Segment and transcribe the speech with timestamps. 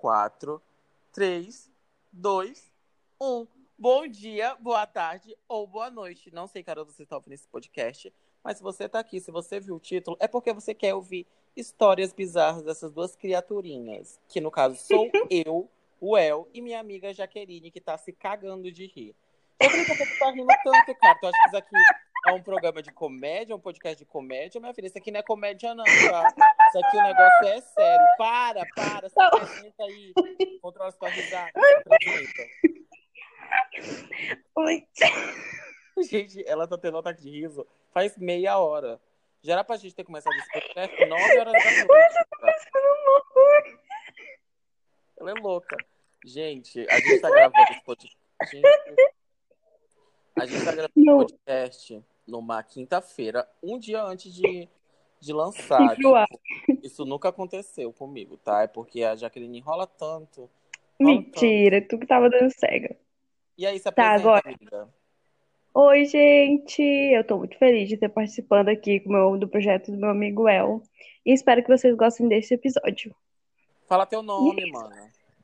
[0.00, 0.62] 4,
[1.12, 1.70] 3,
[2.10, 2.72] 2,
[3.20, 3.46] 1.
[3.78, 6.32] Bom dia, boa tarde ou boa noite.
[6.32, 8.10] Não sei, cara, você está ouvindo esse podcast,
[8.42, 11.26] mas se você está aqui, se você viu o título, é porque você quer ouvir
[11.54, 14.18] histórias bizarras dessas duas criaturinhas.
[14.26, 15.68] Que no caso sou eu,
[16.00, 19.14] o El, e minha amiga Jaqueline, que tá se cagando de rir.
[19.60, 21.18] Eu falei, por que tu tá rindo tanto, cara?
[21.20, 21.76] Tu acha que isso aqui
[22.26, 24.58] é um programa de comédia, um podcast de comédia?
[24.62, 26.49] Minha filha, isso aqui não é comédia, não, tá?
[26.70, 28.06] Isso aqui o negócio é sério.
[28.16, 30.12] Para, para, se apresenta aí.
[30.62, 31.52] Controla sua risada.
[34.56, 34.86] Oi.
[36.02, 39.00] Gente, ela tá tendo ataque de riso faz meia hora.
[39.42, 42.14] Já era pra gente ter começado esse podcast 9 horas da noite.
[42.40, 42.54] Tá?
[45.18, 45.76] Ela é louca.
[46.24, 48.18] Gente, a gente tá gravando esse podcast.
[50.36, 54.68] A gente tá gravando esse podcast numa quinta-feira, um dia antes de,
[55.20, 55.94] de lançar.
[55.96, 56.14] Tipo,
[56.82, 58.62] isso nunca aconteceu comigo, tá?
[58.62, 60.48] É porque a Jaqueline enrola tanto.
[60.98, 61.90] Mentira, tanto.
[61.90, 62.96] tu que tava dando cega.
[63.56, 64.42] E aí, se apresenta, tá, agora...
[64.44, 64.88] amiga.
[65.72, 66.82] Oi, gente!
[66.82, 70.48] Eu tô muito feliz de estar participando aqui com meu, do projeto do meu amigo
[70.48, 70.82] El.
[71.24, 73.14] E espero que vocês gostem desse episódio.
[73.86, 74.90] Fala teu nome, mano.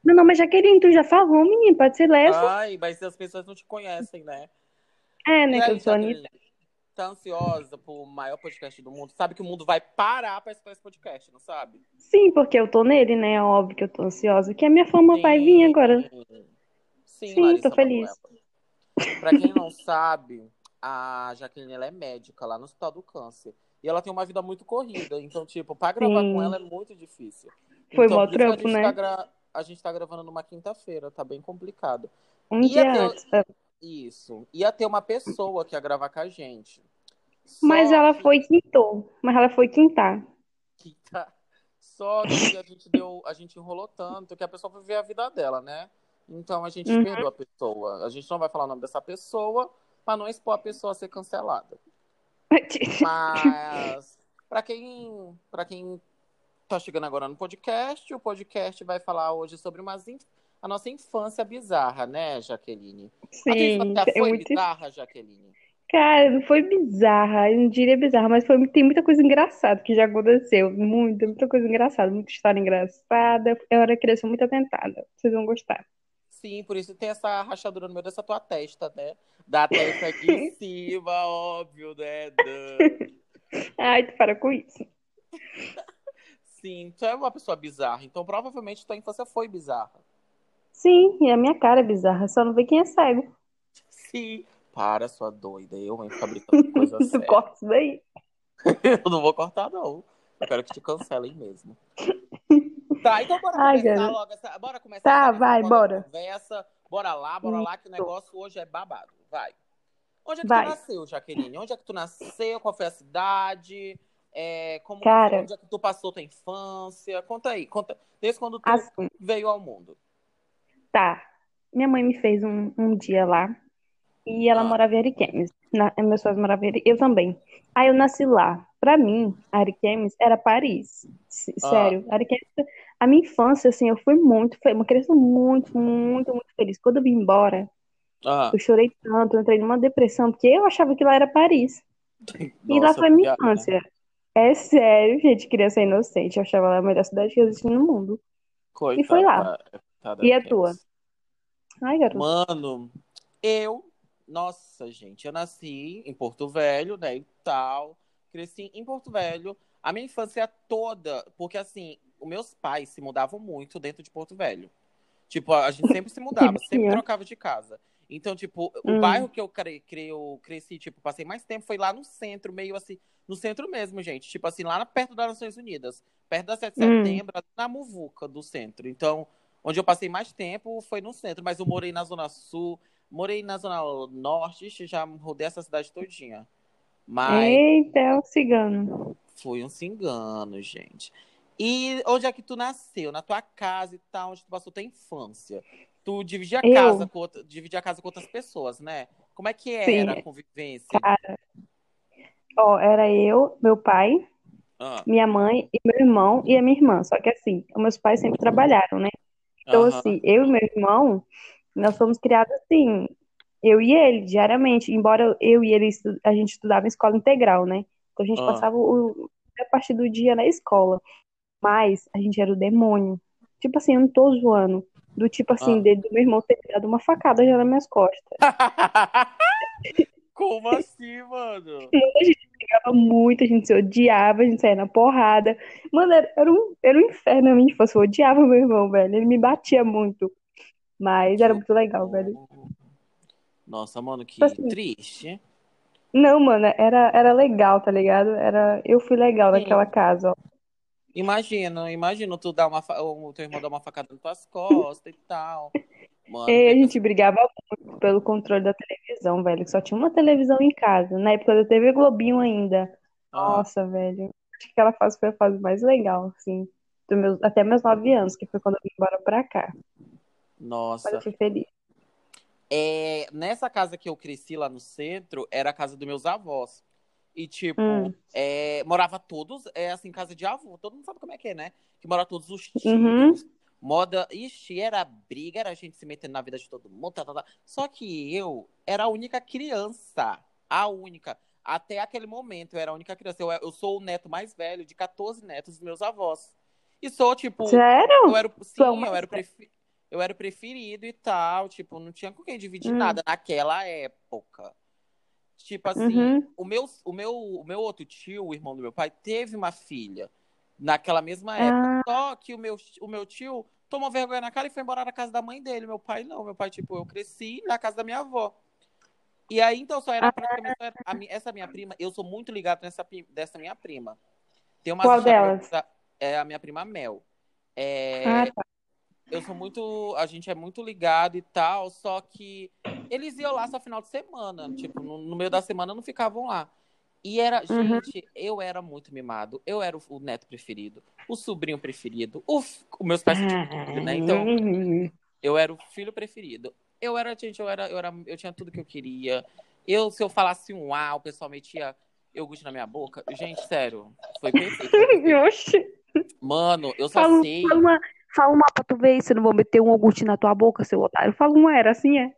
[0.02, 2.40] Meu nome é Jaqueline, tu já falou, menino, pode ser lesa.
[2.40, 4.48] Ai, mas as pessoas não te conhecem, né?
[5.27, 6.28] É, né, que eu sou Anitta.
[6.97, 9.12] Tá ansiosa pro maior podcast do mundo?
[9.12, 11.78] Sabe que o mundo vai parar pra escutar esse podcast, não sabe?
[11.98, 13.42] Sim, porque eu tô nele, né?
[13.42, 14.55] Óbvio que eu tô ansiosa.
[14.55, 15.20] Que a minha fama Sim.
[15.20, 16.11] vai vir agora.
[17.05, 18.11] Sim, Sim Larissa tô feliz.
[19.20, 23.55] Pra quem não sabe, a Jaqueline ela é médica lá no Hospital do Câncer.
[23.83, 25.20] E ela tem uma vida muito corrida.
[25.20, 26.33] Então, tipo, pra gravar Sim.
[26.33, 27.50] com ela é muito difícil.
[27.94, 28.80] Foi então, mó trampo, né?
[28.80, 32.11] Tá gra a gente tá gravando numa quinta-feira, tá bem complicado.
[32.50, 32.98] Um ia dia ter...
[33.00, 33.27] antes.
[33.80, 34.46] Isso.
[34.52, 36.82] Ia ter uma pessoa que ia gravar com a gente.
[37.44, 38.22] Só Mas ela que...
[38.22, 39.12] foi quintou.
[39.22, 40.27] Mas ela foi quintar.
[40.77, 41.33] Quintar.
[41.78, 45.02] Só que a gente deu, a gente enrolou tanto que a pessoa foi ver a
[45.02, 45.88] vida dela, né?
[46.28, 47.05] Então a gente uhum.
[47.05, 48.05] perdoa a pessoa.
[48.05, 49.72] A gente não vai falar o nome dessa pessoa
[50.05, 51.78] para não expor a pessoa a ser cancelada.
[53.01, 54.18] Mas
[54.48, 56.01] para quem, para quem
[56.68, 58.12] tá chegando agora no podcast.
[58.12, 60.05] O podcast vai falar hoje sobre umas
[60.61, 63.11] a nossa infância bizarra, né, Jaqueline?
[63.30, 64.48] Sim, infância foi muito...
[64.48, 65.55] bizarra, Jaqueline?
[65.89, 69.95] Cara, não foi bizarra, eu não diria bizarra, mas foi, tem muita coisa engraçada que
[69.95, 70.68] já aconteceu.
[70.70, 73.56] Muita, muita coisa engraçada, muita história engraçada.
[73.70, 75.06] Eu era criança muito atentada.
[75.14, 75.86] Vocês vão gostar.
[76.28, 79.14] Sim, por isso tem essa rachadura no meio dessa tua testa, né?
[79.46, 82.33] Da testa aqui em cima, óbvio, né?
[83.78, 84.84] Ai, tu para com isso.
[86.45, 90.05] Sim, tu é uma pessoa bizarra, então provavelmente tua infância foi bizarra.
[90.77, 93.35] Sim, e a minha cara é bizarra, só não vê quem é cego.
[93.89, 94.45] Sim.
[94.75, 98.03] Para, sua doida, eu vou ficar brincando coisa Tu corta isso daí?
[98.85, 100.05] eu não vou cortar, não.
[100.39, 101.75] Eu quero que te cancelem mesmo.
[103.03, 104.13] tá, então bora Ai, começar cara.
[104.13, 104.59] logo essa.
[104.59, 106.03] Bora começar Tá, vai, bora.
[106.03, 106.67] Conversa.
[106.91, 109.11] Bora lá, bora lá, que o negócio hoje é babado.
[109.31, 109.55] Vai.
[110.27, 110.64] Onde é que vai.
[110.64, 111.57] tu nasceu, Jaqueline?
[111.57, 112.61] Onde é que tu nasceu?
[112.61, 113.98] Qual foi a cidade?
[114.31, 117.23] É, como Cara, onde é que tu passou tua infância?
[117.23, 117.98] Conta aí, conta.
[118.20, 119.97] Desde quando tu assim, veio ao mundo.
[120.96, 121.23] Tá.
[121.74, 123.55] Minha mãe me fez um, um dia lá
[124.27, 124.64] e ela ah.
[124.64, 125.52] morava em Ariquemes.
[125.70, 127.39] Na, meus pais moravam em Eu também.
[127.74, 128.67] Aí eu nasci lá.
[128.81, 131.06] Pra mim, Ariquemes era Paris.
[131.62, 131.69] Ah.
[131.69, 132.06] Sério.
[132.08, 132.14] Ah.
[132.14, 132.46] Ariquemes,
[132.99, 136.79] a minha infância, assim, eu fui muito, foi uma criança muito, muito, muito feliz.
[136.79, 137.69] Quando eu vim embora,
[138.25, 138.50] ah.
[138.55, 141.82] eu chorei tanto, eu entrei numa depressão, porque eu achava que lá era Paris.
[142.26, 143.37] Nossa, e lá foi minha né?
[143.38, 143.82] infância.
[144.34, 146.38] É sério, gente, criança inocente.
[146.38, 148.19] Eu achava ela a melhor cidade que existia no mundo.
[148.73, 149.58] Coitada, e foi lá.
[150.23, 150.73] E a tua?
[151.82, 152.19] Ai, garoto.
[152.19, 152.91] Mano,
[153.43, 153.85] eu,
[154.26, 157.97] nossa, gente, eu nasci em Porto Velho, né, e tal.
[158.32, 159.56] Cresci em Porto Velho.
[159.82, 164.35] A minha infância toda, porque assim, os meus pais se mudavam muito dentro de Porto
[164.35, 164.70] Velho.
[165.29, 167.81] Tipo, a gente sempre se mudava, sempre trocava de casa.
[168.08, 168.99] Então, tipo, hum.
[168.99, 172.05] o bairro que eu, cre, cre, eu cresci, tipo, passei mais tempo foi lá no
[172.05, 174.29] centro, meio assim, no centro mesmo, gente.
[174.29, 176.03] Tipo assim, lá perto das Nações Unidas.
[176.29, 177.05] Perto da 7 de hum.
[177.05, 178.88] setembro, na Muvuca do centro.
[178.88, 179.26] Então,
[179.66, 181.42] onde eu passei mais tempo foi no centro.
[181.42, 182.78] Mas eu morei na Zona Sul,
[183.10, 183.82] morei na Zona
[184.12, 186.46] Norte, já rodei essa cidade todinha.
[187.04, 187.44] Mas...
[187.44, 189.16] Eita, é um cigano.
[189.34, 191.12] Fui um cigano, gente.
[191.58, 193.10] E onde é que tu nasceu?
[193.10, 195.62] Na tua casa e tal, onde tu passou tua infância?
[196.04, 199.08] Tu dividia a casa, com, dividia a casa com outras pessoas, né?
[199.34, 200.08] Como é que era Sim.
[200.20, 201.00] a convivência?
[201.00, 201.36] Cara,
[202.58, 204.26] Ó, era eu, meu pai,
[204.78, 205.02] ah.
[205.06, 207.04] minha mãe e meu irmão e a minha irmã.
[207.04, 209.10] Só que assim, meus pais sempre trabalharam, né?
[209.66, 211.24] Então, assim, eu e meu irmão,
[211.74, 213.08] nós fomos criados assim,
[213.62, 214.92] eu e ele, diariamente.
[214.92, 215.88] Embora eu e ele,
[216.22, 217.84] a gente estudava em escola integral, né?
[218.12, 218.46] Então a gente ah.
[218.46, 219.28] passava o,
[219.58, 221.00] a partir do dia na escola.
[221.60, 223.20] Mas a gente era o demônio.
[223.60, 224.86] Tipo assim, eu não tô zoando.
[225.16, 228.38] Do tipo assim, dele, do meu irmão ter dado uma facada já nas minhas costas.
[230.36, 231.88] Como assim, mano?
[231.94, 235.56] A gente brigava muito, a gente se odiava, a gente saía na porrada.
[235.90, 237.96] Mano, era, era um, era um inferno a minha infância.
[237.96, 239.16] Eu odiava meu irmão, velho.
[239.16, 240.30] Ele me batia muito.
[241.00, 242.38] Mas era muito legal, velho.
[243.66, 245.40] Nossa, mano, que Tipo assim, triste.
[246.12, 248.30] Não, mano, era, era legal, tá ligado?
[248.30, 249.60] Era, eu fui legal Sim.
[249.60, 250.34] naquela casa, ó.
[251.16, 255.18] Imagina, imagina tu dar uma o teu irmão dar uma facada nas tuas costas e
[255.26, 255.72] tal.
[256.28, 257.38] Mano, E a gente brigava
[257.70, 259.64] muito pelo controle da televisão, velho.
[259.64, 261.18] que Só tinha uma televisão em casa.
[261.18, 262.92] Na época da TV Globinho ainda.
[263.32, 264.30] Ah, Nossa, velho.
[264.56, 266.68] Acho que aquela fase foi a fase mais legal, assim.
[267.08, 269.72] Do meus, até meus nove anos, que foi quando eu vim embora pra cá.
[269.72, 269.86] Mas
[270.60, 271.20] eu nossa.
[271.22, 271.64] fui feliz.
[272.70, 276.84] É, nessa casa que eu cresci lá no centro, era a casa dos meus avós.
[277.36, 278.14] E, tipo, Hum.
[278.32, 280.78] é, morava todos, é assim, casa de avô.
[280.78, 281.72] Todo mundo sabe como é que é, né?
[282.00, 283.34] Que mora todos os Uhum.
[283.34, 283.46] tios.
[283.80, 284.26] Moda.
[284.32, 287.12] Ixi, era briga, era a gente se metendo na vida de todo mundo.
[287.12, 287.44] Tá, tá, tá.
[287.64, 290.42] Só que eu era a única criança.
[290.68, 291.38] A única.
[291.62, 293.42] Até aquele momento, eu era a única criança.
[293.42, 296.56] Eu, eu sou o neto mais velho de 14 netos dos meus avós.
[297.02, 298.14] E sou, tipo, Sério?
[298.24, 299.28] eu era, sim, eu era
[300.10, 302.96] eu era preferido e tal, tipo, não tinha com quem dividir Hum.
[302.96, 304.74] nada naquela época.
[305.56, 306.53] Tipo assim, Uhum.
[306.56, 309.73] o meu, o meu, o meu outro tio, o irmão do meu pai, teve uma
[309.73, 310.31] filha
[310.79, 311.88] naquela mesma época.
[311.88, 315.05] Ah, Só que o meu, o meu tio tomou vergonha na cara e foi embora
[315.05, 315.87] da casa da mãe dele.
[315.87, 318.55] Meu pai não, meu pai, tipo, eu cresci na casa da minha avó.
[319.50, 322.25] E aí, então, só era ah, praticamente só era a essa minha prima, eu sou
[322.25, 324.19] muito ligado nessa dessa minha prima.
[324.82, 325.70] Tem umas qual delas?
[326.19, 327.23] é a minha prima Mel.
[328.25, 328.65] Ah, É, tá.
[329.31, 330.14] Eu sou muito.
[330.17, 332.70] A gente é muito ligado e tal, só que
[333.11, 334.73] eles iam lá só final de semana.
[334.75, 336.70] Tipo, no, no meio da semana não ficavam lá.
[337.25, 338.00] E era, Uhum.
[338.00, 339.61] gente, eu era muito mimado.
[339.67, 342.43] Eu era o, o neto preferido, o sobrinho preferido.
[342.46, 344.17] O, os meus pais tinham filho, né?
[344.17, 344.44] Então,
[345.43, 346.75] eu era o filho preferido.
[347.00, 349.44] Eu era, gente, eu era, eu era, eu tinha tudo que eu queria.
[349.87, 351.94] Eu, se eu falasse um A, o pessoal metia
[352.34, 353.25] iogurte na minha boca.
[353.31, 354.90] Gente, sério, foi perfeito.
[354.90, 355.37] Foi perfeito.
[355.46, 355.94] Oxi.
[356.40, 357.62] Mano, eu só Fala, sei.
[357.62, 358.00] fala uma,
[358.36, 360.84] fala uma pra tu ver se eu não vou meter um iogurte na tua boca,
[360.84, 361.32] seu otário.
[361.32, 362.36] Fala uma, era assim, é?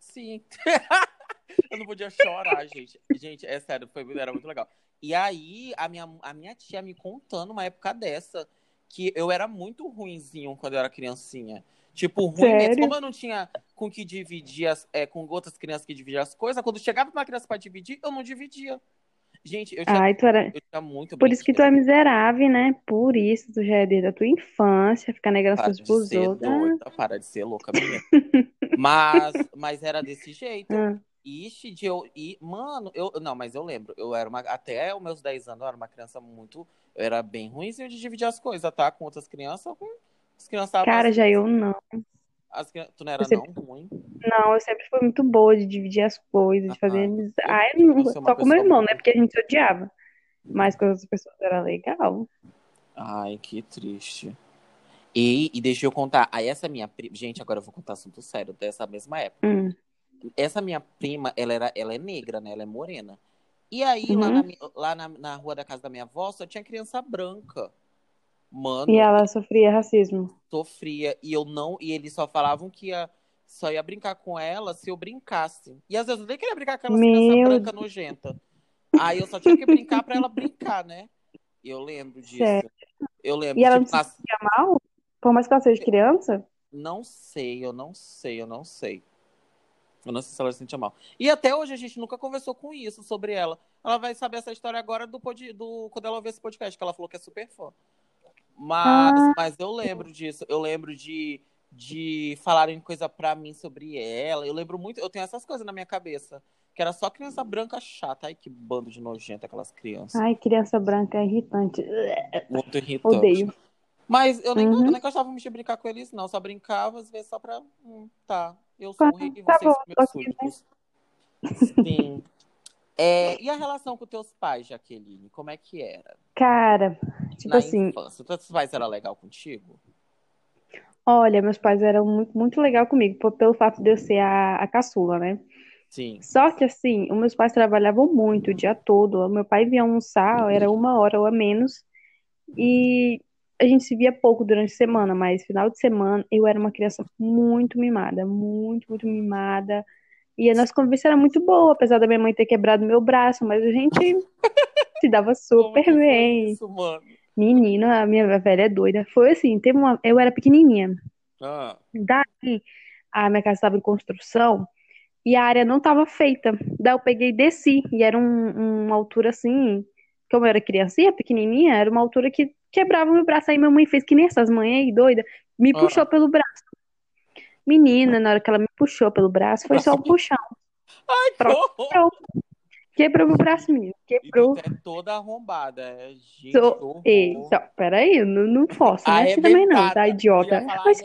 [0.00, 0.42] Sim.
[1.70, 3.00] Eu não podia chorar, gente.
[3.14, 4.68] Gente, é sério, foi, era muito legal.
[5.00, 8.48] E aí, a minha, a minha tia me contando uma época dessa
[8.88, 11.64] que eu era muito ruinzinho quando eu era criancinha.
[11.92, 12.60] Tipo, ruim mesmo.
[12.60, 12.80] Sério?
[12.80, 16.34] Como eu não tinha com que dividir as, é, com outras crianças que dividiam as
[16.34, 18.80] coisas, quando chegava uma criança pra dividir, eu não dividia.
[19.44, 20.52] Gente, eu tinha, Ai, tu era.
[20.72, 22.74] eu muito Por isso que tu é miserável, né?
[22.86, 26.08] Por isso, tu já é desde a tua infância, ficar negando as Para coisas pros
[26.08, 26.50] ser outros.
[26.50, 28.00] doida, para de ser louca, menina.
[28.76, 30.74] Mas, mas era desse jeito.
[30.74, 32.04] Ah, Ixi, de eu.
[32.14, 33.12] E, mano, eu.
[33.20, 33.94] Não, mas eu lembro.
[33.96, 34.40] Eu era uma.
[34.40, 36.66] Até os meus 10 anos, eu era uma criança muito.
[36.94, 38.90] Eu era bem ruimzinho de dividir as coisas, tá?
[38.90, 39.72] Com outras crianças.
[39.78, 39.86] Com...
[40.36, 41.74] As crianças Cara, já eu não.
[42.54, 42.70] As...
[42.70, 43.88] Tu não Eu era sempre, não ruim?
[44.26, 47.48] não, eu sempre fui muito boa de dividir as coisas, de fazer Ah, amizade.
[47.48, 48.86] Ai, eu só com meu irmão, né?
[48.86, 48.96] boa.
[48.96, 49.90] Porque a gente se odiava.
[50.44, 52.28] Mas com as outras pessoas era legal.
[52.96, 54.36] Ai, que triste.
[55.14, 56.28] E, e deixa eu contar.
[56.30, 57.14] Aí essa minha prima.
[57.14, 59.46] Gente, agora eu vou contar assunto sério dessa mesma época.
[59.46, 59.72] Hum.
[60.36, 62.52] Essa minha prima, ela, era, ela é negra, né?
[62.52, 63.18] Ela é morena.
[63.70, 64.52] E aí, lá, na, Uhum.
[64.74, 67.70] lá na, na rua da casa da minha avó, só tinha criança branca.
[68.54, 70.30] E Mano, ela sofria racismo.
[70.48, 73.10] sofria e eu não e eles só falavam que ia
[73.46, 75.76] só ia brincar com ela se eu brincasse.
[75.90, 78.36] E às vezes eu nem queria brincar com crianças Meu brancas nojentas.
[78.98, 81.08] Aí eu só tinha que brincar pra ela brincar, né?
[81.64, 82.38] Eu lembro disso.
[82.38, 82.70] Sério.
[83.22, 84.80] Eu lembro, E ela não tipo, se nas- sentia mal?
[85.20, 86.46] Por mais que ela seja criança?
[86.72, 89.02] não sei, eu não sei, eu não sei.
[90.04, 90.94] Eu não sei se ela se sentia mal.
[91.18, 93.58] E até hoje a gente nunca conversou com isso sobre ela.
[93.82, 96.82] Ela vai saber essa história agora do, pod- do quando ela ouvir esse podcast, que
[96.84, 97.72] ela falou que é super fã.
[98.56, 100.44] Mas, Ah, mas eu lembro disso.
[100.48, 104.46] Eu lembro de, de falarem coisa pra mim sobre ela.
[104.46, 106.42] Eu lembro muito, eu tenho essas coisas na minha cabeça.
[106.74, 108.26] Que era só criança branca chata.
[108.26, 110.20] Ai, que bando de nojento aquelas crianças.
[110.20, 111.84] ai, criança branca é irritante.
[112.50, 113.16] Muito irritante.
[113.16, 113.54] Odeio.
[114.06, 114.90] Mas eu nem, eu Uhum.
[114.90, 116.28] nem gostava muito de brincar com eles, não.
[116.28, 117.60] Só brincava, às vezes, só pra.
[117.84, 120.24] Hum, tá, eu sou o rei e Tá vocês bom, são tô meus né?
[120.24, 120.64] súditos.
[121.84, 122.22] Sim.
[122.96, 125.28] É, e a relação com teus pais, Jaqueline?
[125.30, 126.16] Como é que era?
[126.34, 126.98] Cara,
[127.36, 128.24] tipo Na assim, infância.
[128.24, 129.80] Teus pais eram legal contigo?
[131.06, 134.66] olha, meus pais eram muito, muito legal comigo, pelo fato de eu ser a, a
[134.66, 135.38] caçula, né?
[135.88, 136.18] Sim.
[136.22, 139.18] Só que assim, os meus pais trabalhavam muito o dia todo.
[139.18, 141.84] O meu pai vinha almoçar, era uma hora ou a menos,
[142.56, 143.20] e
[143.60, 146.72] a gente se via pouco durante a semana, mas final de semana eu era uma
[146.72, 149.84] criança muito mimada, muito, muito mimada.
[150.38, 153.44] E a nossa convivência era muito boa, apesar da minha mãe ter quebrado meu braço,
[153.44, 154.16] mas a gente
[155.00, 156.46] se dava Como super foi bem.
[156.46, 157.18] isso, mano?
[157.36, 159.06] Menina, a minha velha é doida.
[159.14, 160.96] Foi assim, teve uma, eu era pequenininha.
[161.40, 162.62] Ah, Daí,
[163.12, 164.66] a minha casa estava em construção
[165.26, 166.52] e a área não estava feita.
[166.80, 167.82] Daí eu peguei e desci.
[167.92, 169.84] E era um- uma altura assim,
[170.32, 173.50] como eu era criancinha, pequenininha, era uma altura que quebrava o meu braço.
[173.52, 175.24] Aí minha mãe fez que nem essas mães aí, doida,
[175.58, 175.78] me ah.
[175.78, 176.63] puxou pelo braço.
[177.66, 180.38] Menina, na hora que ela me puxou pelo braço, foi só um puxão.
[181.08, 182.10] Ai, Pronto.
[182.94, 183.26] Quebrou.
[183.26, 183.94] Meu braço, menino.
[184.06, 184.54] Quebrou.
[184.54, 185.82] tu é toda arrombada.
[185.82, 187.02] É, gente, horror.
[187.04, 190.60] Ei, só, peraí, não, não força, não é assim também não, tá, idiota?
[190.60, 191.02] Mas.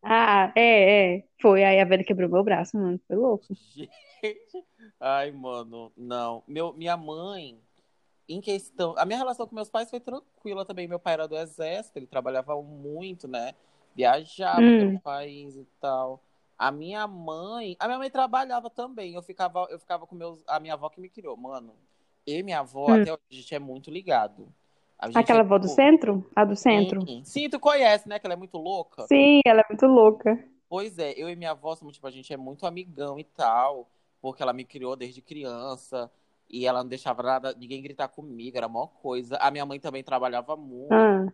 [0.00, 1.24] Ah, é, é.
[1.42, 3.00] Foi, aí a velha quebrou meu braço, mano.
[3.06, 3.46] Foi louco.
[3.74, 4.64] Gente.
[5.00, 6.44] Ai, mano, não.
[6.46, 7.58] Meu, minha mãe,
[8.28, 8.94] em questão.
[8.96, 10.86] A minha relação com meus pais foi tranquila também.
[10.86, 13.54] Meu pai era do exército, ele trabalhava muito, né?
[13.98, 14.96] Viajava Hum.
[15.00, 16.22] país e tal.
[16.56, 17.76] A minha mãe.
[17.80, 19.14] A minha mãe trabalhava também.
[19.14, 20.40] Eu ficava, eu ficava com meus.
[20.46, 21.36] A minha avó que me criou.
[21.36, 21.74] Mano,
[22.24, 23.00] e minha avó, Hum.
[23.00, 24.54] até hoje, a gente é muito ligado.
[25.00, 26.30] Aquela é, avó do tipo, centro?
[26.36, 27.04] A do centro?
[27.04, 28.20] Sim, sim, tu conhece, né?
[28.20, 29.04] Que ela é muito louca.
[29.08, 30.38] Sim, ela é muito louca.
[30.68, 33.88] Pois é, eu e minha avó somos, tipo, a gente é muito amigão e tal,
[34.20, 36.08] porque ela me criou desde criança
[36.48, 39.36] e ela não deixava nada, ninguém gritar comigo, era a maior coisa.
[39.38, 41.26] A minha mãe também trabalhava muito, Ah,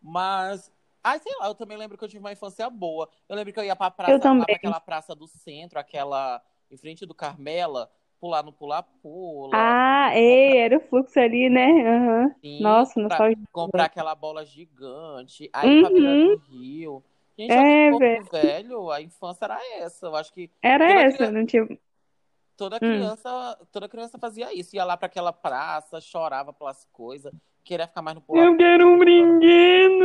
[0.00, 0.70] mas,
[1.02, 3.08] ai, sei lá, eu também lembro que eu tive uma infância boa.
[3.28, 6.42] Eu lembro que eu ia pra praça, eu lá pra aquela praça do centro, aquela
[6.70, 7.90] em frente do Carmela,
[8.20, 11.66] pular no pula-pula, Ah, ei, era o fluxo ali, né?
[11.86, 12.26] Aham.
[12.30, 13.36] assim, Nossa, pra nostalgia.
[13.52, 16.28] comprar aquela bola gigante, aí pra Uhum.
[16.36, 17.04] do rio.
[17.38, 18.24] Gente, É, aqui velho.
[18.30, 20.06] Velho, a infância era essa.
[20.06, 21.66] Eu acho que Era essa, criança, não tinha.
[22.56, 22.80] toda Hum.
[22.80, 24.76] criança, toda criança fazia isso.
[24.76, 27.32] Ia lá pra aquela praça, chorava pelas coisas,
[27.64, 28.56] queria ficar mais no Eu pula-pula.
[28.56, 30.04] quero um brinquedo.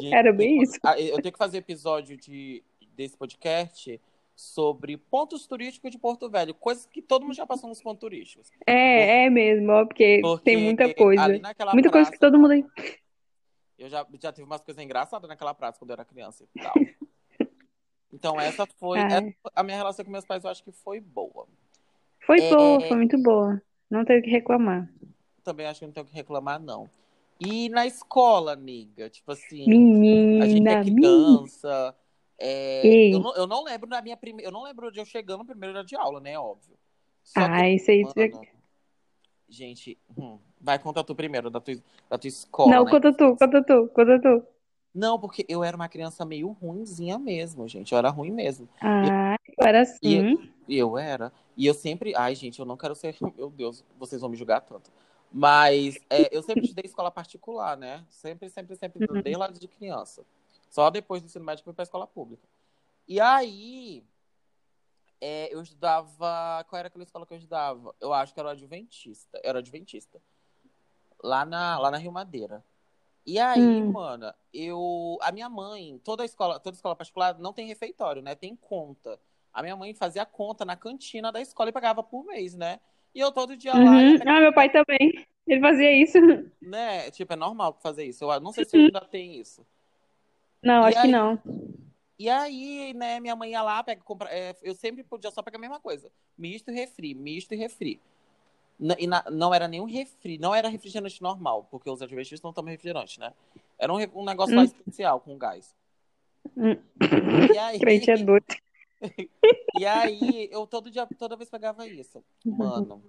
[0.00, 0.78] Gente, Era bem eu, isso.
[0.98, 2.62] eu tenho que fazer episódio de,
[2.96, 4.00] desse podcast
[4.34, 8.50] sobre pontos turísticos de Porto Velho, coisas que todo mundo já passou nos pontos turísticos.
[8.66, 11.54] É, é mesmo, ó, porque tem muita Porque ali coisa.
[11.72, 12.68] Muita coisa que praça, todo mundo
[13.78, 16.72] eu já, já tive umas coisas engraçadas naquela praça quando eu era criança e tal.
[18.14, 21.48] Então essa foi, essa- a minha relação com meus pais eu acho que foi boa.
[22.26, 23.60] foi boa, foi É, muito boa.
[23.90, 24.86] Não tenho o que reclamar.
[25.42, 26.88] também acho que não tenho o que reclamar, não.
[27.44, 29.62] E na escola, amiga, tipo assim,
[30.40, 31.38] a gente é Menina, menina.
[31.38, 31.96] criança.
[32.38, 34.48] é, eu, não, eu não lembro da minha primeira.
[34.48, 36.38] Eu não lembro de eu chegando no primeiro dia de aula, né?
[36.38, 36.78] Óbvio.
[37.24, 38.04] Só Ah, isso aí.
[38.04, 38.46] mano,
[39.48, 41.74] gente, hum, vai contar tu primeiro da tua,
[42.08, 42.90] da tua escola, Não, né?
[42.90, 44.46] conta tu, conta tu, conta tu.
[44.94, 47.92] Não, porque eu era uma criança meio ruinzinha mesmo, gente.
[47.92, 48.68] Eu era ruim mesmo.
[48.82, 50.52] Eu, Ah, eu era eu, assim.
[50.68, 51.32] e eu era.
[51.56, 52.14] E eu sempre.
[52.14, 53.16] Ai, gente, eu não quero ser.
[53.36, 54.90] Meu Deus, vocês vão me julgar tanto.
[55.32, 58.04] Mas é, eu sempre estudei escola particular, né?
[58.10, 59.22] Sempre, sempre, sempre, Uhum.
[59.22, 60.24] desde lá de criança.
[60.68, 62.46] Só depois do ensino médio fui pra escola pública.
[63.08, 64.04] E aí,
[65.20, 66.64] é, eu estudava.
[66.68, 67.94] Qual era aquela escola que eu estudava?
[68.00, 69.40] Eu acho que era o Adventista.
[69.42, 70.20] Era Adventista.
[71.22, 72.64] Lá na, lá na Rio Madeira.
[73.24, 73.92] E aí, Hum.
[73.92, 75.16] mano, eu.
[75.22, 78.34] A minha mãe, toda escola, toda escola particular não tem refeitório, né?
[78.34, 79.18] Tem conta.
[79.52, 82.80] A minha mãe fazia conta na cantina da escola e pagava por mês, né?
[83.14, 84.22] E eu todo dia lá ia Uhum.
[84.26, 85.26] Ah, meu pai também.
[85.46, 86.18] Ele fazia isso.
[86.60, 87.10] né?
[87.10, 88.24] Tipo, é normal fazer isso.
[88.30, 89.66] Eu não sei se ainda tem isso.
[90.62, 91.42] Não, E acho que aí, não.
[92.18, 95.58] e aí, né, minha mãe ia lá, pega, compra, é, eu sempre podia só pegar
[95.58, 96.10] a mesma coisa.
[96.38, 98.00] Misto e refri, misto e refri.
[98.78, 102.52] N- E na- não era nenhum refri, não era refrigerante normal, porque os adventistas não
[102.52, 103.32] tomam refrigerante, né?
[103.78, 105.74] Era um, um negócio lá Hum, especial, com gás.
[106.56, 106.76] hum.
[107.52, 108.46] E aí, Crente é doido.
[109.74, 112.24] e aí, eu todo dia, toda vez pegava isso.
[112.44, 113.02] Mano,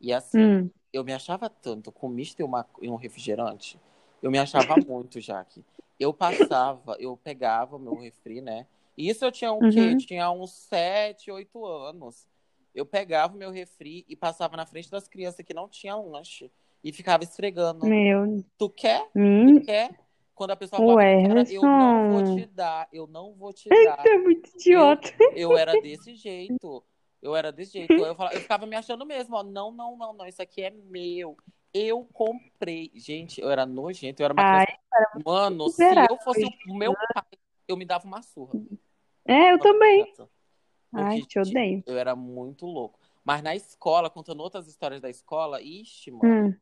[0.00, 0.70] e assim, Hum.
[0.92, 3.78] eu me achava tanto com misto e, uma, e um refrigerante.
[4.22, 5.64] Eu me achava muito, Jaque.
[5.98, 8.66] Eu passava, eu pegava o meu refri, né?
[8.96, 9.90] E isso eu tinha o quê?
[9.90, 9.96] Uhum.
[9.96, 12.26] Tinha uns 7, 8 anos.
[12.74, 16.50] Eu pegava o meu refri e passava na frente das crianças que não tinham lanche.
[16.82, 17.86] E ficava esfregando.
[17.86, 18.42] Meu.
[18.56, 19.04] Tu quer?
[19.12, 19.60] Tu Hum.
[19.60, 19.98] quer?
[20.40, 23.98] Quando a pessoa que era, eu não vou te dar, eu não vou te dar.
[23.98, 25.12] tu é muito Eu, idiota.
[25.34, 26.82] eu era desse jeito.
[27.20, 27.92] Eu era desse jeito.
[27.92, 29.42] Eu, falava, eu ficava me achando mesmo, ó.
[29.42, 30.26] Não, não, não, não.
[30.26, 31.36] Isso aqui é meu.
[31.74, 32.90] Eu comprei.
[32.94, 35.22] Gente, eu era nojento, eu era uma Ai, criança.
[35.26, 37.24] Mano, se eu fosse o meu pai,
[37.68, 38.58] eu me dava uma surra.
[39.26, 40.04] É, eu eu também.
[40.04, 40.30] criança.
[40.90, 41.84] Ai, Porque te odeio.
[41.86, 42.98] eu era muito louco.
[43.22, 46.46] Mas na escola, contando outras histórias da escola, ixi, mano.
[46.48, 46.54] Hum.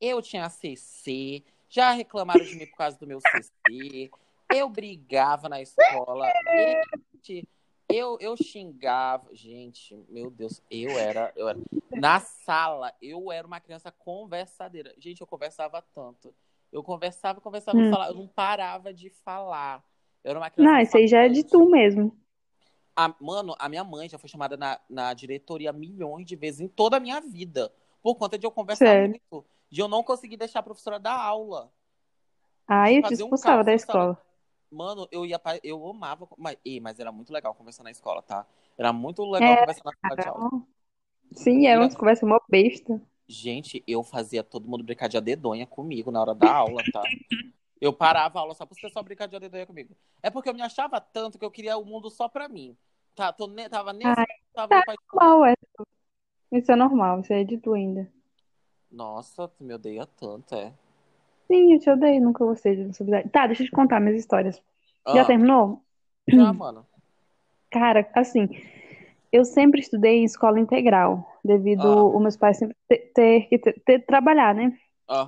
[0.00, 1.42] Eu tinha CC,
[1.74, 4.08] já reclamaram de mim por causa do meu CC.
[4.48, 6.32] Eu brigava na escola.
[6.56, 7.48] Gente,
[7.88, 9.34] eu, eu xingava.
[9.34, 11.58] Gente, meu Deus, eu era, eu era.
[11.90, 14.94] Na sala, eu era uma criança conversadeira.
[14.98, 16.32] Gente, eu conversava tanto.
[16.70, 17.90] Eu conversava, conversava, Hum.
[17.90, 19.84] falava, eu não parava de falar.
[20.22, 22.16] Eu era uma criança Não, isso aí já é de tu mesmo.
[22.94, 26.68] A- mano, a minha mãe já foi chamada na, na diretoria milhões de vezes em
[26.68, 27.72] toda a minha vida.
[28.00, 29.08] por conta de eu conversar Sério?
[29.10, 29.44] muito.
[29.74, 31.68] De eu não conseguir deixar a professora dar aula.
[32.68, 34.16] Aí eu te um expulsava caos da escola.
[34.70, 35.58] Mano, eu ia pra...
[35.62, 38.46] eu amava, mas, Ih, mas era muito legal conversar na escola, tá?
[38.76, 40.48] Era muito legal Era, conversar na sala de aula.
[41.34, 43.00] Sim, era E, umas conversas mó besta.
[43.26, 47.10] Gente, eu fazia todo mundo brincar de dedonha comigo na hora da aula, tá?
[47.80, 49.96] Eu parava a aula só pra você só brincar de dedonha comigo.
[50.22, 52.76] É porque eu me achava tanto que eu queria o mundo só pra mim.
[53.14, 54.18] Tá, tô, ne- tava nesse.
[54.18, 55.54] Ai, Tava tá normal, é.
[56.50, 58.10] Isso é normal, isso é de tu ainda.
[58.94, 60.72] Nossa, tu me odeia tanto, é.
[61.50, 63.28] Sim, eu te odeio, nunca gostei de responsabilidade.
[63.30, 64.62] Tá, deixa eu te contar minhas histórias.
[65.12, 65.82] Já Ah, terminou?
[66.26, 66.86] já, mano.
[67.70, 68.48] Cara, assim,
[69.32, 72.76] eu sempre estudei em escola integral, devido Ah, os meus pais sempre
[73.14, 74.72] ter, que ter, ter- trabalhar, né?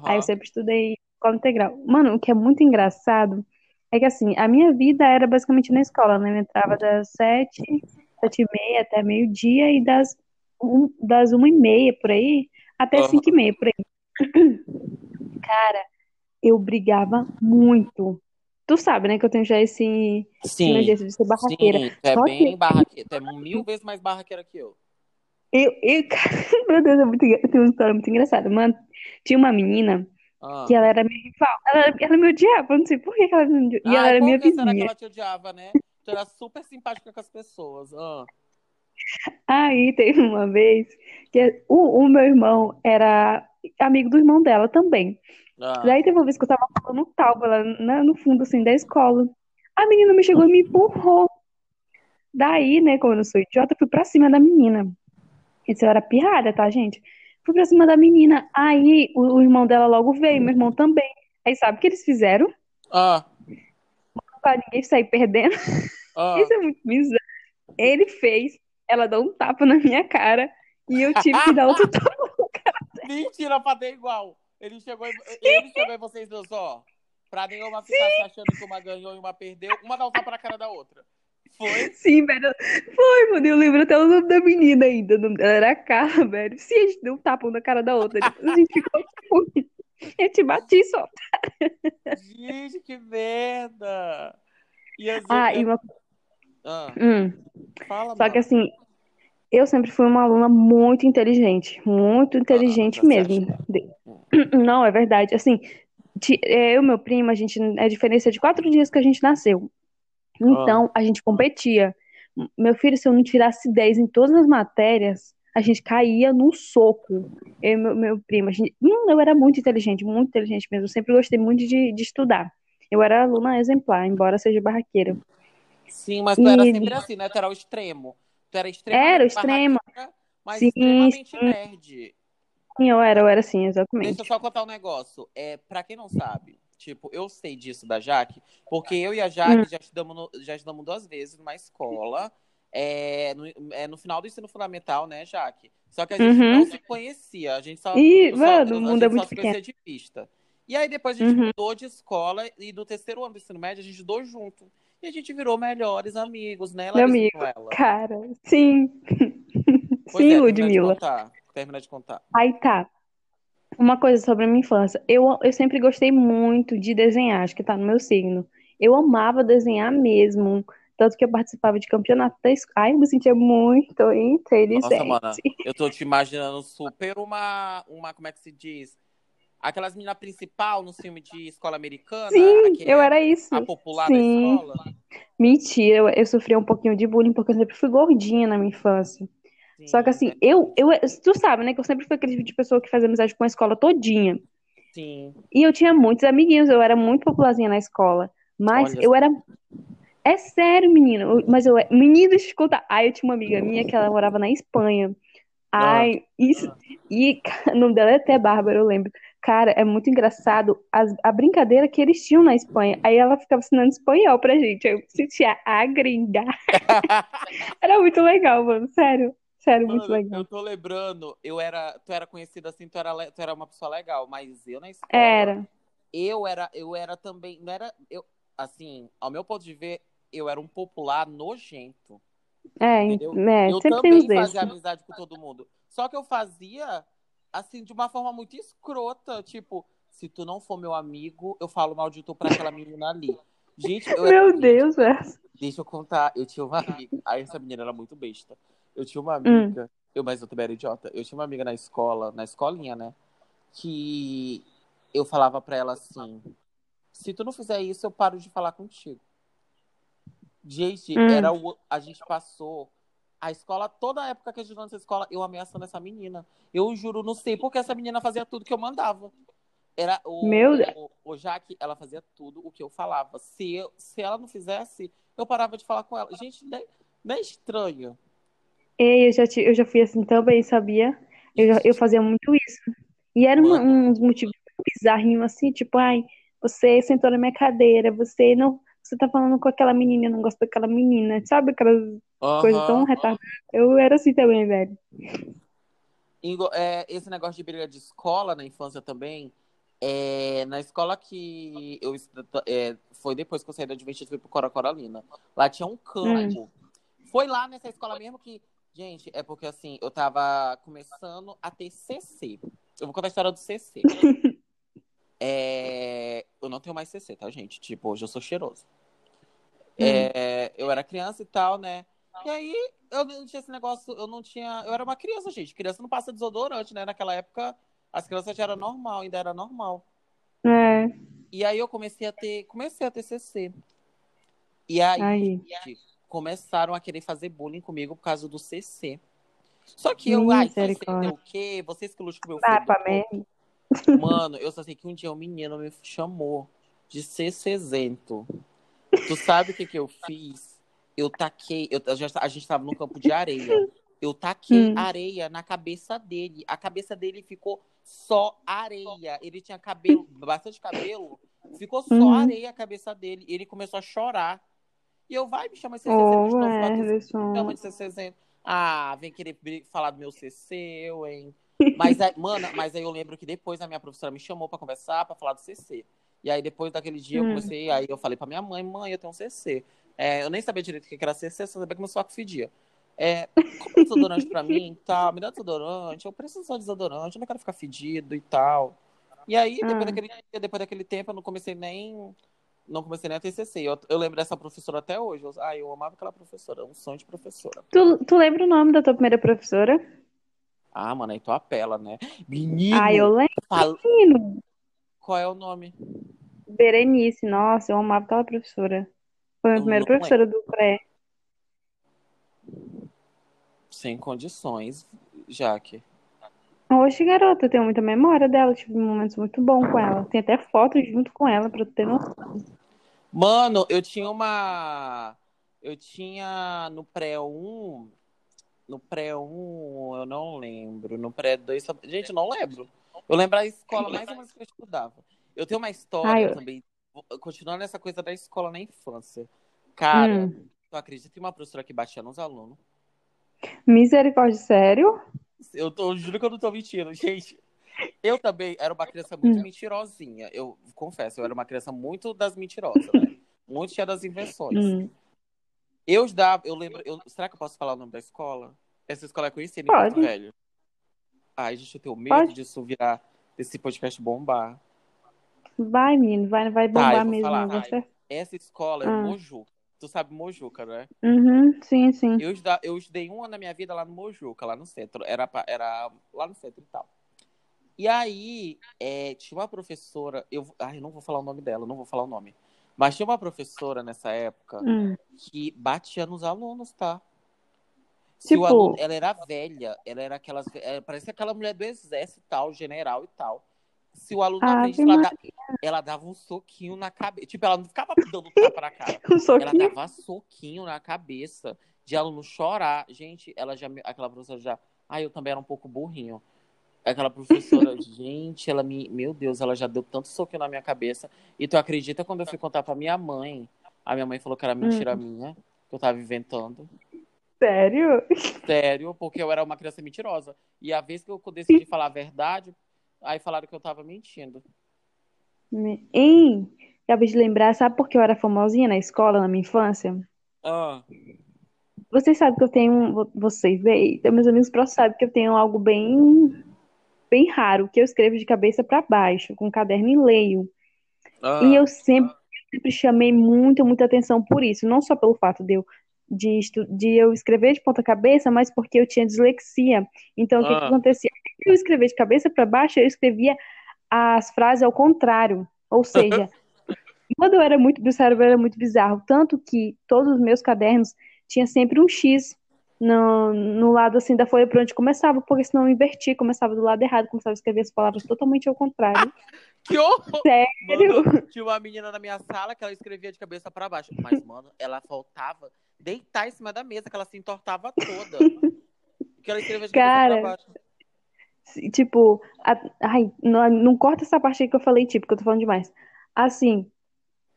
[0.05, 1.77] Aí eu sempre estudei em escola integral.
[1.87, 3.45] Mano, o que é muito engraçado
[3.93, 6.31] é que, assim, a minha vida era basicamente na escola, né?
[6.33, 7.63] Eu entrava das sete,
[8.21, 10.17] sete e meia até meio-dia e das,
[10.63, 13.33] um, das uma e meia por aí até cinco e aham.
[13.33, 13.75] meia por aí.
[15.43, 15.85] Cara,
[16.43, 18.21] eu brigava muito.
[18.67, 21.81] Tu sabe, né, que eu tenho já esse, esse Sim, jeito de ser barraqueira.
[21.81, 23.09] sim, é Só que bem barraqueira.
[23.09, 24.77] Tu é mil vezes mais barraqueira que eu.
[25.53, 26.03] eu, eu,
[26.69, 28.49] meu Deus, é muito, tem uma história muito engraçada.
[28.51, 28.75] Mano,
[29.25, 30.07] tinha uma menina
[30.67, 30.75] que Ah.
[30.75, 31.59] ela era minha rival.
[31.69, 33.83] Ela, ela me odiava, eu não sei por que que ela me odiava.
[33.85, 34.83] E ela Ai, era por minha que será que vizinha.
[34.83, 35.77] ela te odiava, né?
[36.05, 37.93] Tu era super simpática com as pessoas.
[37.95, 38.29] Ah,
[39.47, 40.87] Aí teve uma vez
[41.33, 43.47] que o, o meu irmão era
[43.81, 45.19] amigo do irmão dela também.
[45.61, 45.83] ah.
[45.85, 47.07] Daí teve uma vez que eu tava falando
[47.43, 49.29] lá na- no fundo, assim, da escola.
[49.77, 51.29] A menina me chegou e me empurrou.
[52.33, 54.87] Daí, né, como eu não sou idiota, fui pra cima da menina.
[55.67, 57.03] Isso eu era pirralha, tá, gente?
[57.45, 58.49] Fui pra cima da menina.
[58.55, 61.09] Aí o, o irmão dela logo veio, meu irmão também.
[61.45, 62.53] Aí sabe o que eles fizeram?
[62.93, 63.25] Ah,
[64.43, 65.55] Pra ninguém sair perdendo.
[66.17, 66.37] ah.
[66.41, 67.21] Isso é muito bizarro.
[67.79, 70.51] Ele fez ela dar um tapa na minha cara
[70.89, 72.11] e eu tive que dar outro tapa.
[73.07, 74.39] Mentira, pra ter igual.
[74.61, 75.13] Ele chegou, em-
[75.43, 76.83] ele chegou em vocês dois, ó.
[77.31, 79.77] Pra nenhuma ficar se achando que uma ganhou e uma perdeu.
[79.83, 81.03] Uma dá um tapa na cara da outra.
[81.59, 81.91] Foi?
[81.95, 82.53] Sim, velho.
[82.95, 83.47] Foi, mano.
[83.47, 85.17] Eu lembro até o nome da menina ainda.
[85.19, 86.59] Dela era Carla, velho.
[86.59, 88.21] Sim, a gente deu um tapa um na cara da outra.
[88.21, 89.71] Depois a gente ficou tipo.
[90.19, 91.09] Eu te bati só.
[92.23, 94.39] Gente, que merda.
[94.99, 95.81] E as Ah, e outras.
[95.85, 95.95] uma.
[96.67, 97.33] Ah, Hum.
[97.87, 98.39] fala, Só que mano.
[98.41, 98.71] assim,
[99.53, 101.81] eu sempre fui uma aluna muito inteligente.
[101.87, 103.07] Muito Ah, inteligente acha?
[103.07, 103.47] mesmo.
[103.69, 103.87] De-
[104.53, 105.35] Não, é verdade.
[105.35, 105.61] Assim,
[106.21, 109.23] ti- eu e meu primo, a gente é diferença de quatro dias que a gente
[109.23, 109.71] nasceu.
[110.43, 111.95] Ah, Então, a gente competia.
[112.59, 116.53] Meu filho, se eu não tirasse 10 em todas as matérias, a gente caía num
[116.53, 117.31] soco.
[117.63, 118.75] Eu e meu, meu primo, a gente...
[118.83, 120.85] Hum, eu era muito inteligente, muito inteligente mesmo.
[120.85, 122.51] Eu sempre gostei muito de, de estudar.
[122.91, 125.17] Eu era aluna exemplar, embora seja barraqueira.
[125.89, 127.29] Sim, mas tu era E sempre assim, né?
[127.29, 128.17] Tu era o extremo.
[128.51, 129.81] Tu era era extremamente extrema.
[129.87, 130.13] barraqueira,
[130.45, 132.15] mas Sim, extremamente sim, nerd.
[132.77, 133.67] sim, eu era, eu era assim,
[133.99, 134.27] Deixa eu exatamente.
[134.27, 135.29] só contar um negócio.
[135.35, 139.29] É, pra quem não sabe, tipo, eu sei disso da Jaque, porque eu e a
[139.29, 142.31] Jaque Hum, já estudamos, no- já estudamos duas vezes numa escola,
[142.73, 145.73] é, no, é, no final do ensino fundamental, né, Jaque?
[145.91, 146.67] Só que a gente não uhum.
[146.67, 149.27] se conhecia, a gente só, E, eu só, mano, o mundo é gente só muito
[149.27, 149.35] se pequeno.
[149.35, 150.29] conhecia de vista.
[150.69, 151.51] E aí depois a gente Uhum.
[151.57, 154.71] mudou de escola e do terceiro ano do ensino médio a gente estudou junto.
[155.03, 157.39] E a gente virou melhores amigos, né, Meu amigo,
[157.71, 158.91] cara, sim.
[160.11, 160.95] Pois Sim, é, de Ludmilla.
[160.95, 161.33] contar.
[161.53, 162.23] Termina de contar.
[162.35, 162.89] Aí tá.
[163.79, 165.03] Uma coisa sobre a minha infância.
[165.09, 168.47] Eu, eu sempre gostei muito de desenhar, acho que tá no meu signo.
[168.79, 170.65] Eu amava desenhar mesmo.
[170.97, 172.87] Tanto que eu participava de campeonato da escola.
[172.87, 175.07] Ai, eu me sentia muito Nossa, inteligente.
[175.07, 178.97] mana, eu tô te imaginando super uma, uma, como é que se diz?
[179.69, 183.49] Aquelas meninas principal no filme de escola americana, Sim, que eu era isso.
[183.51, 184.21] a popular da Sim.
[184.21, 184.77] escola.
[185.39, 188.71] Mentira, eu, eu sofria um pouquinho de bullying porque eu sempre fui gordinha na minha
[188.71, 189.29] infância.
[189.87, 190.89] Só que Sim, assim, eu, eu,
[191.25, 193.45] tu sabe, né, que eu sempre fui aquele tipo de pessoa que fazia amizade com
[193.45, 194.39] a escola todinha.
[194.93, 195.37] sim.
[195.53, 198.31] E eu tinha muitos amiguinhos, eu era muito popularzinha na escola.
[198.59, 199.29] Mas Olha eu era.
[200.25, 201.43] É sério, menino.
[201.49, 201.77] Mas eu.
[201.91, 202.85] Menino, deixa eu te contar.
[202.91, 205.15] Ai, eu tinha uma amiga minha que ela morava na Espanha.
[205.79, 206.73] Ah, Ai, isso.
[207.11, 207.41] E
[207.73, 209.13] o nome dela é até Bárbara, eu lembro.
[209.47, 212.99] Cara, é muito engraçado as- a brincadeira que eles tinham na Espanha.
[213.05, 214.89] Aí ela ficava ensinando espanhol pra gente.
[214.89, 216.59] Aí eu sentia a gringar.
[217.81, 218.89] Era muito legal, mano.
[218.89, 219.37] Sério.
[219.61, 220.41] Sério, muito Mano, legal.
[220.41, 223.89] eu tô lembrando, eu era, tu era conhecida assim, tu era, tu era uma pessoa
[223.89, 225.69] legal, mas eu na escola, Era.
[226.13, 228.25] eu era, eu era também, não era, eu,
[228.59, 230.01] assim, ao meu ponto de ver,
[230.33, 232.21] eu era um popular nojento.
[232.81, 233.33] É, Entendeu?
[233.49, 235.69] é, Eu também fazia amizade com todo mundo.
[235.89, 237.05] Só que eu fazia,
[237.59, 239.43] assim, de uma forma muito escrota.
[239.43, 243.11] Tipo, se tu não for meu amigo, eu falo mal de tu pra aquela menina
[243.11, 243.39] ali.
[243.77, 244.23] Gente, eu.
[244.31, 245.19] Meu Deus, velho.
[245.55, 246.33] Deixa eu contar.
[246.37, 247.19] Eu tinha uma amiga.
[247.25, 248.57] Aí essa menina era muito besta.
[248.95, 249.65] Eu tinha uma Hum.
[249.65, 251.11] amiga Eu, mas eu também era idiota.
[251.13, 253.15] Eu tinha uma amiga na escola, na escolinha, né?
[253.73, 254.65] Que
[255.13, 256.43] eu falava pra ela assim:
[257.13, 259.21] se tu não fizer isso, eu paro de falar contigo.
[260.65, 261.29] Gente, Hum.
[261.31, 262.91] era o, a gente passou
[263.41, 266.47] a escola, toda a época que a gente nessa escola, eu ameaçando essa menina.
[266.73, 269.31] Eu juro, não sei porque essa menina fazia tudo que eu mandava.
[269.97, 270.93] Era o, Meu Deus.
[270.95, 273.39] o, o Jaque, ela fazia tudo o que eu falava.
[273.39, 276.29] Se, eu, se ela não fizesse, eu parava de falar com ela.
[276.37, 278.17] Gente, não é, é estranho.
[278.99, 281.19] Eu já, eu já fui assim também, sabia?
[281.57, 282.81] Eu, já- eu fazia muito isso.
[283.35, 284.11] E era Mano.
[284.11, 284.55] uns motivos
[284.95, 286.25] bizarrinhos assim, tipo, ai,
[286.61, 290.43] você sentou na minha cadeira, você não, você tá falando com aquela menina, eu não
[290.43, 292.21] gosto daquela menina, sabe aquelas
[292.61, 293.39] coisas tão retardadas?
[293.73, 294.99] Eu era assim também, velho.
[296.73, 299.53] É, esse negócio de briga de escola na infância também.
[300.01, 302.15] é, na escola que eu
[302.67, 305.25] é, foi depois que eu saí da Adventista e fui pro Cora Coralina.
[305.57, 306.71] Lá tinha um campo.
[307.31, 308.61] Foi lá nessa escola mesmo que.
[308.93, 312.59] Gente, é porque assim, eu tava começando a ter CC.
[312.99, 314.03] Eu vou contar a história do CC.
[315.41, 317.81] É, eu não tenho mais CC, tá, gente?
[317.81, 318.85] Tipo, hoje eu sou cheiroso.
[319.99, 322.05] É, eu era criança e tal, né?
[322.45, 322.75] E aí,
[323.11, 324.83] eu não tinha esse negócio, eu não tinha.
[324.87, 325.75] Eu era uma criança, gente.
[325.75, 327.05] Criança não passa desodorante, né?
[327.05, 327.75] Naquela época,
[328.13, 330.05] as crianças já era normal, ainda era normal.
[330.65, 331.07] É,
[331.51, 333.73] E aí eu comecei a ter, comecei a ter CC.
[334.89, 335.63] E aí, aí.
[335.67, 339.19] gente, começaram a querer fazer bullying comigo por causa do CC.
[339.85, 341.83] Só que eu, ai, é o quê?
[341.87, 343.47] Vocês que lutam com meu filho.
[344.19, 346.69] Mano, eu só sei que um dia um menino me chamou
[347.09, 348.47] de CCzento.
[349.27, 350.77] Tu sabe o que que eu fiz?
[351.17, 352.01] Eu taquei, eu,
[352.41, 353.89] a gente tava num campo de areia.
[354.21, 354.95] Eu taquei Hum.
[354.97, 356.65] areia na cabeça dele.
[356.67, 359.39] A cabeça dele ficou só areia.
[359.43, 361.39] Ele tinha cabelo, bastante cabelo.
[361.79, 362.33] Ficou só Uhum.
[362.33, 363.45] areia a cabeça dele.
[363.49, 364.63] E ele começou a chorar.
[365.29, 366.85] E eu, vai, me chama de CCzento Ô, de novo.
[366.85, 367.55] Anderson.
[367.57, 368.37] chama de CCzento.
[368.65, 369.57] Ah, vem querer
[369.91, 371.55] falar do meu CC, eu, hein?
[371.97, 374.79] Mas, aí, mano, mas aí eu lembro que depois a minha professora me chamou pra
[374.79, 376.05] conversar, pra falar do CC.
[376.45, 377.49] E aí depois daquele dia eu Hum.
[377.49, 379.85] comecei, aí eu falei pra minha mãe, mãe, eu tenho um CC.
[380.17, 382.71] É, eu nem sabia direito o que era CC, só sabia que meu sovaco fedia.
[383.19, 387.37] É, compra desodorante pra mim e tal, me dá desodorante, eu preciso só de desodorante,
[387.37, 388.97] eu não quero ficar fedido e tal.
[389.49, 390.05] E aí, depois Ah.
[390.07, 390.29] daquele
[390.61, 392.35] depois daquele tempo, eu não comecei nem.
[392.89, 393.81] Não comecei nem a ter CC.
[393.83, 395.43] Eu, eu lembro dessa professora até hoje.
[395.45, 397.83] Eu, ai, eu amava aquela professora, um sonho de professora.
[397.91, 400.01] Tu, tu lembra o nome da tua primeira professora?
[400.99, 402.19] Ah, mano, aí tu apela, né?
[402.49, 403.53] Menino, Ah, eu lembro.
[403.69, 404.63] fala- menino.
[405.21, 405.93] qual é o nome?
[406.67, 409.07] Berenice, nossa, eu amava aquela professora.
[409.61, 410.99] Foi a minha primeira professora do pré.
[413.91, 415.07] Sem condições,
[415.47, 416.03] Jaque.
[416.91, 420.25] Oxe, garota, eu tenho muita memória dela, tive momentos muito bons com ela.
[420.25, 422.57] Tem até fotos junto com ela, pra tu ter noção.
[423.31, 425.37] Mano, eu tinha uma.
[425.83, 428.09] Eu tinha no pré-1.
[428.89, 431.19] No pré-1, eu não lembro.
[431.19, 431.83] No pré-2.
[431.85, 432.89] só- Gente, não lembro.
[433.29, 435.15] Eu lembro a escola mais ou menos que eu estudava.
[435.57, 436.85] Eu tenho uma história Ai, eu- também,
[437.41, 439.49] continuando essa coisa da escola na infância.
[439.97, 440.67] Cara, Hum.
[440.91, 442.79] tu acredita que uma professora que batia nos alunos?
[443.87, 445.21] Misericórdia, sério?
[445.73, 447.59] Eu, tô, eu juro que eu não tô mentindo, gente.
[448.23, 449.63] Eu também era uma criança muito Hum.
[449.63, 450.51] mentirosinha.
[450.53, 453.37] Eu confesso, eu era uma criança muito das mentirosas, né?
[453.67, 454.79] Muito cheia das invenções.
[454.79, 455.09] Hum.
[456.07, 457.03] Eu dava, eu lembro.
[457.05, 458.77] eu- será que eu posso falar o nome da escola?
[459.09, 460.15] Essa escola é conhecida em Pode.
[460.15, 460.55] Porto Velho.
[461.57, 462.53] Ai, gente, eu tenho medo Pode.
[462.53, 463.21] disso virar,
[463.57, 464.79] desse podcast bombar.
[465.79, 467.43] Vai, menino, vai, vai Tá, bombar vou mesmo.
[467.45, 467.85] falar.
[467.85, 469.23] ser- Essa escola é Ah.
[469.23, 469.71] Mojuca.
[469.99, 471.09] Tu sabe Mojuca, né?
[471.23, 472.37] Uhum, sim, sim.
[472.41, 475.25] Eu, estuda- eu estudei um ano na minha vida lá no Mojuca, lá no centro.
[475.25, 477.09] Era, era lá no centro e tal.
[477.99, 480.47] E aí, é, tinha uma professora.
[480.51, 482.55] Eu, ai, não vou falar o nome dela, não vou falar o nome.
[482.97, 485.17] Mas tinha uma professora nessa época Hum.
[485.37, 487.21] que batia nos alunos, tá?
[488.39, 490.67] Se o Tipo- aluno, ela era velha, ela era aquelas.
[490.75, 493.65] é, parecia aquela mulher do exército e tal, general e tal.
[494.15, 495.33] Se o aluno Ave frente, ela, da-
[495.83, 497.47] ela dava um soquinho na cabeça.
[497.47, 499.21] Tipo, ela não ficava dando tapa na cara.
[499.31, 503.05] Um Ela dava soquinho na cabeça de aluno chorar.
[503.11, 503.89] Gente, ela já.
[504.05, 504.79] Aquela professora já.
[505.09, 506.43] Ai, eu também era um pouco burrinho.
[507.07, 509.09] Aquela professora, gente, ela me.
[509.09, 511.31] Meu Deus, ela já deu tanto soquinho na minha cabeça.
[511.57, 513.69] E tu acredita quando eu fui contar pra minha mãe?
[514.05, 515.55] A minha mãe falou que era mentira minha,
[515.89, 516.89] que eu tava inventando.
[517.61, 518.23] Sério?
[518.67, 520.57] Sério, porque eu era uma criança mentirosa.
[520.83, 522.75] E a vez que eu decidi falar a verdade,
[523.23, 524.61] aí falaram que eu tava mentindo.
[525.71, 526.69] Me- Hein?
[527.09, 530.19] Acabei de lembrar, sabe por que eu era famosinha na escola, na minha infância?
[530.65, 531.05] Ah,
[532.11, 533.13] Vocês sabem que eu tenho.
[533.13, 536.65] vo- Vocês, véi, meus amigos próximos sabem que eu tenho algo bem.
[537.37, 540.71] Bem raro, que eu escrevo de cabeça pra baixo, com um caderno e leio.
[541.43, 541.61] ah.
[541.61, 542.35] E eu sempre,
[542.71, 544.87] sempre chamei muito, muita atenção por isso.
[544.89, 545.87] Não só pelo fato de eu
[546.29, 546.59] de,
[546.91, 550.07] de eu escrever de ponta cabeça, mas porque eu tinha dislexia.
[550.37, 551.31] Então, o que que Ah, acontecia?
[551.67, 553.57] Eu escrever de cabeça para baixo, eu escrevia
[554.11, 555.69] as frases ao contrário.
[555.91, 556.51] Ou seja,
[557.37, 559.23] quando eu era muito, meu cérebro era muito bizarro.
[559.27, 561.15] Tanto que todos os meus cadernos
[561.49, 562.57] tinha sempre um X
[563.01, 566.83] no, no lado assim da folha por onde começava, porque senão eu invertia, começava do
[566.83, 569.33] lado errado, começava a escrever as palavras totalmente ao contrário.
[569.85, 570.43] que horror!
[570.43, 571.25] Sério?
[571.25, 574.11] Mano, tinha uma menina na minha sala que ela escrevia de cabeça pra baixo.
[574.23, 578.39] Mas, mano, ela faltava deitar em cima da mesa, que ela se entortava toda.
[579.43, 581.91] Que ela escrevia de cabeça Cara, pra baixo.
[581.93, 585.39] tipo, a- ai, não, não corta essa parte aí que eu falei, tipo, que eu
[585.39, 585.93] tô falando demais.
[586.35, 586.91] Assim,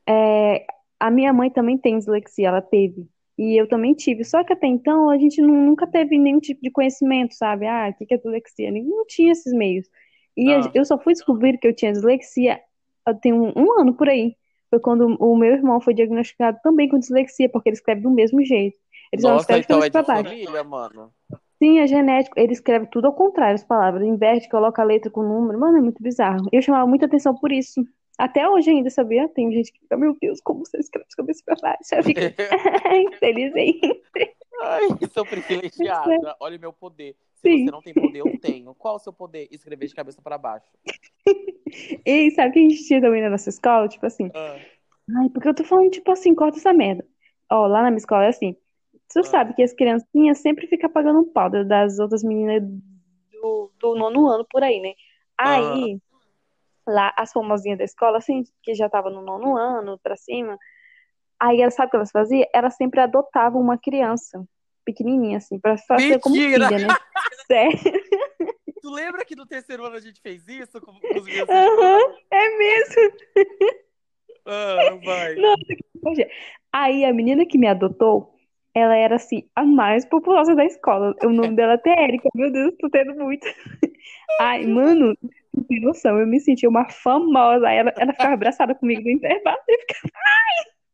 [0.07, 0.65] é,
[0.99, 3.07] a minha mãe também tem dislexia, ela teve.
[3.39, 4.25] E eu também tive.
[4.25, 7.67] Só que até então a gente nu- nunca teve nenhum tipo de conhecimento, sabe?
[7.67, 8.71] Ah, o que é dislexia?
[8.71, 9.87] Não tinha esses meios.
[10.37, 12.61] E Ah, eu só fui descobrir que eu tinha dislexia
[13.21, 14.35] tenho um, um ano por aí.
[14.69, 18.43] Foi quando o meu irmão foi diagnosticado também com dislexia, porque ele escreve do mesmo
[18.45, 18.77] jeito.
[19.11, 20.33] Ele só nossa, escreve de então é pra baixo.
[20.33, 21.13] família, mano.
[21.61, 22.39] Sim, é genético.
[22.39, 24.03] Ele escreve tudo ao contrário, as palavras.
[24.07, 25.59] Inverte, coloca a letra com o número.
[25.59, 26.47] Mano, é muito bizarro.
[26.51, 27.81] Eu chamava muita atenção por isso.
[28.19, 29.29] Até hoje ainda, sabia?
[29.29, 31.95] Tem gente que fica, meu Deus, como você escreve de cabeça pra baixo?
[31.95, 32.19] Eu fico,
[33.17, 34.03] felizmente.
[34.61, 36.35] Ai, sou privilegiada.
[36.37, 37.15] Olha o meu poder.
[37.35, 37.63] Se Sim.
[37.63, 38.75] você não tem poder, eu tenho.
[38.75, 39.47] Qual o seu poder?
[39.49, 40.67] Escrever de cabeça pra baixo.
[42.03, 43.87] E sabe o que a gente tinha também na nossa escola?
[43.87, 44.57] Tipo assim, Ah,
[45.19, 47.05] ai, porque eu tô falando, tipo assim, corta essa merda.
[47.49, 48.55] Ó, lá na minha escola é assim.
[49.13, 52.63] Tu ah, sabe que as criancinhas sempre ficam pagando um pau das outras meninas
[53.31, 54.93] do, do nono ano por aí, né?
[55.39, 55.83] aham.
[55.83, 56.01] Aí,
[56.89, 60.57] lá, as famosinhas da escola, assim, que já tava no nono ano, pra cima,
[61.39, 62.47] aí ela sabe o que elas faziam?
[62.53, 64.43] Elas sempre adotavam uma criança
[64.83, 66.87] pequenininha, assim, pra fazer como filha, né?
[67.47, 67.79] Sério.
[68.81, 72.15] Tu lembra que no terceiro ano a gente fez isso com, com os meus irmãos?
[72.31, 73.11] é mesmo.
[74.45, 75.35] Ah, vai.
[76.01, 76.27] Nossa.
[76.71, 78.33] Aí a menina que me adotou,
[78.73, 81.15] ela era assim, a mais populosa da escola.
[81.23, 82.29] O nome dela é até Érica.
[82.33, 83.45] Meu Deus, tô tendo muito.
[84.39, 85.15] Ai, mano,
[85.59, 87.67] não tem noção, eu me sentia uma famosa.
[87.67, 89.57] Aí ela, ela ficava abraçada comigo no intervalo.
[89.67, 90.13] Eu ficava,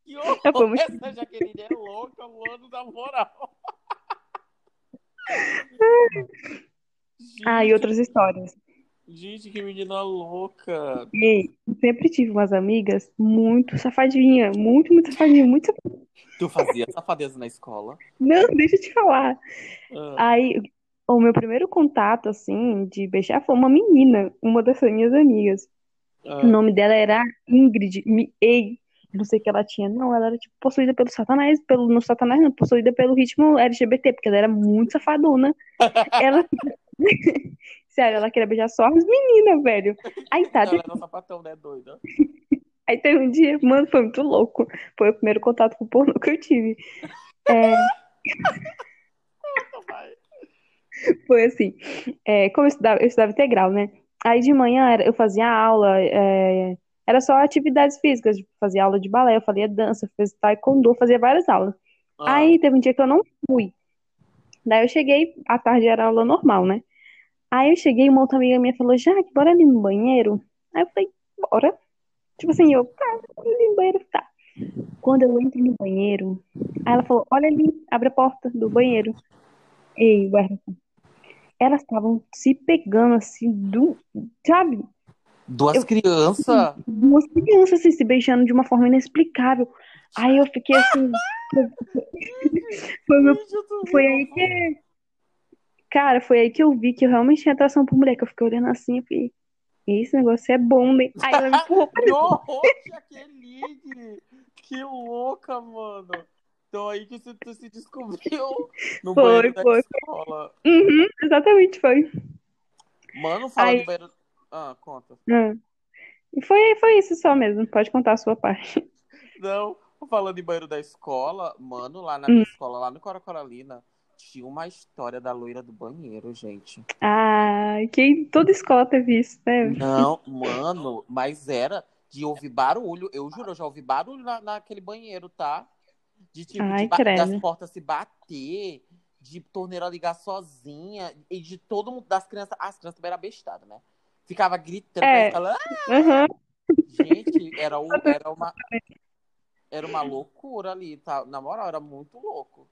[0.06, 0.68] Que ela foi horror!
[0.70, 0.82] muito...
[1.06, 3.56] Essa Jaqueline é louca, mano, na moral.
[7.46, 8.56] Ah, e outras histórias.
[9.08, 11.08] gente, que menina louca.
[11.14, 15.74] E sempre tive umas amigas muito safadinha, muito, muito safadinha, muito.
[16.38, 17.98] Tu fazia safadeza na escola?
[18.20, 19.40] Não, deixa eu te falar.
[20.18, 20.62] Ah, Aí,
[21.08, 25.68] o meu primeiro contato, assim, de beijar foi uma menina, uma dessas minhas amigas.
[26.24, 26.44] O ah.
[26.44, 28.04] nome dela era Ingrid.
[28.42, 28.80] Ei,
[29.14, 29.88] não sei o que ela tinha.
[29.88, 34.14] Não, ela era, tipo, possuída pelo Satanás, pelo, no Satanás, não, possuída pelo ritmo LGBT,
[34.14, 35.56] porque ela era muito safadona.
[36.22, 36.46] Ela,
[37.90, 39.96] sério, ela queria beijar só as meninas, velho.
[40.32, 42.00] Aí tá, ela era sapatão, né, doida?
[42.88, 44.68] aí teve um dia, mano, foi muito louco.
[44.98, 46.78] Foi o primeiro contato com o pornô que eu tive.
[47.50, 47.76] É.
[51.28, 51.74] foi assim,
[52.26, 53.90] é, como eu estudava, eu estudava integral, né?
[54.24, 59.10] Aí de manhã eu fazia aula, é, era só atividades físicas, tipo, fazia aula de
[59.10, 61.76] balé, eu fazia dança, fazia taekwondo, fazia várias aulas.
[62.20, 63.74] Ah, Aí teve um dia que eu não fui.
[64.66, 66.82] Daí eu cheguei, à tarde era aula normal, né?
[67.52, 70.42] Aí eu cheguei e uma outra amiga minha falou, Jaque, bora ali no banheiro?
[70.74, 71.10] Aí eu falei,
[71.52, 71.78] bora.
[72.40, 74.28] Tipo assim, eu, tá, bora ali no banheiro, tá.
[75.00, 76.44] Quando eu entro no banheiro,
[76.86, 79.14] aí ela falou, olha ali, abre a porta do banheiro.
[79.96, 80.76] Ei, Werson,
[81.60, 83.98] elas estavam se pegando assim, do,
[84.46, 84.84] sabe?
[85.48, 86.76] duas crianças?
[86.88, 89.72] duas crianças assim, se beijando de uma forma inexplicável.
[90.18, 91.12] Aí eu fiquei assim,
[93.08, 93.38] foi, meu-
[93.90, 94.78] foi aí que,
[95.90, 98.28] cara, foi aí que eu vi que eu realmente tinha atração por mulher, que eu
[98.28, 99.34] fiquei olhando assim e falei,
[99.88, 101.12] esse negócio é bom, né?
[101.22, 102.06] Aí ela me empurrou pra
[103.10, 104.22] Que!
[104.56, 106.26] Que louca, mano.
[106.76, 108.70] Então aí que tu se descobriu
[109.02, 109.80] no Foi, banheiro da foi.
[109.80, 110.54] escola.
[110.66, 112.12] Uhum, exatamente, foi.
[113.14, 114.12] Mano, fala Aí, de banheiro.
[114.52, 115.18] Ah, conta.
[115.26, 115.58] hum.
[116.34, 117.66] E foi, foi isso só mesmo.
[117.66, 118.86] Pode contar a sua parte.
[119.40, 119.78] Não,
[120.10, 122.44] falando em banheiro da escola, mano, lá na minha Hum.
[122.44, 123.82] escola, lá no Cora Coralina,
[124.18, 126.84] tinha uma história da loira do banheiro, gente.
[127.00, 129.64] Ah, quem toda escola teve isso, né?
[129.64, 133.10] Não, mano, mas era de ouvir barulho.
[133.14, 135.66] Eu juro, eu já ouvi barulho na, naquele banheiro, tá?
[136.34, 138.86] De tipo, de Ai, ba- das portas se bater,
[139.22, 142.58] de torneira ligar sozinha, e de todo mundo, das crianças.
[142.60, 143.82] As crianças também eram bestadas, né?
[144.26, 145.80] Ficava gritando, É, falando, ah!
[145.90, 146.28] aham.
[146.88, 148.54] gente, era, o, era, uma,
[149.70, 151.24] era uma loucura ali, tá?
[151.26, 152.68] Na moral, era muito louco.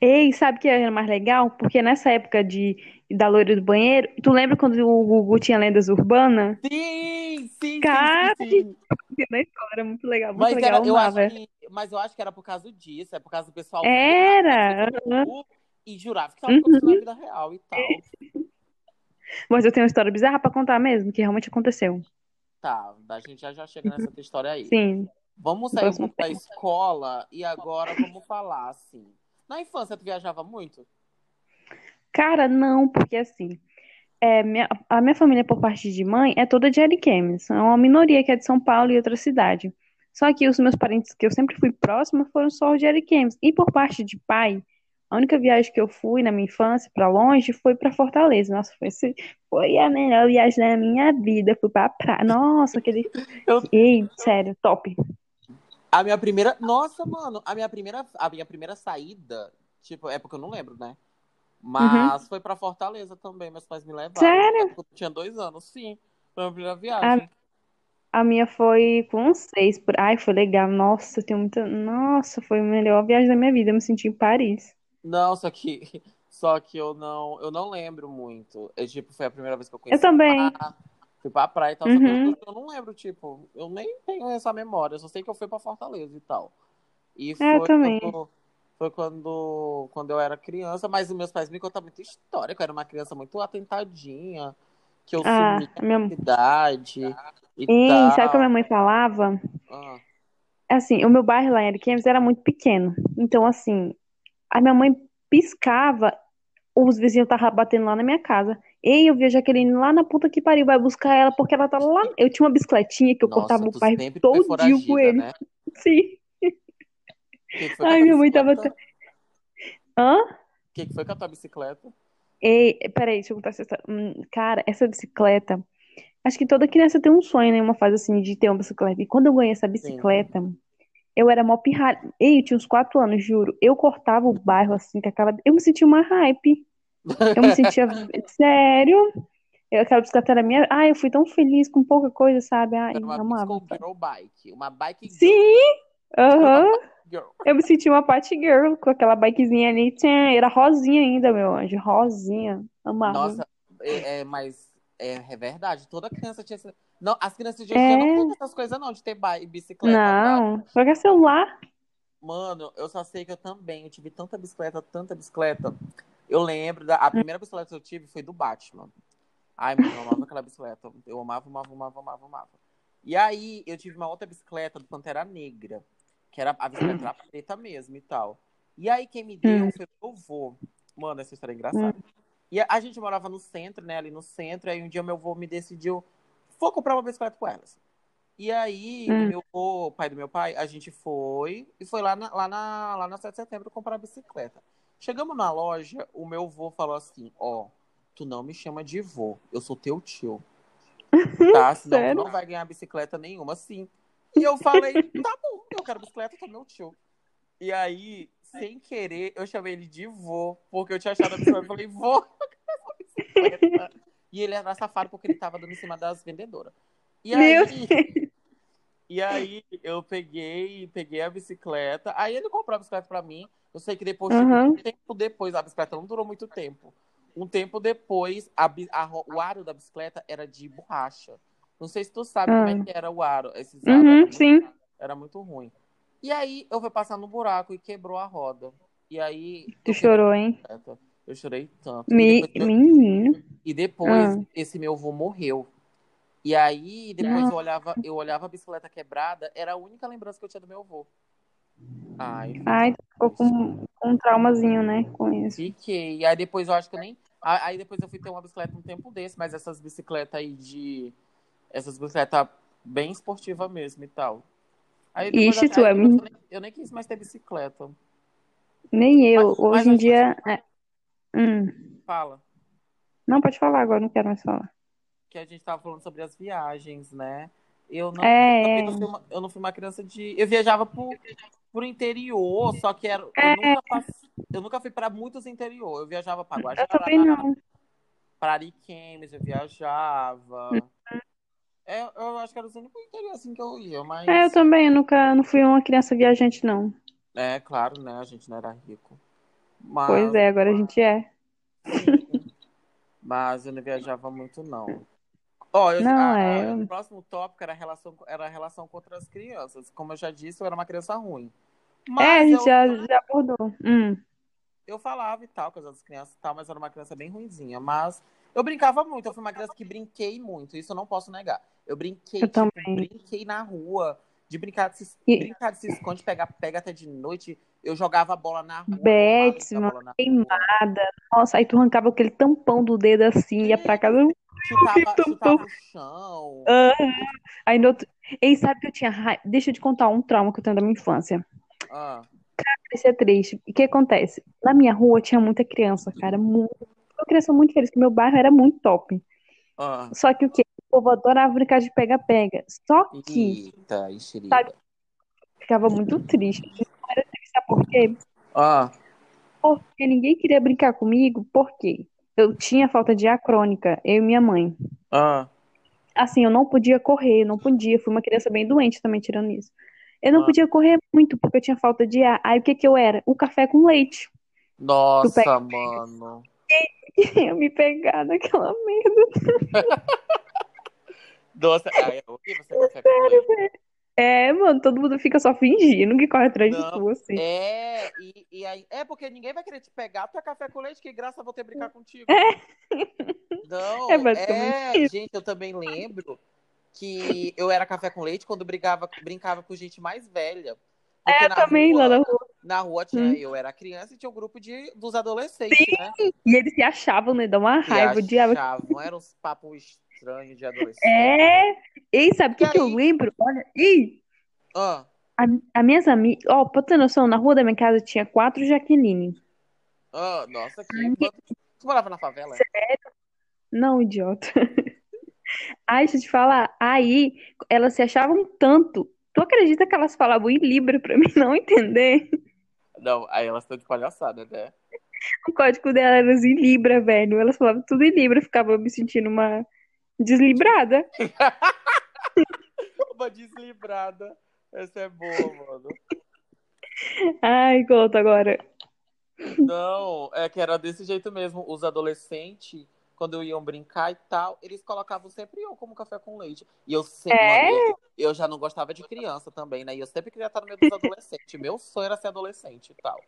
[0.00, 1.50] Ei, sabe o que era mais legal?
[1.52, 2.76] Porque nessa época de
[3.10, 6.58] da loira do banheiro, tu lembra quando o Gugu tinha lendas urbanas?
[6.64, 8.76] Sim, sim, sim, Cara, sim, sim.
[9.30, 11.20] na escola era muito legal, muito Mas legal, era, eu eu acho amava.
[11.24, 14.88] que, mas eu acho que era por causa disso, é por causa do pessoal Era,
[15.86, 16.60] e jurar que tava Uhum.
[16.70, 17.80] na vida real e tal.
[19.48, 22.02] Mas eu tenho uma história bizarra pra contar mesmo, que realmente aconteceu.
[22.60, 24.66] Tá, a gente já, já chega nessa história aí.
[24.66, 25.08] Sim.
[25.36, 29.10] Vamos sair um pouco da escola e agora vamos falar assim.
[29.48, 30.86] Na infância, tu viajava muito?
[32.12, 33.58] Cara, não, porque assim,
[34.20, 37.48] é, minha- a minha família por parte de mãe é toda de Ariquemes.
[37.50, 39.72] É uma minoria que é de São Paulo e outra cidade.
[40.12, 43.36] Só que os meus parentes que eu sempre fui próxima foram só de Ariquemes.
[43.42, 44.62] E por parte de pai,
[45.10, 48.54] a única viagem que eu fui na minha infância pra longe foi pra Fortaleza.
[48.54, 48.88] Nossa, foi,
[49.50, 51.56] foi a melhor viagem da minha vida.
[51.60, 52.24] Fui pra praia.
[52.24, 53.02] Nossa, aquele.
[53.46, 54.94] Eu- Ei, sério, top.
[55.90, 56.56] A minha primeira.
[56.60, 60.76] Nossa, mano, a minha primeira, a minha primeira saída, tipo, é porque eu não lembro,
[60.78, 60.96] né?
[61.60, 64.28] Mas foi pra Fortaleza também, meus pais me levaram.
[64.28, 64.74] Sério?
[64.76, 65.96] Eu tinha dois anos, sim.
[66.34, 67.24] Foi a minha primeira viagem.
[67.24, 67.28] A
[68.24, 69.78] minha foi com seis.
[69.78, 69.94] Por...
[69.98, 70.68] Ai, foi legal.
[70.68, 71.66] Nossa, eu tenho muita.
[71.66, 73.70] Nossa, foi a melhor viagem da minha vida.
[73.70, 74.74] Eu me senti em Paris.
[75.02, 75.80] Não, só que,
[76.28, 78.72] só que eu não, eu não lembro muito.
[78.76, 79.98] É, tipo, foi a primeira vez que eu conheci.
[80.06, 80.50] Eu também.
[80.60, 80.76] lá,
[81.20, 81.88] fui pra praia e tal.
[81.88, 82.30] Uhum.
[82.30, 84.94] eu, eu não lembro, tipo, eu nem tenho essa memória.
[84.96, 86.52] Eu só sei que eu fui pra Fortaleza e tal.
[87.16, 88.00] E É, eu foi também.
[88.00, 88.28] quando,
[88.78, 92.62] foi quando, quando eu era criança, mas os meus pais me contaram muita história, que
[92.62, 94.56] eu era uma criança muito atentadinha,
[95.06, 95.98] que eu Ah, sumia a minha...
[95.98, 99.40] na cidade e Ei, sabe o que a minha mãe falava?
[99.70, 99.98] Ah,
[100.68, 102.94] Assim, o meu bairro lá em Ariquemes era muito pequeno.
[103.18, 103.94] Então, assim,
[104.50, 104.96] a minha mãe
[105.28, 106.16] piscava,
[106.74, 108.58] os vizinhos estavam batendo lá na minha casa.
[108.82, 111.68] Ei, eu vi a Jaqueline lá na puta que pariu, vai buscar ela porque ela
[111.68, 112.02] tá lá.
[112.16, 115.18] Eu tinha uma bicicletinha que eu cortava nossa, o bairro sempre foi todinho com ele.
[115.18, 115.32] né?
[115.76, 116.00] Sim.
[117.80, 118.54] O Ai, minha mãe tava.
[119.96, 120.16] Hã?
[120.22, 120.28] O
[120.72, 121.92] que que foi com a tua bicicleta?
[122.40, 123.84] Ei, peraí, deixa eu contar essa história.
[123.88, 125.62] Hum, Cara, essa bicicleta.
[126.24, 127.60] Acho que toda criança tem um sonho, né?
[127.60, 129.02] Uma fase assim de ter uma bicicleta.
[129.02, 129.72] E quando eu ganhei essa Sim.
[129.72, 130.42] bicicleta,
[131.16, 132.00] eu era mó pirralha.
[132.18, 133.56] Ei, eu tinha uns quatro anos, juro.
[133.60, 135.36] Eu cortava o bairro assim, com aquela.
[135.44, 136.64] Eu me sentia uma hype.
[137.36, 137.88] Eu me sentia.
[138.26, 139.12] Sério?
[139.70, 140.66] Eu, aquela bicicleta era minha.
[140.70, 142.76] Ai, eu fui tão feliz com pouca coisa, sabe?
[142.76, 143.58] Ai, Era uma amava.
[143.70, 144.52] Girl Bike.
[144.52, 145.18] Uma bike girl.
[145.18, 145.56] Sim!
[146.16, 146.66] Aham.
[147.10, 147.24] girl.
[147.44, 149.94] Eu me senti uma party girl com aquela bikezinha ali.
[150.36, 151.76] Era rosinha ainda, meu anjo.
[151.78, 152.64] Rosinha.
[152.84, 153.12] Amava.
[153.18, 153.48] Nossa,
[153.82, 155.88] é, é, mas é, é verdade.
[155.88, 156.58] Toda criança tinha.
[157.00, 157.96] Não, as crianças de hoje É.
[157.96, 159.98] não têm essas coisas, não, de ter bicicleta.
[159.98, 161.58] Não, qualquer celular.
[162.20, 163.84] Mano, eu só sei que eu também.
[163.84, 165.74] Eu tive tanta bicicleta, tanta bicicleta.
[166.28, 168.88] Eu lembro, da, a primeira bicicleta que eu tive foi do Batman.
[169.56, 170.92] Ai, mano, eu amava aquela bicicleta.
[171.04, 172.48] Eu amava, amava, amava, amava, amava.
[173.04, 175.84] E aí, eu tive uma outra bicicleta do Pantera Negra,
[176.30, 178.38] que era a bicicleta era preta mesmo e tal.
[178.78, 179.72] E aí, quem me deu Hum.
[179.72, 180.54] foi meu avô.
[180.96, 181.96] Mano, essa história é engraçada.
[182.52, 183.96] E a, a gente morava no centro, né?
[183.96, 184.70] Ali no centro.
[184.70, 186.04] Aí um dia meu avô me decidiu,
[186.60, 187.78] vou comprar uma bicicleta com elas.
[188.38, 189.28] E aí, Hum.
[189.28, 192.96] meu avô, pai do meu pai, a gente foi e foi lá na, lá na,
[192.96, 194.62] lá na 7 de setembro comprar a bicicleta.
[195.00, 197.68] Chegamos na loja, o meu avô falou assim: Ó,
[198.14, 200.42] tu não me chama de vô, eu sou teu tio.
[201.52, 201.74] Tá?
[201.74, 202.24] Senão tu Sério?
[202.24, 203.88] não vai ganhar bicicleta nenhuma, sim.
[204.36, 206.94] E eu falei: tá bom, eu quero bicicleta, eu sou meu tio.
[207.60, 211.64] E aí, sem querer, eu chamei ele de vô, porque eu tinha achado a bicicleta.
[211.64, 212.24] Eu falei: vô.
[214.32, 216.72] E ele era safado porque ele tava dando em cima das vendedoras.
[217.22, 217.86] E Meu aí,
[219.06, 222.14] e aí eu peguei, peguei a bicicleta.
[222.16, 223.46] Aí ele comprou a bicicleta pra mim.
[223.74, 224.68] Eu sei que depois, Aham.
[224.68, 226.94] um tempo depois, a bicicleta não durou muito tempo.
[227.36, 231.38] Um tempo depois, a a o aro da bicicleta era de borracha.
[231.78, 232.84] Não sei se tu sabe como é Ah.
[232.84, 233.52] que era o aro.
[233.54, 234.66] Esses aros Uhum, muito, sim.
[234.98, 235.70] era muito ruim.
[236.22, 238.72] E aí eu fui passar no buraco e quebrou a roda.
[239.10, 240.62] E aí Tu chorou, hein?
[241.26, 242.10] Eu chorei tanto.
[242.10, 242.40] E Me...
[242.40, 243.42] depois, meu- Menino.
[243.64, 244.42] e depois Ah.
[244.54, 245.66] esse meu avô morreu.
[246.44, 250.44] E aí, depois eu olhava, eu olhava a bicicleta quebrada, era a única lembrança que
[250.44, 251.06] eu tinha do meu avô.
[252.18, 255.04] Ai, Ai, ficou com, com um traumazinho, né?
[255.12, 255.56] Com isso.
[255.58, 256.18] Fiquei.
[256.18, 257.16] E aí depois eu acho que eu nem.
[257.40, 261.12] Aí depois eu fui ter uma bicicleta um tempo desse, mas essas bicicletas aí de.
[261.70, 262.48] Essas bicicletas
[262.84, 264.42] bem esportivas mesmo e tal.
[265.14, 265.94] Aí Ixi, eu- tu é.
[265.94, 267.90] depois eu, nem, eu nem quis mais ter bicicleta.
[268.90, 269.48] Nem eu.
[269.48, 270.36] Mas, mas Hoje a em dia.
[270.46, 270.62] é-
[271.34, 272.00] Hum.
[272.06, 272.42] fala
[273.26, 274.72] Não, pode falar agora, não quero mais falar.
[275.30, 277.50] que a gente tava falando sobre as viagens, né?
[277.88, 280.34] Eu não, É, eu não fui uma, eu não fui uma criança de.
[280.38, 281.14] Eu viajava por,
[281.72, 283.56] por interior, só que era, eu É.
[283.56, 286.00] nunca passe- eu nunca fui para muitos interior.
[286.00, 287.56] Eu viajava para Eu também Guajará, não.
[288.38, 290.70] para Ariquemes, eu viajava.
[291.86, 294.28] É, eu acho que era os únicos interior assim que eu ia, mas.
[294.28, 296.92] É, eu também nunca não fui uma criança viajante, não.
[297.34, 298.12] É, claro, né?
[298.14, 299.18] A gente não era rico.
[300.06, 301.30] Pois Mas, é, agora a gente é.
[303.22, 305.04] mas eu não viajava muito, não.
[305.72, 308.96] Ó, eu, Não, ah, é- O próximo tópico era a relação, era a relação com
[308.96, 309.90] outras crianças.
[309.90, 311.50] Como eu já disse, eu era uma criança ruim.
[312.08, 313.74] Mas é, a gente eu, já, já abordou.
[313.84, 314.16] Hum.
[314.86, 317.16] eu falava e tal com as outras crianças e tal, mas eu era uma criança
[317.16, 317.80] bem ruinzinha.
[317.80, 318.22] Mas
[318.54, 321.60] eu brincava muito, eu fui uma criança que brinquei muito, isso eu não posso negar.
[321.86, 325.88] Eu brinquei, Eu tipo, brinquei na rua, de brincar de se, E- brincar de se
[325.88, 327.58] esconde, pegar pega até de noite.
[327.82, 328.98] Eu jogava a bola na rua.
[329.72, 330.14] Na rua.
[330.16, 331.08] queimada.
[331.32, 334.18] Nossa, aí tu arrancava aquele tampão do dedo assim, ia pra casa.
[334.68, 336.64] Chutava, chutava o chão.
[337.66, 338.06] Aí no outro.
[338.40, 339.42] Ei, sabe que eu tinha raiva?
[339.44, 341.44] Deixa eu te contar um trauma que eu tenho da minha infância.
[341.90, 342.22] Ah,
[342.94, 343.60] Isso é triste.
[343.66, 344.42] E o que acontece?
[344.62, 346.38] Na minha rua tinha muita criança, cara.
[346.38, 346.70] Muito...
[347.22, 349.22] Eu criança muito feliz, que meu bairro era muito top.
[349.78, 350.10] ah.
[350.12, 350.62] Só que o quê?
[350.90, 352.64] O povo adorava brincar de pega-pega.
[352.68, 354.08] Só que Eita.
[354.48, 354.72] Sabe-
[355.60, 356.62] ficava muito triste.
[356.66, 358.14] Não era triste, sabe por quê?
[358.54, 358.90] Ah,
[359.60, 362.06] Porque ninguém queria brincar comigo, por quê?
[362.36, 364.76] Eu tinha falta de acrônica, eu e minha mãe.
[365.10, 365.48] ah.
[366.14, 367.98] Assim, eu não podia correr, não podia.
[367.98, 369.70] Fui uma criança bem doente também, tirando isso.
[370.20, 370.46] Eu não Ah.
[370.46, 372.40] podia correr muito, porque eu tinha falta de ar.
[372.44, 373.22] Aí o que que eu era?
[373.24, 374.28] O café com leite.
[374.78, 376.42] Nossa, mano.
[377.36, 379.26] ia me pegar naquela merda.
[381.54, 383.80] Nossa, ai, é horrível você café com leite.
[384.14, 387.38] É, mano, todo mundo fica só fingindo que corre atrás de Não, tu, assim.
[387.38, 390.80] É, e, e aí, é porque ninguém vai querer te pegar, tu é café com
[390.80, 392.26] leite, que graça eu vou ter brincar contigo.
[393.68, 396.38] Não, É é, gente, eu também lembro
[396.92, 400.76] que eu era café com leite quando brigava, brincava com gente mais velha.
[401.26, 402.46] É, também rua, lá na rua.
[402.62, 403.32] Na rua tinha, Hum.
[403.32, 406.12] eu era criança e tinha um grupo de, dos adolescentes, né?
[406.46, 407.46] E eles se achavam, né?
[407.48, 408.52] Dá uma raiva, diabo.
[408.52, 411.04] achavam, eram uns papos estranhos de adolescente.
[411.04, 411.74] É.
[412.12, 413.32] Ei, sabe o que, E que eu lembro?
[413.38, 414.20] Olha, ih,
[414.76, 415.04] Ah,
[415.36, 415.44] a,
[415.74, 416.44] a minhas amigas.
[416.48, 419.34] Ó, pra ter noção, na rua da minha casa tinha quatro Jaqueline.
[420.12, 421.30] ah, nossa, que.
[421.78, 422.56] Tu morava na favela?
[423.72, 424.46] Não, idiota.
[425.86, 426.74] Ai, deixa eu te falar.
[426.78, 427.32] Aí,
[427.68, 429.10] elas se achavam tanto.
[429.34, 432.30] Tu acredita que elas falavam em Libra pra mim não entender?
[433.02, 434.72] Não, aí elas estão de palhaçada, né?
[435.48, 437.40] O código dela era em Libra, velho.
[437.40, 438.40] Elas falavam tudo em Libra.
[438.40, 439.66] Ficava me sentindo uma
[440.18, 441.04] deslibrada.
[443.14, 444.34] Uma deslibrada.
[444.72, 445.88] Essa é boa, mano.
[447.42, 448.58] Ai, conta agora.
[449.58, 451.64] Não, é que era desse jeito mesmo.
[451.68, 452.88] Os adolescentes,
[453.22, 456.66] quando iam brincar e tal, eles colocavam sempre eu como café com leite.
[456.84, 457.38] E eu sempre.
[457.38, 457.46] É?
[457.46, 459.94] mano, eu, eu já não gostava de criança também, né?
[459.94, 461.60] E eu sempre queria estar no meio dos adolescentes.
[461.60, 463.22] Meu sonho era ser adolescente e tal.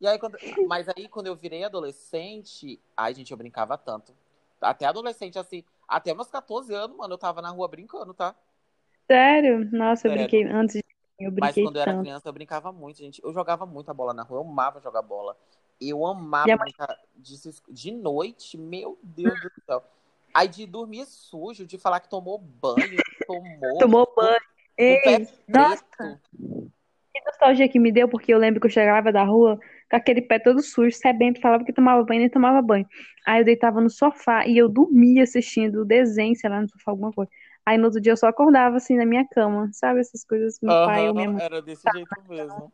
[0.00, 0.36] E aí, quando...
[0.66, 4.12] Mas aí, quando eu virei adolescente, ai, gente, eu brincava tanto.
[4.60, 8.34] Até adolescente, assim, até meus 14 anos, mano, eu tava na rua brincando, tá?
[9.06, 9.68] Sério?
[9.70, 10.28] Nossa, eu Sério.
[10.28, 10.84] brinquei antes de.
[11.16, 12.02] Eu Mas quando eu era tanto.
[12.02, 13.22] criança, eu brincava muito, gente.
[13.22, 15.36] Eu jogava muita bola na rua, eu amava jogar bola.
[15.80, 16.72] Eu amava mãe-
[17.68, 19.84] de, noite, meu Deus do céu.
[20.34, 23.78] Aí de dormir sujo, de falar que tomou banho, tomou.
[23.78, 24.40] Tomou banho.
[24.76, 26.20] Ei, nossa,
[27.12, 29.58] que nostalgia que me deu, porque eu lembro que eu chegava da rua
[29.90, 32.86] com aquele pé todo sujo, sebento, falava que tomava banho, nem tomava banho.
[33.26, 37.12] Aí eu deitava no sofá e eu dormia assistindo desenho, sei lá, no sofá, alguma
[37.12, 37.30] coisa.
[37.64, 40.00] Aí no outro dia eu só acordava assim na minha cama, sabe?
[40.00, 41.42] Essas coisas que meu pai ou minha mãe.
[41.42, 42.72] era desse jeito mesmo.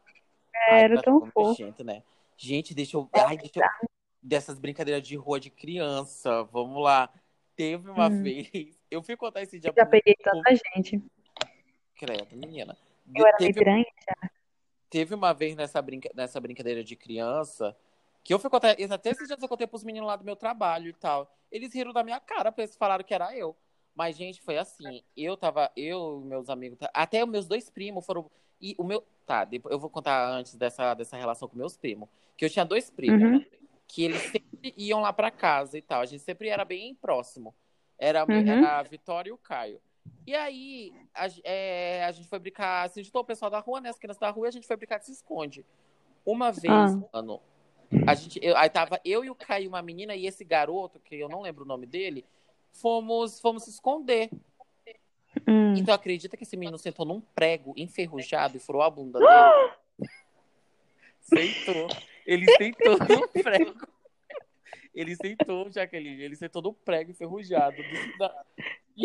[0.68, 1.62] Era Ai, tão fofo.
[1.62, 2.02] nojento, né?
[2.37, 3.09] Gente, deixa eu.
[3.12, 3.89] Ai, deixa eu...
[4.22, 7.12] Dessas brincadeiras de rua de criança, vamos lá.
[7.55, 8.22] Teve uma Hum.
[8.22, 8.78] vez.
[8.91, 11.03] Eu fui contar esse dia Já pro- peguei tanta gente.
[11.97, 12.76] Credo, menina.
[13.14, 13.85] Eu era Teve piranha.
[14.91, 16.11] Teve uma vez nessa, brinca...
[16.14, 17.76] nessa brincadeira de criança
[18.22, 18.70] que eu fui contar.
[18.91, 21.30] Até esses dias eu contei pros meninos lá do meu trabalho e tal.
[21.51, 23.55] Eles riram da minha cara, porque eles falaram que era eu.
[23.95, 25.05] Mas, gente, foi assim.
[25.16, 25.70] Eu tava.
[25.76, 26.78] Eu e meus amigos.
[26.93, 28.28] Até os meus dois primos foram.
[28.61, 29.05] E o meu.
[29.26, 32.09] Tá, eu vou contar antes dessa, dessa relação com meus primos.
[32.36, 33.22] Que eu tinha dois primos.
[33.22, 33.44] Uhum.
[33.88, 36.00] Que eles sempre iam lá pra casa e tal.
[36.02, 37.55] A gente sempre era bem próximo.
[37.98, 38.32] Era, Uhum.
[38.48, 39.80] era a Vitória e o Caio.
[40.26, 43.88] E aí, a, é, a gente foi brincar, se juntou o pessoal da rua, né?
[43.88, 45.64] As crianças da rua, e a gente foi brincar de se esconde.
[46.26, 47.02] Uma vez, Ah.
[47.12, 47.40] mano,
[48.07, 51.14] a gente, eu, aí tava eu e o Caio, uma menina, e esse garoto, que
[51.16, 52.24] eu não lembro o nome dele,
[52.72, 54.28] fomos, fomos se esconder.
[55.47, 55.74] Hum.
[55.76, 60.09] Então acredita que esse menino sentou num prego enferrujado e furou a bunda dele?
[61.20, 61.89] sentou.
[62.26, 63.74] Ele sentou no prego.
[64.95, 67.76] Ele sentou, Jaqueline, ele sentou no prego enferrujado.
[68.97, 69.05] E,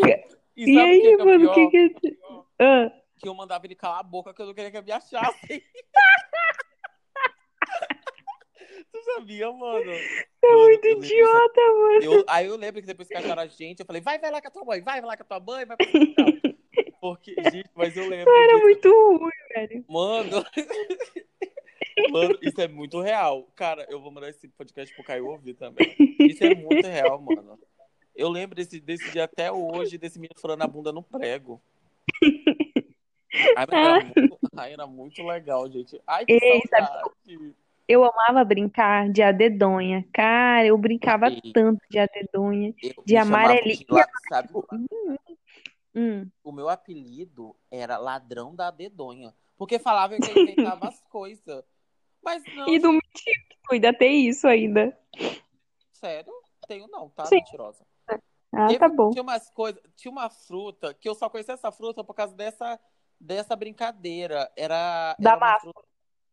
[0.56, 2.18] e E aí, que é mano, o que que.
[2.58, 4.92] Ah, que eu mandava ele calar a boca, que eu não queria que ele me
[4.92, 5.62] achasse.
[8.84, 9.90] tu sabia, mano?
[9.92, 12.02] é muito eu idiota, mano.
[12.02, 14.40] Eu- aí eu lembro que depois que acharam a gente, eu falei, vai, vai lá
[14.40, 16.26] com a tua mãe, vai, vai lá com a tua mãe, vai pro hospital.
[17.00, 18.32] Porque, gente, mas eu lembro.
[18.32, 18.60] Era disso.
[18.60, 19.84] muito ruim, velho.
[19.88, 20.44] Mano.
[22.10, 23.46] Mano, isso é muito real.
[23.54, 25.94] Cara, eu vou mandar esse podcast pro Caio ouvir também.
[26.18, 27.58] Isso é muito real, mano.
[28.16, 31.60] Eu lembro desse, desse dia até hoje, desse menino furando a bunda no prego.
[33.56, 36.00] Ai, era muito, ai, era muito legal, gente.
[36.06, 37.54] Ai, que Ei, sabe saudade.
[37.90, 40.06] Eu amava brincar de adedonha.
[40.12, 41.40] Cara, eu brincava Ei.
[41.52, 43.14] tanto de adedonha, Eu de
[43.88, 44.48] la- sabe,
[45.92, 46.30] Hum.
[46.44, 49.34] o meu apelido era ladrão da dedonha.
[49.58, 51.64] Porque falavam que eu inventava as coisas.
[52.22, 54.96] Mas não, E do mentira, tu ainda tem isso ainda.
[55.92, 56.32] sério,
[56.68, 57.24] tenho não, tá?
[57.26, 57.36] Sim.
[57.36, 57.84] Mentirosa.
[58.52, 59.10] Ah, Teve- tá bom.
[59.10, 62.78] Tinha umas coisas, tinha uma fruta que eu só conhecia essa fruta por causa dessa,
[63.18, 64.50] dessa brincadeira.
[64.56, 64.74] Era.
[64.76, 65.72] era Damasco.
[65.72, 65.88] fruta-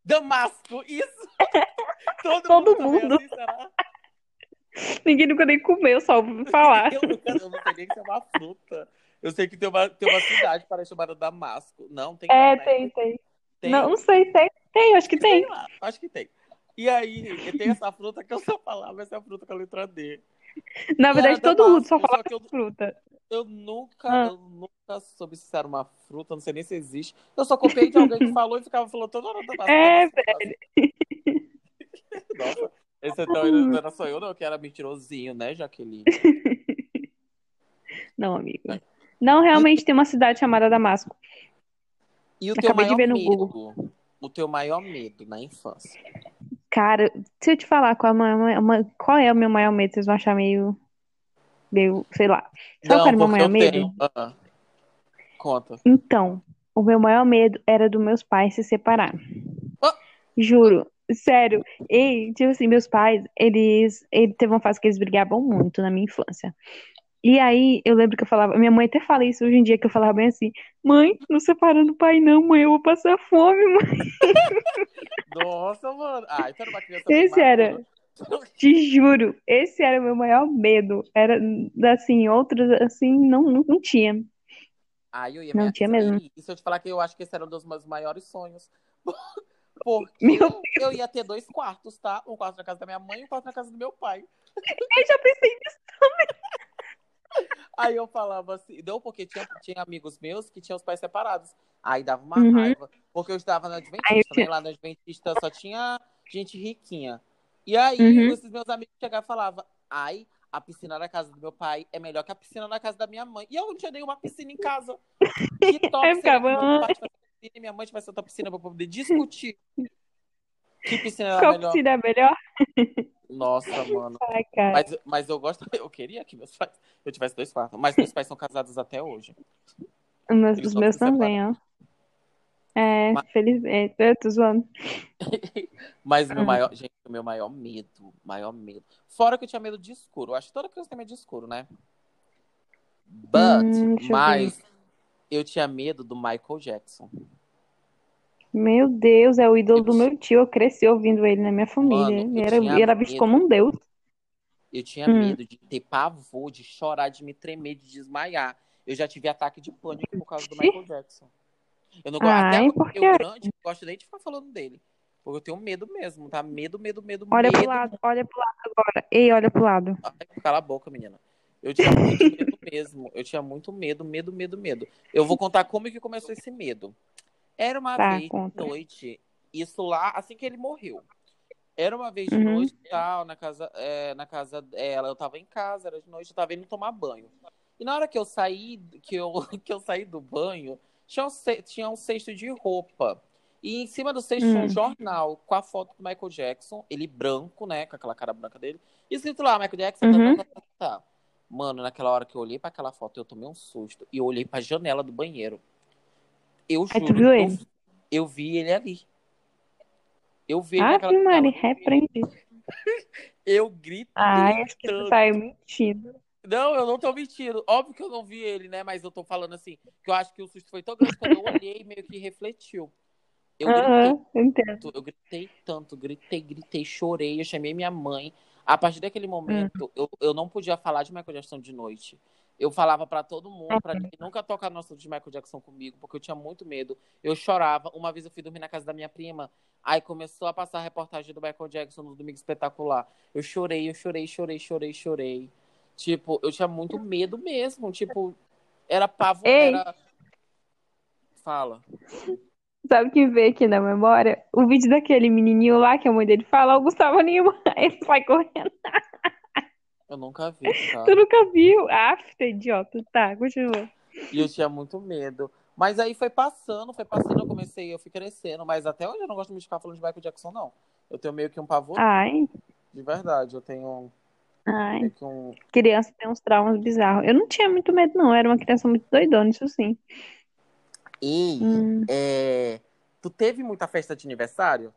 [0.08, 1.28] Damasco, isso!
[2.22, 3.16] Todo, Todo mundo.
[3.16, 3.70] assim, será?
[5.04, 6.92] Ninguém nunca nem comeu, só ouvi falar.
[6.92, 8.88] Eu, nunca- eu não sei nem se é uma fruta.
[9.22, 11.86] Eu sei que tem uma, tem uma cidade para chamada Damasco.
[11.90, 12.64] Não, tem É, não, né?
[12.64, 13.20] tem, tem.
[13.60, 13.70] Tem?
[13.70, 14.50] Não, não sei, tem.
[14.72, 15.42] Tem, acho que tem.
[15.42, 16.30] Sei lá, acho que tem.
[16.76, 20.20] E aí, tem essa fruta que eu só falava, essa fruta com a letra D.
[20.98, 22.96] Na E verdade, todo mundo só fala só que eu- fruta.
[23.30, 24.26] Eu nunca, Ah.
[24.28, 27.14] eu nunca soube se era uma fruta, não sei nem se existe.
[27.36, 29.70] Eu só copiei de alguém que falou e ficava falando toda hora Damasco.
[29.70, 30.58] É, Damasco.
[32.38, 36.04] Nossa, esse então não era só eu, não, que era mentirosinho, né, Jaqueline?
[38.16, 38.62] Não, amigo.
[39.20, 41.14] Não, realmente tem uma cidade chamada Damasco.
[42.40, 43.92] E o teu Acabei de maior ver no medo?
[44.20, 46.00] O teu maior medo na infância?
[46.70, 47.10] Cara,
[47.40, 49.94] se eu te falar qual é, o maior- uma- qual é o meu maior medo,
[49.94, 50.76] vocês vão achar meio.
[51.70, 52.48] meio, sei lá.
[52.82, 53.94] Sabe qual era o meu maior medo?
[54.00, 54.32] Ah,
[55.38, 55.76] conta.
[55.84, 56.42] Então,
[56.74, 59.14] o meu maior medo era dos meus pais se separar.
[59.82, 59.94] Ah.
[60.36, 61.62] Juro, sério.
[61.90, 65.90] E, tipo assim, meus pais, eles, ele teve uma fase que eles brigavam muito na
[65.90, 66.54] minha infância.
[67.22, 69.76] E aí, eu lembro que eu falava, minha mãe até fala isso hoje em dia,
[69.76, 70.52] que eu falava bem assim,
[70.84, 73.82] mãe, não separa do pai não, mãe, eu vou passar fome, mãe.
[75.34, 76.26] Nossa, mano.
[76.30, 77.70] Ah, então era uma criança Esse era.
[77.72, 77.86] madura.
[78.58, 81.04] Te juro, esse era o meu maior medo.
[81.14, 81.38] Era,
[81.92, 84.20] assim, outros, assim, não, não, não tinha.
[85.12, 85.72] Ah, eu ia Não me...
[85.72, 86.20] tinha mesmo.
[86.36, 88.24] E se eu te falar que eu acho que esse era um dos meus maiores
[88.24, 88.70] sonhos.
[89.84, 92.22] Porque Meu eu ia ter dois quartos, tá?
[92.26, 94.24] Um quarto na casa da minha mãe e um quarto na casa do meu pai.
[94.56, 95.78] Eu já pensei nisso.
[97.76, 101.54] Aí eu falava assim, não, porque tinha, tinha amigos meus que tinham os pais separados.
[101.82, 102.52] Aí dava uma Uhum.
[102.52, 102.90] raiva.
[103.12, 104.48] Porque eu estava na Adventista, né?
[104.48, 107.20] Lá na Adventista só tinha gente riquinha.
[107.66, 108.32] E aí, Uhum.
[108.32, 111.98] esses meus amigos chegavam e falavam, ai, a piscina da casa do meu pai é
[112.00, 113.46] melhor que a piscina da casa da minha mãe.
[113.50, 114.98] E eu não tinha nenhuma piscina em casa.
[115.60, 118.58] Que top ficava, que meu pai tivesse piscina e minha mãe tivesse outra piscina pra
[118.58, 119.56] poder discutir?
[120.82, 121.72] Que piscina era Qual melhor?
[121.72, 122.36] piscina é melhor?
[123.28, 124.16] Nossa, mano.
[124.22, 124.44] Ai.
[124.72, 126.72] Mas, mas eu gosto, eu queria que meus pais,
[127.04, 127.78] eu tivesse dois quartos.
[127.78, 129.34] Mas meus pais são casados até hoje.
[130.30, 131.54] Eles os meus também, ó.
[132.74, 133.94] É, Mas- felizmente.
[133.98, 134.66] Eu tô zoando.
[136.04, 136.44] Mas meu Ah.
[136.44, 138.84] maior, gente, o meu maior medo, maior medo.
[139.08, 140.32] Fora que eu tinha medo de escuro.
[140.32, 141.66] Eu acho que toda criança tem medo de escuro, né?
[143.06, 144.62] But, Hum, deixa eu mas
[145.30, 147.10] eu tinha medo do Michael Jackson.
[148.52, 150.40] Meu Deus, é o ídolo Eu do meu tio.
[150.40, 152.14] Eu cresci ouvindo ele na minha família.
[152.14, 153.74] Mano, Ele era, tinha ele era visto como um deus.
[154.72, 155.18] Eu tinha Hum.
[155.28, 158.56] medo de ter pavor, de chorar, de me tremer, de desmaiar.
[158.86, 161.28] Eu já tive ataque de pânico por causa do Michael Jackson.
[162.04, 164.50] Eu não gosto, Ai, até por porque eu grande, não gosto nem de ficar falando
[164.52, 164.80] dele.
[165.24, 166.42] Porque eu tenho medo mesmo, tá?
[166.42, 167.58] Medo, medo, medo, Olha medo.
[167.58, 169.06] pro lado, olha pro lado agora.
[169.10, 169.98] Ei, olha pro lado.
[170.02, 171.18] Ai, cala a boca, menina.
[171.62, 173.10] Eu tinha muito medo mesmo.
[173.14, 174.86] Eu tinha muito medo, medo, medo, medo.
[175.12, 176.94] Eu vou contar como que começou esse medo.
[177.58, 178.64] Era uma Tá, vez de conta.
[178.64, 179.20] noite,
[179.52, 181.02] isso lá, assim que ele morreu.
[181.76, 182.54] Era uma vez de Uhum.
[182.54, 185.08] noite tal, na casa, é, na casa dela.
[185.08, 187.30] Eu tava em casa, era de noite, eu tava indo tomar banho.
[187.78, 189.32] E na hora que eu saí, que eu,
[189.64, 191.30] que eu saí do banho, tinha um,
[191.64, 193.20] tinha um cesto de roupa.
[193.60, 194.68] E em cima do cesto tinha um Hum.
[194.68, 197.86] jornal com a foto do Michael Jackson, ele branco, né?
[197.86, 198.80] Com aquela cara branca dele.
[199.10, 200.36] E escrito lá, Michael Jackson, Uhum.
[200.36, 201.02] tá, tá, tá, tá, tá.
[201.50, 204.06] Mano, naquela hora que eu olhei pra aquela foto, eu tomei um susto.
[204.12, 205.60] E eu olhei pra janela do banheiro.
[206.68, 207.68] Eu Aí tu juro, viu eu, ele?
[208.10, 209.00] eu vi ele ali.
[210.48, 212.20] Eu vi ele Ah, naquela que Mari, repreende.
[213.44, 216.14] Eu gritei Ai, acho que tu saiu mentindo.
[216.46, 217.62] Não, eu não tô mentindo.
[217.68, 218.82] Óbvio que eu não vi ele, né?
[218.82, 221.24] Mas eu tô falando assim, que eu acho que o susto foi tão grande que
[221.24, 222.92] eu olhei, meio que refletiu.
[223.58, 224.80] Eu gritei Aham, entendo.
[224.80, 228.32] tanto, eu gritei tanto, gritei, gritei, chorei, eu chamei minha mãe.
[228.64, 232.18] A partir daquele momento, eu, eu não podia falar de Michael Jackson de noite.
[232.58, 235.96] Eu falava pra todo mundo, pra ninguém nunca tocar no assunto de Michael Jackson comigo,
[236.00, 236.98] porque eu tinha muito medo.
[237.22, 237.88] Eu chorava.
[237.94, 239.50] Uma vez eu fui dormir na casa da minha prima,
[239.82, 243.06] aí começou a passar a reportagem do Michael Jackson no Domingo Espetacular.
[243.32, 245.50] Eu chorei, eu chorei, chorei, chorei, chorei.
[245.96, 247.92] Tipo, eu tinha muito medo mesmo.
[247.92, 248.34] Tipo,
[248.88, 249.74] era pavor, Ei.
[249.74, 249.94] era.
[251.44, 251.80] Fala.
[252.88, 254.42] Sabe o que veio aqui na memória?
[254.52, 257.54] O vídeo daquele menininho lá que a mãe dele fala, o Gustavo Lima.
[257.76, 258.72] Ele sai correndo.
[260.08, 261.04] Eu nunca vi, tá?
[261.04, 261.88] Tu nunca viu?
[261.90, 263.02] Ah, tá idiota.
[263.12, 263.88] Tá, continua.
[264.32, 265.50] E eu tinha muito medo.
[265.76, 268.66] Mas aí foi passando, foi passando, eu comecei, eu fui crescendo.
[268.66, 270.72] Mas até hoje eu não gosto de ficar falando de Michael Jackson, não.
[271.10, 271.96] Eu tenho meio que um pavor.
[271.98, 272.48] Ai,
[272.92, 274.10] De verdade, eu tenho
[274.66, 275.00] ai.
[275.00, 275.54] meio que um.
[275.70, 277.26] Criança tem uns traumas bizarros.
[277.26, 278.30] Eu não tinha muito medo, não.
[278.30, 279.96] Eu era uma criança muito doidona, isso sim.
[281.20, 282.80] Ei, Hum, é...
[283.20, 284.92] tu teve muita festa de aniversário?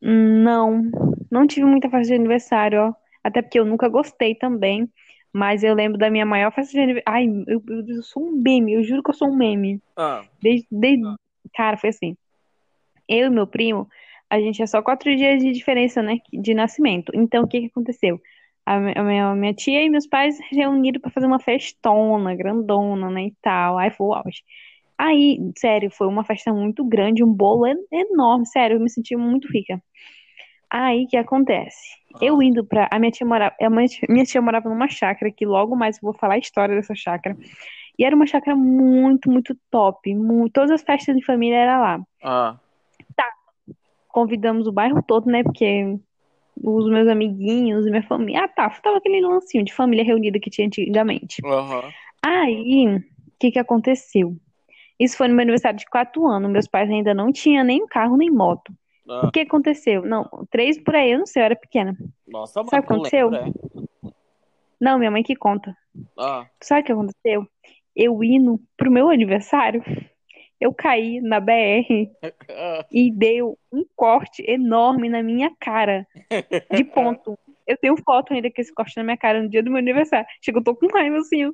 [0.00, 0.82] não,
[1.30, 3.07] não tive muita festa de aniversário, ó.
[3.22, 4.88] Até porque eu nunca gostei também.
[5.32, 7.04] Mas eu lembro da minha maior festa de aniversário.
[7.06, 8.72] Ai, eu, eu- sou um meme.
[8.72, 9.80] Eu juro que eu sou um meme.
[9.96, 11.04] Ah, Desde, desde...
[11.54, 12.16] Cara, foi assim.
[13.08, 13.88] Eu e meu primo,
[14.30, 17.10] a gente é só quatro dias de diferença, né, de nascimento.
[17.14, 18.20] Então, o que que aconteceu?
[18.66, 23.10] A, mi- a minha, minha tia e meus pais reuniram pra fazer uma festona, grandona,
[23.10, 23.78] né, e tal.
[23.78, 24.42] Aí foi o auge.
[24.98, 29.16] Aí, sério, foi uma festa muito grande, um bolo en- enorme, sério, eu me senti
[29.16, 29.82] muito rica.
[30.70, 31.78] Aí, o que acontece?
[32.20, 32.88] Eu indo pra.
[32.90, 33.54] A minha tia morava.
[33.60, 36.38] A minha tia, minha tia morava numa chácara, que logo mais eu vou falar a
[36.38, 37.36] história dessa chácara.
[37.98, 40.14] E era uma chácara muito, muito top.
[40.14, 42.00] mu- todas as festas de família era lá.
[42.22, 42.58] ah,
[44.08, 45.42] Convidamos o bairro todo, né?
[45.42, 45.96] Porque
[46.60, 48.44] os meus amiguinhos e minha família.
[48.44, 48.68] Ah, tá.
[48.70, 51.40] Tava aquele lancinho de família reunida que tinha antigamente.
[51.44, 51.82] aham.
[52.24, 53.02] Aí, o
[53.38, 54.36] que que aconteceu?
[54.98, 56.50] Isso foi no meu aniversário de quatro anos.
[56.50, 58.72] Meus pais ainda não tinham nem carro nem moto.
[59.08, 59.26] Ah.
[59.26, 60.02] O que aconteceu?
[60.02, 61.96] Não, três por aí, eu não sei, eu era pequena.
[62.26, 63.28] Nossa, mano, Sabe o que aconteceu?
[63.28, 64.10] lembra, é?
[64.80, 65.76] Não, minha mãe que conta.
[66.18, 67.46] Ah, Sabe o que aconteceu?
[67.96, 69.82] Eu indo pro meu aniversário,
[70.60, 72.10] eu caí na BR
[72.50, 72.84] ah.
[72.92, 76.06] e deu um corte enorme na minha cara,
[76.70, 77.38] de ponto.
[77.68, 80.26] Eu tenho foto ainda com esse corte na minha cara no dia do meu aniversário.
[80.42, 81.52] Chegou, eu tô com raiva assim, ó.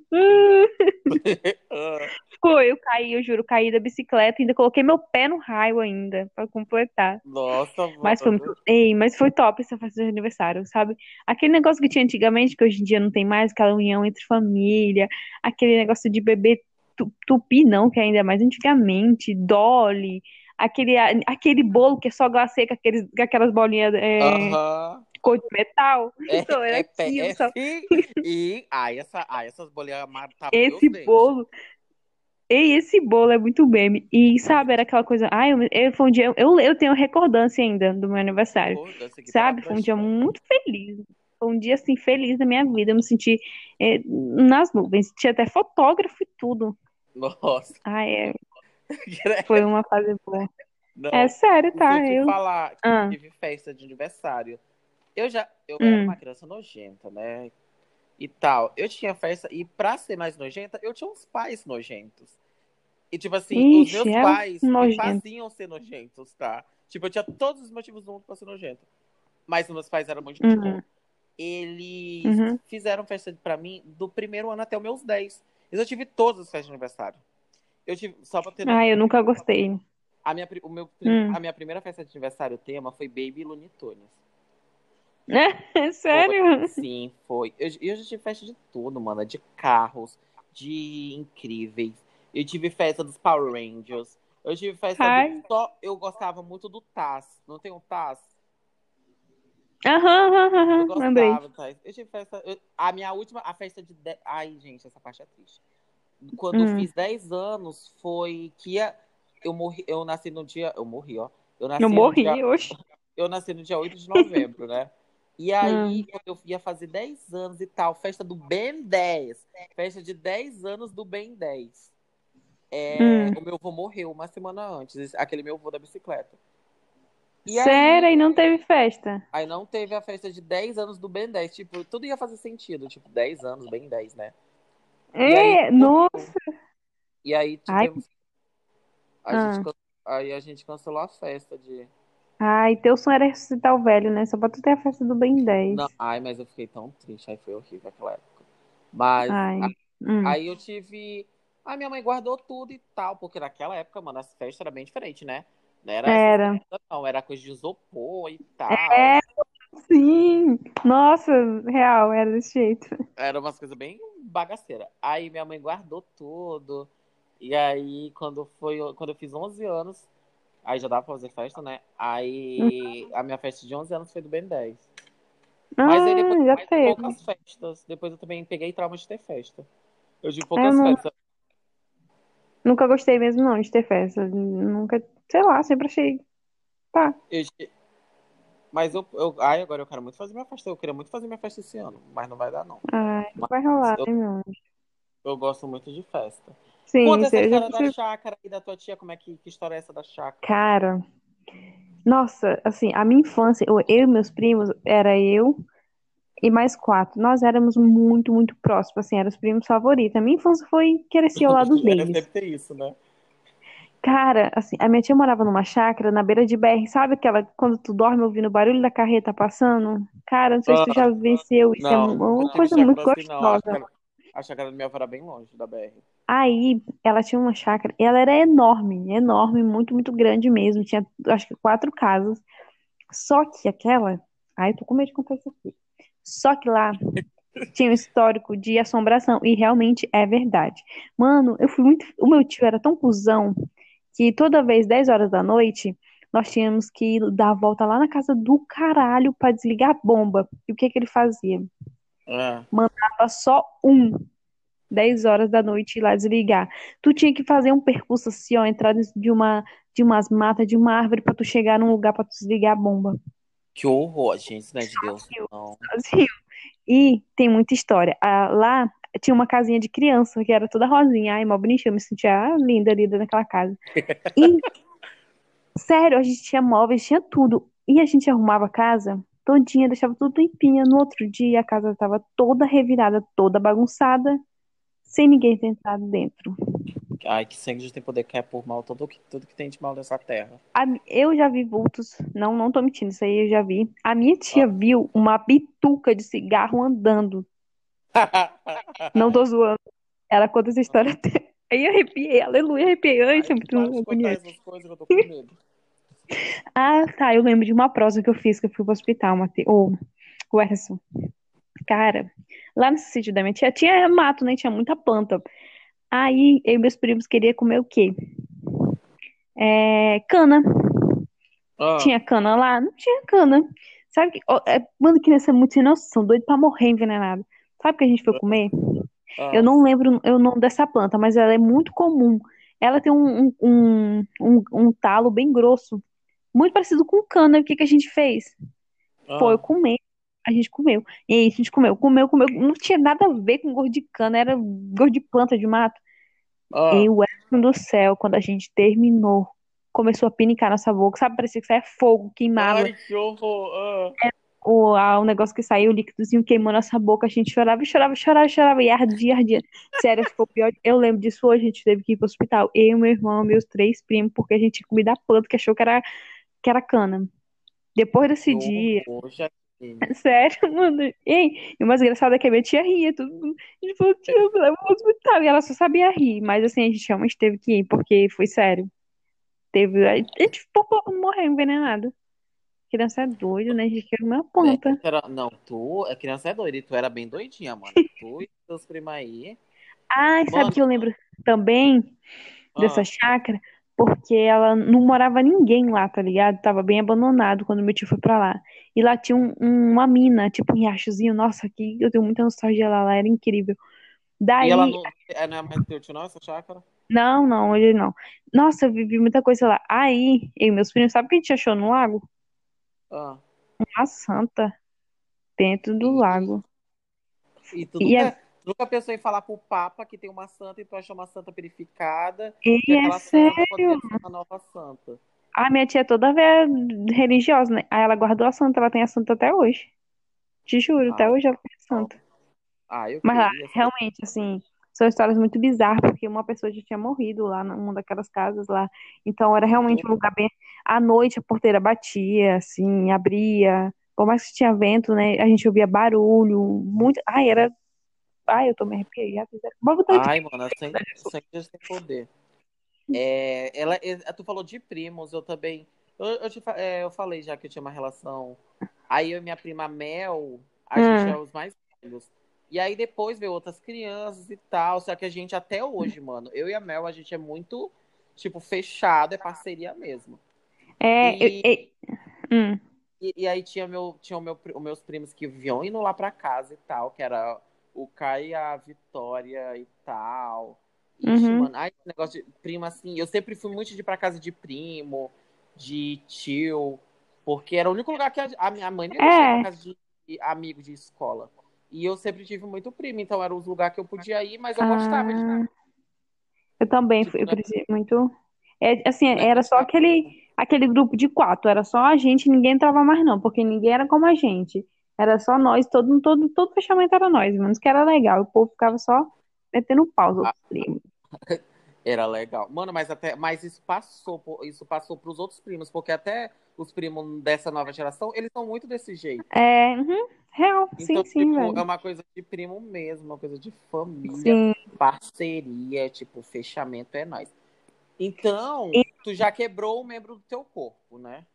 [2.41, 6.31] Foi, eu caí, eu juro, caí da bicicleta, ainda coloquei meu pé no raio ainda,
[6.35, 7.21] pra completar.
[7.25, 10.95] Nossa, Mas foi muito, ei, mas foi top essa festa de aniversário, sabe?
[11.27, 14.23] Aquele negócio que tinha antigamente, que hoje em dia não tem mais, aquela união entre
[14.27, 15.09] família,
[15.43, 16.61] aquele negócio de beber
[16.97, 20.23] tu- tupi, não, que ainda é mais antigamente, Dolly,
[20.59, 20.97] aquele,
[21.27, 25.05] aquele bolo que é só glacê com, aqueles, aquelas bolinhas é, Aham.
[25.25, 26.13] Cor de metal.
[26.31, 27.83] É, Então, era é, aquilo, é.
[28.25, 31.49] E ai, essa, ai, essas bolinhas matavam meus Esse bolo.
[32.49, 34.07] Ei, esse bolo é muito meme.
[34.13, 35.29] E, sabe, era aquela coisa.
[35.33, 36.33] Ai, eu, eu, foi um dia.
[36.37, 38.77] Eu, eu tenho recordância ainda do meu aniversário.
[39.27, 39.63] Sabe?
[39.63, 40.03] Foi um dia prestando.
[40.03, 40.99] muito feliz.
[41.39, 42.93] Foi um dia, assim, feliz da minha vida.
[42.93, 43.41] Eu me senti
[43.81, 45.11] é, nas nuvens.
[45.17, 46.77] Tinha até fotógrafo e tudo.
[47.17, 47.75] Nossa.
[47.85, 48.35] Ai, é,
[49.47, 50.49] foi uma fase boa.
[50.97, 51.99] Não, É sério, tá?
[52.07, 52.25] eu Eu.
[52.27, 54.61] falar que Ah, tive festa de aniversário,
[55.17, 56.05] eu já, eu era hum.
[56.05, 57.51] uma criança nojenta, né?
[58.19, 58.73] E tal.
[58.77, 62.39] Eu tinha festa, e pra ser mais nojenta, eu tinha uns pais nojentos.
[63.11, 65.03] E, tipo assim, os meus Ixi, é pais me nojento.
[65.03, 66.65] faziam ser nojentos, tá?
[66.89, 68.87] Tipo, eu tinha todos os motivos do mundo pra ser nojento.
[69.47, 70.45] Mas os meus pais eram muito.
[70.45, 70.83] Uhum,
[71.37, 72.59] Eles uhum.
[72.67, 75.43] fizeram festa pra mim do primeiro ano até os meus 10.
[75.71, 77.19] Eu tive todas as festas de aniversário.
[77.87, 79.79] Eu tive, só pra ter Ai, eu nunca gostei.
[80.25, 81.35] a minha, o meu, Hum.
[81.35, 84.24] a minha primeira festa de aniversário tema foi Baby Looney Tunes.
[85.29, 86.69] É sério?
[86.69, 87.53] Sim, foi.
[87.59, 89.25] Eu, eu já tive festa de tudo, mano.
[89.25, 90.19] De carros,
[90.53, 91.95] de incríveis.
[92.33, 94.19] Eu tive festa dos Power Rangers.
[94.45, 95.41] Eu tive festa Ai.
[95.41, 95.47] do.
[95.49, 97.43] Só eu gostava muito do Taz.
[97.47, 98.19] Não tem um Taz?
[99.87, 99.99] Aham,
[100.35, 100.95] aham, Eu aham.
[100.99, 101.29] Lembrei.
[101.29, 101.77] gostava, Taz.
[101.85, 102.43] Eu tive festa.
[102.45, 103.95] eu- a minha última, a festa de.
[104.25, 105.61] Ai, gente, essa parte é triste.
[106.37, 106.77] Quando eu Hum.
[106.77, 108.95] fiz 10 anos, foi que ia.
[109.43, 110.73] Eu morri, eu nasci no dia.
[110.77, 111.29] Eu morri, ó.
[111.61, 112.77] Eu nasci Eu morri dia hoje.
[113.17, 114.91] eu nasci no dia 8 de novembro, né?
[115.39, 116.19] E aí, Hum.
[116.27, 119.45] eu ia fazer 10 anos e tal, festa do Ben 10.
[119.75, 121.93] Festa de 10 anos do Ben 10.
[122.71, 123.39] É, Hum.
[123.39, 126.37] O meu avô morreu uma semana antes, aquele meu avô da bicicleta.
[127.47, 129.27] E aí, Sério, e não teve festa?
[129.31, 131.55] aí não teve a festa de 10 anos do Ben 10.
[131.55, 132.89] Tipo, tudo ia fazer sentido.
[132.89, 134.33] Tipo, 10 anos, Ben 10, né?
[135.15, 136.33] E aí, É, nossa.
[137.25, 138.09] e aí Ai, tivemos.
[139.25, 139.75] A ah.
[140.17, 141.87] aí a gente cancelou a festa de.
[142.39, 144.27] Ai, teu sonho era ressuscitar o velho, né?
[144.27, 145.77] Só pra tu ter a festa do Ben 10.
[145.77, 147.31] Não, ai, mas eu fiquei tão triste.
[147.31, 148.45] Aí foi horrível aquela época.
[148.93, 149.61] Mas Ai.
[150.03, 150.25] Hum.
[150.27, 151.27] Aí eu tive.
[151.65, 154.85] A minha mãe guardou tudo e tal, porque naquela época, mano, as festas eram bem
[154.85, 155.45] diferentes, né?
[155.85, 156.61] Não era Era.
[156.91, 158.77] não, era coisa de isopor e tal.
[158.93, 159.21] É,
[159.89, 160.59] sim.
[160.85, 161.33] Nossa,
[161.67, 162.89] real, era desse jeito.
[163.17, 164.89] Era umas coisas bem bagaceiras.
[165.01, 166.89] Aí minha mãe guardou tudo.
[167.41, 170.09] E aí, quando foi, quando eu fiz 11 anos,
[170.65, 171.81] aí já dava pra fazer festa, né?
[171.99, 174.77] Aí a minha festa de 11 anos foi do Ben 10.
[175.77, 176.95] Mas aí depois Ah, já mais teve.
[176.95, 177.85] poucas festas.
[177.87, 179.67] Depois eu também peguei trauma de ter festa.
[180.23, 181.13] Eu tive Eu poucas não, festas.
[182.65, 184.27] nunca gostei mesmo, não, de ter festa.
[184.27, 186.21] Nunca, sei lá, sempre achei.
[186.93, 187.15] Tá.
[187.31, 187.45] Eu,
[188.73, 189.37] Mas eu, eu.
[189.41, 190.71] Ai, agora eu quero muito fazer minha festa.
[190.71, 192.81] Eu queria muito fazer minha festa esse ano, mas não vai dar, não.
[192.93, 194.61] Ai, não vai rolar, eu, né, meu anjo?
[195.25, 196.55] Eu gosto muito de festa.
[196.87, 199.75] Sim, Conta essa história da chácara e da tua tia, como é que, que história
[199.75, 200.37] é essa da chácara?
[200.47, 201.01] Cara,
[202.05, 205.57] nossa, assim, a minha infância, eu, eu e meus primos, era eu
[206.43, 207.21] e mais quatro.
[207.21, 210.17] Nós éramos muito, muito próximos, assim, eram os primos favoritos.
[210.17, 212.11] A minha infância foi crescer ao lado É, deles.
[212.11, 212.95] deve ter isso, né?
[214.03, 217.79] Cara, assim, a minha tia morava numa chácara na beira de BR, sabe aquela quando
[217.79, 220.07] tu dorme ouvindo o barulho da carreta passando?
[220.27, 222.87] Cara, não sei se tu já vivenciou isso, é Não, uma nunca tive coisa chácara
[222.87, 223.49] muito assim, não.
[223.49, 223.63] A gostosa.
[223.63, 223.87] chácara,
[224.35, 226.03] a chácara da minha avó era bem longe da BR.
[226.27, 230.85] Aí, ela tinha uma chácara, e ela era enorme, enorme, muito, muito grande mesmo.
[230.85, 232.41] Tinha, acho que quatro casas.
[233.13, 234.21] Só que aquela.
[234.57, 235.75] Ai, eu tô com medo de contar isso aqui.
[236.23, 236.93] Só que lá
[237.75, 240.83] tinha um histórico de assombração, e realmente é verdade.
[241.17, 242.07] Mano, eu fui muito.
[242.19, 243.55] O meu tio era tão cuzão
[244.17, 245.97] que toda vez, 10 horas da noite,
[246.33, 250.49] nós tínhamos que dar a volta lá na casa do caralho pra desligar a bomba.
[250.67, 251.63] E o que que ele fazia?
[252.27, 252.61] É.
[253.17, 254.13] Tava só um.
[254.95, 256.69] 10 horas da noite ir lá desligar.
[257.03, 259.65] Tu tinha que fazer um percurso assim, ó, entrar de uma
[259.95, 262.77] de umas matas, de uma árvore pra tu chegar num lugar pra tu desligar a
[262.77, 263.17] bomba.
[263.73, 264.59] Que horror, gente.
[264.59, 265.77] Isso não é de Deus, não.
[266.87, 268.17] E tem muita história.
[268.21, 268.91] Ah, lá
[269.21, 271.35] tinha uma casinha de criança que era toda rosinha.
[271.35, 273.77] Ai, mó bonitinha, eu me sentia linda ali dentro daquela casa.
[274.37, 274.59] E,
[275.79, 277.69] sério, a gente tinha móveis, tinha tudo.
[277.87, 280.85] E a gente arrumava a casa todinha, deixava tudo limpinha.
[280.87, 284.39] No outro dia, a casa tava toda revirada, toda bagunçada,
[285.05, 286.57] sem ninguém ter entrado dentro.
[287.27, 289.81] Ai, que sangue de tem poder quer por mal tudo que, tudo que tem de
[289.81, 290.61] mal nessa terra.
[290.75, 293.91] A eu já vi vultos, não, não tô mentindo, isso aí eu já vi.
[294.03, 297.47] A minha tia viu uma bituca de cigarro andando.
[299.15, 299.81] Não tô zoando.
[300.31, 301.51] Ela conta essa história até.
[301.71, 303.21] Aí arrepiei, aleluia, arrepiei.
[303.23, 304.61] Ai, isso é muito agoniante.
[304.65, 305.53] coisas eu tô com medo.
[306.75, 307.35] Ah, tá.
[307.35, 309.65] Eu lembro de uma prosa que eu fiz, que eu fui pro hospital, Mate...
[309.67, 309.93] Ô,
[310.53, 310.99] o Erson.
[311.87, 312.31] Cara,
[312.77, 314.57] lá nesse sítio da minha tia tinha mato, né?
[314.57, 315.43] Tinha muita planta.
[316.11, 318.15] Aí eu e meus primos queriam comer o quê?
[319.57, 320.63] É, cana.
[321.79, 322.81] Ah, Tinha cana lá?
[322.81, 323.63] Não tinha cana.
[324.11, 324.41] Sabe que.
[324.49, 327.45] ó, é, mano, criança é muito sem noção, doido pra morrer envenenado.
[327.83, 328.71] Sabe o que a gente foi comer?
[329.39, 329.51] ah.
[329.53, 332.39] Eu não lembro o nome dessa planta, mas ela é muito comum.
[332.81, 336.03] Ela tem um, um, um, um, um talo bem grosso,
[336.55, 337.59] muito parecido com cana.
[337.59, 338.55] O que que a gente fez?
[339.29, 339.39] Ah.
[339.39, 339.97] Foi comer.
[340.47, 341.03] A gente comeu.
[341.29, 342.49] E aí a gente comeu, comeu, comeu.
[342.51, 346.01] Não tinha nada a ver com gosto de cana, era gosto de planta de mato.
[346.73, 346.93] Ah.
[346.95, 349.47] E o Edson do céu, quando a gente terminou,
[349.93, 351.19] começou a pinicar nossa boca.
[351.19, 352.81] Sabe, parecia que saia fogo, queimava.
[352.81, 354.13] Ai, que horror.
[354.23, 354.31] Ah.
[354.67, 358.15] o, a- o negócio que saiu, o líquidozinho queimou nossa boca, a gente chorava, chorava,
[358.15, 359.61] chorava, chorava, e ardia, ardia.
[360.01, 360.73] Sério, ficou pior.
[360.83, 362.71] Eu lembro disso hoje, a gente teve que ir pro hospital.
[362.75, 365.75] Eu, meu irmão, meus três primos, porque a gente tinha comido a planta que achou
[365.75, 366.03] que era,
[366.63, 367.29] que era cana.
[367.95, 369.51] Depois desse Que dia, Jaqueline.
[370.15, 371.03] sério, mano.
[371.27, 373.15] Ei, e o mais engraçado é que a minha tia ria.
[373.15, 374.35] Tudo, a gente falou, tia.
[375.43, 376.41] E ela só sabia rir.
[376.41, 378.89] Mas assim, a gente realmente teve que ir, porque foi sério.
[379.73, 380.07] Teve.
[380.07, 382.13] A gente não morreu envenenado.
[382.91, 383.85] Criança é doido, né?
[383.85, 384.91] A gente quer uma planta.
[385.03, 387.93] É, era- não, tu, a criança é doida, e tu era bem doidinha, mano.
[388.21, 389.59] Tu e teus primos aí.
[390.09, 390.73] Ai, sabe Mano.
[390.73, 391.15] que eu lembro
[391.45, 392.17] também
[392.79, 393.61] dessa Ah, chácara?
[393.97, 396.61] Porque ela não morava ninguém lá, tá ligado?
[396.61, 398.61] Tava bem abandonado quando meu tio foi pra lá.
[398.95, 401.33] E lá tinha um- um- uma mina, tipo um riachozinho.
[401.33, 403.77] Nossa, aqui eu tenho muita nostalgia lá, lá era incrível.
[404.41, 406.83] Daí, E ela não, é, não é mais teu tio, não, essa chácara?
[407.09, 408.13] não, não, ele não.
[408.53, 409.81] Nossa, eu vivi muita coisa lá.
[409.89, 412.29] Aí, eu e meus primos, sabe o que a gente achou no lago?
[413.13, 413.37] Ah.
[413.97, 414.73] Uma santa
[415.57, 416.65] dentro do lago.
[417.73, 420.85] E tu E é- nunca pensou em falar pro Papa que tem uma santa e
[420.85, 423.99] tu achou uma santa purificada E e é sério.
[424.23, 425.19] uma nova santa.
[425.57, 426.33] A minha tia é toda
[427.13, 427.83] religiosa, né?
[427.91, 429.91] Aí ela guardou a santa, ela tem a santa até hoje.
[430.67, 432.23] Te juro, até Ah, hoje ela tem a santa.
[432.89, 433.71] Ah, eu Mas lá, queria.
[433.75, 434.61] realmente, assim,
[434.93, 438.89] são histórias muito bizarras, porque uma pessoa já tinha morrido lá numa daquelas casas lá.
[439.25, 440.49] Então era realmente um lugar bem.
[440.85, 443.93] À noite a porteira batia, assim, abria.
[444.17, 445.41] Por mais que tinha vento, né?
[445.41, 447.21] A gente ouvia barulho, muito.
[447.27, 447.71] Ai, era.
[448.47, 449.05] Ai, eu tô me
[449.97, 450.93] botar Ai, mano, sem
[451.53, 452.29] Deus tem poder.
[453.13, 455.87] É, ela, é, tu falou de primos, eu também.
[456.19, 458.57] Eu, eu, te é, eu falei já que eu tinha uma relação.
[459.09, 461.05] Aí eu e minha prima Mel, a Hum.
[461.05, 462.31] gente é os mais velhos.
[462.71, 465.01] E aí depois veio outras crianças e tal.
[465.01, 467.91] Só que a gente até hoje, mano, eu e a Mel, a gente é muito,
[468.37, 470.39] tipo, fechado, é parceria mesmo.
[471.01, 471.89] É, E- eu- eu-
[472.53, 472.81] hum,
[473.21, 476.13] E, e aí tinha, meu, tinha o meu, os meus primos que vinham indo lá
[476.13, 477.61] pra casa e tal, que era
[477.95, 478.09] o
[478.41, 480.81] e a Vitória e tal.
[481.21, 481.59] Ixi, Uhum.
[481.59, 484.39] mano, ai, esse negócio de primo assim, eu sempre fui muito de ir pra casa
[484.41, 485.31] de primo,
[485.77, 486.99] de tio.
[487.45, 489.47] Porque era o único lugar que a, a minha mãe ia É.
[489.47, 489.97] pra casa de,
[490.41, 491.51] amigo de escola.
[491.91, 494.77] E eu sempre tive muito primo, então era os lugares que eu podia ir, mas
[494.79, 495.69] eu gostava de Ah,
[496.81, 497.55] eu também Tipo, fui, eu né?
[497.89, 498.31] muito.
[498.81, 499.45] É, assim, Né?
[499.49, 500.27] era só aquele,
[500.57, 504.07] aquele grupo de quatro, era só a gente, ninguém entrava mais não, porque ninguém era
[504.07, 504.87] como a gente.
[505.19, 508.43] Era só nós, todo, todo, todo fechamento era nós, menos que era legal.
[508.43, 509.27] O povo ficava só
[509.73, 511.03] metendo pau, os outros primos.
[512.05, 512.69] Era legal.
[512.69, 517.43] Mano, mas até, mas isso passou, isso passou pros outros primos, porque até os primos
[517.43, 519.43] dessa nova geração, eles são muito desse jeito.
[519.51, 521.79] É, uhum, real, sim, Então, sim, tipo, velho.
[521.79, 524.75] é uma coisa de primo mesmo, uma coisa de família, Sim.
[524.99, 527.51] parceria, tipo, fechamento é nóis.
[528.19, 528.91] Então,
[529.25, 531.47] tu já quebrou um membro do teu corpo, né?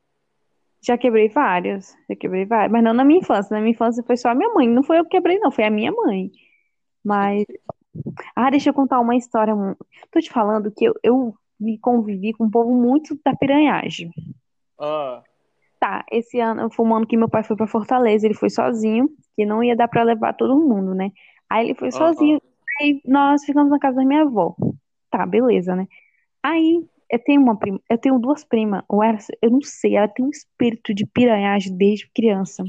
[0.82, 3.54] Já quebrei vários, já quebrei vários, mas não na minha infância.
[3.54, 5.66] Na minha infância foi só a minha mãe, não foi eu que quebrei, não, foi
[5.66, 6.32] a minha mãe.
[7.04, 7.46] Mas,
[8.36, 9.54] ah, deixa eu contar uma história.
[10.12, 14.12] Tô te falando que eu, eu me convivi com um povo muito da piranhagem.
[14.80, 15.24] Ah,
[15.80, 19.10] Tá, esse ano foi um ano que meu pai foi pra Fortaleza, ele foi sozinho,
[19.36, 21.10] que não ia dar pra levar todo mundo, né?
[21.50, 22.42] Aí ele foi sozinho,
[22.82, 24.56] aí nós ficamos na casa da minha avó.
[25.10, 25.88] Tá, beleza, né?
[26.44, 30.08] Aí eu tenho uma prima, eu tenho duas primas, ou ela, eu não sei, ela
[30.08, 32.64] tem um espírito de piranhagem desde criança.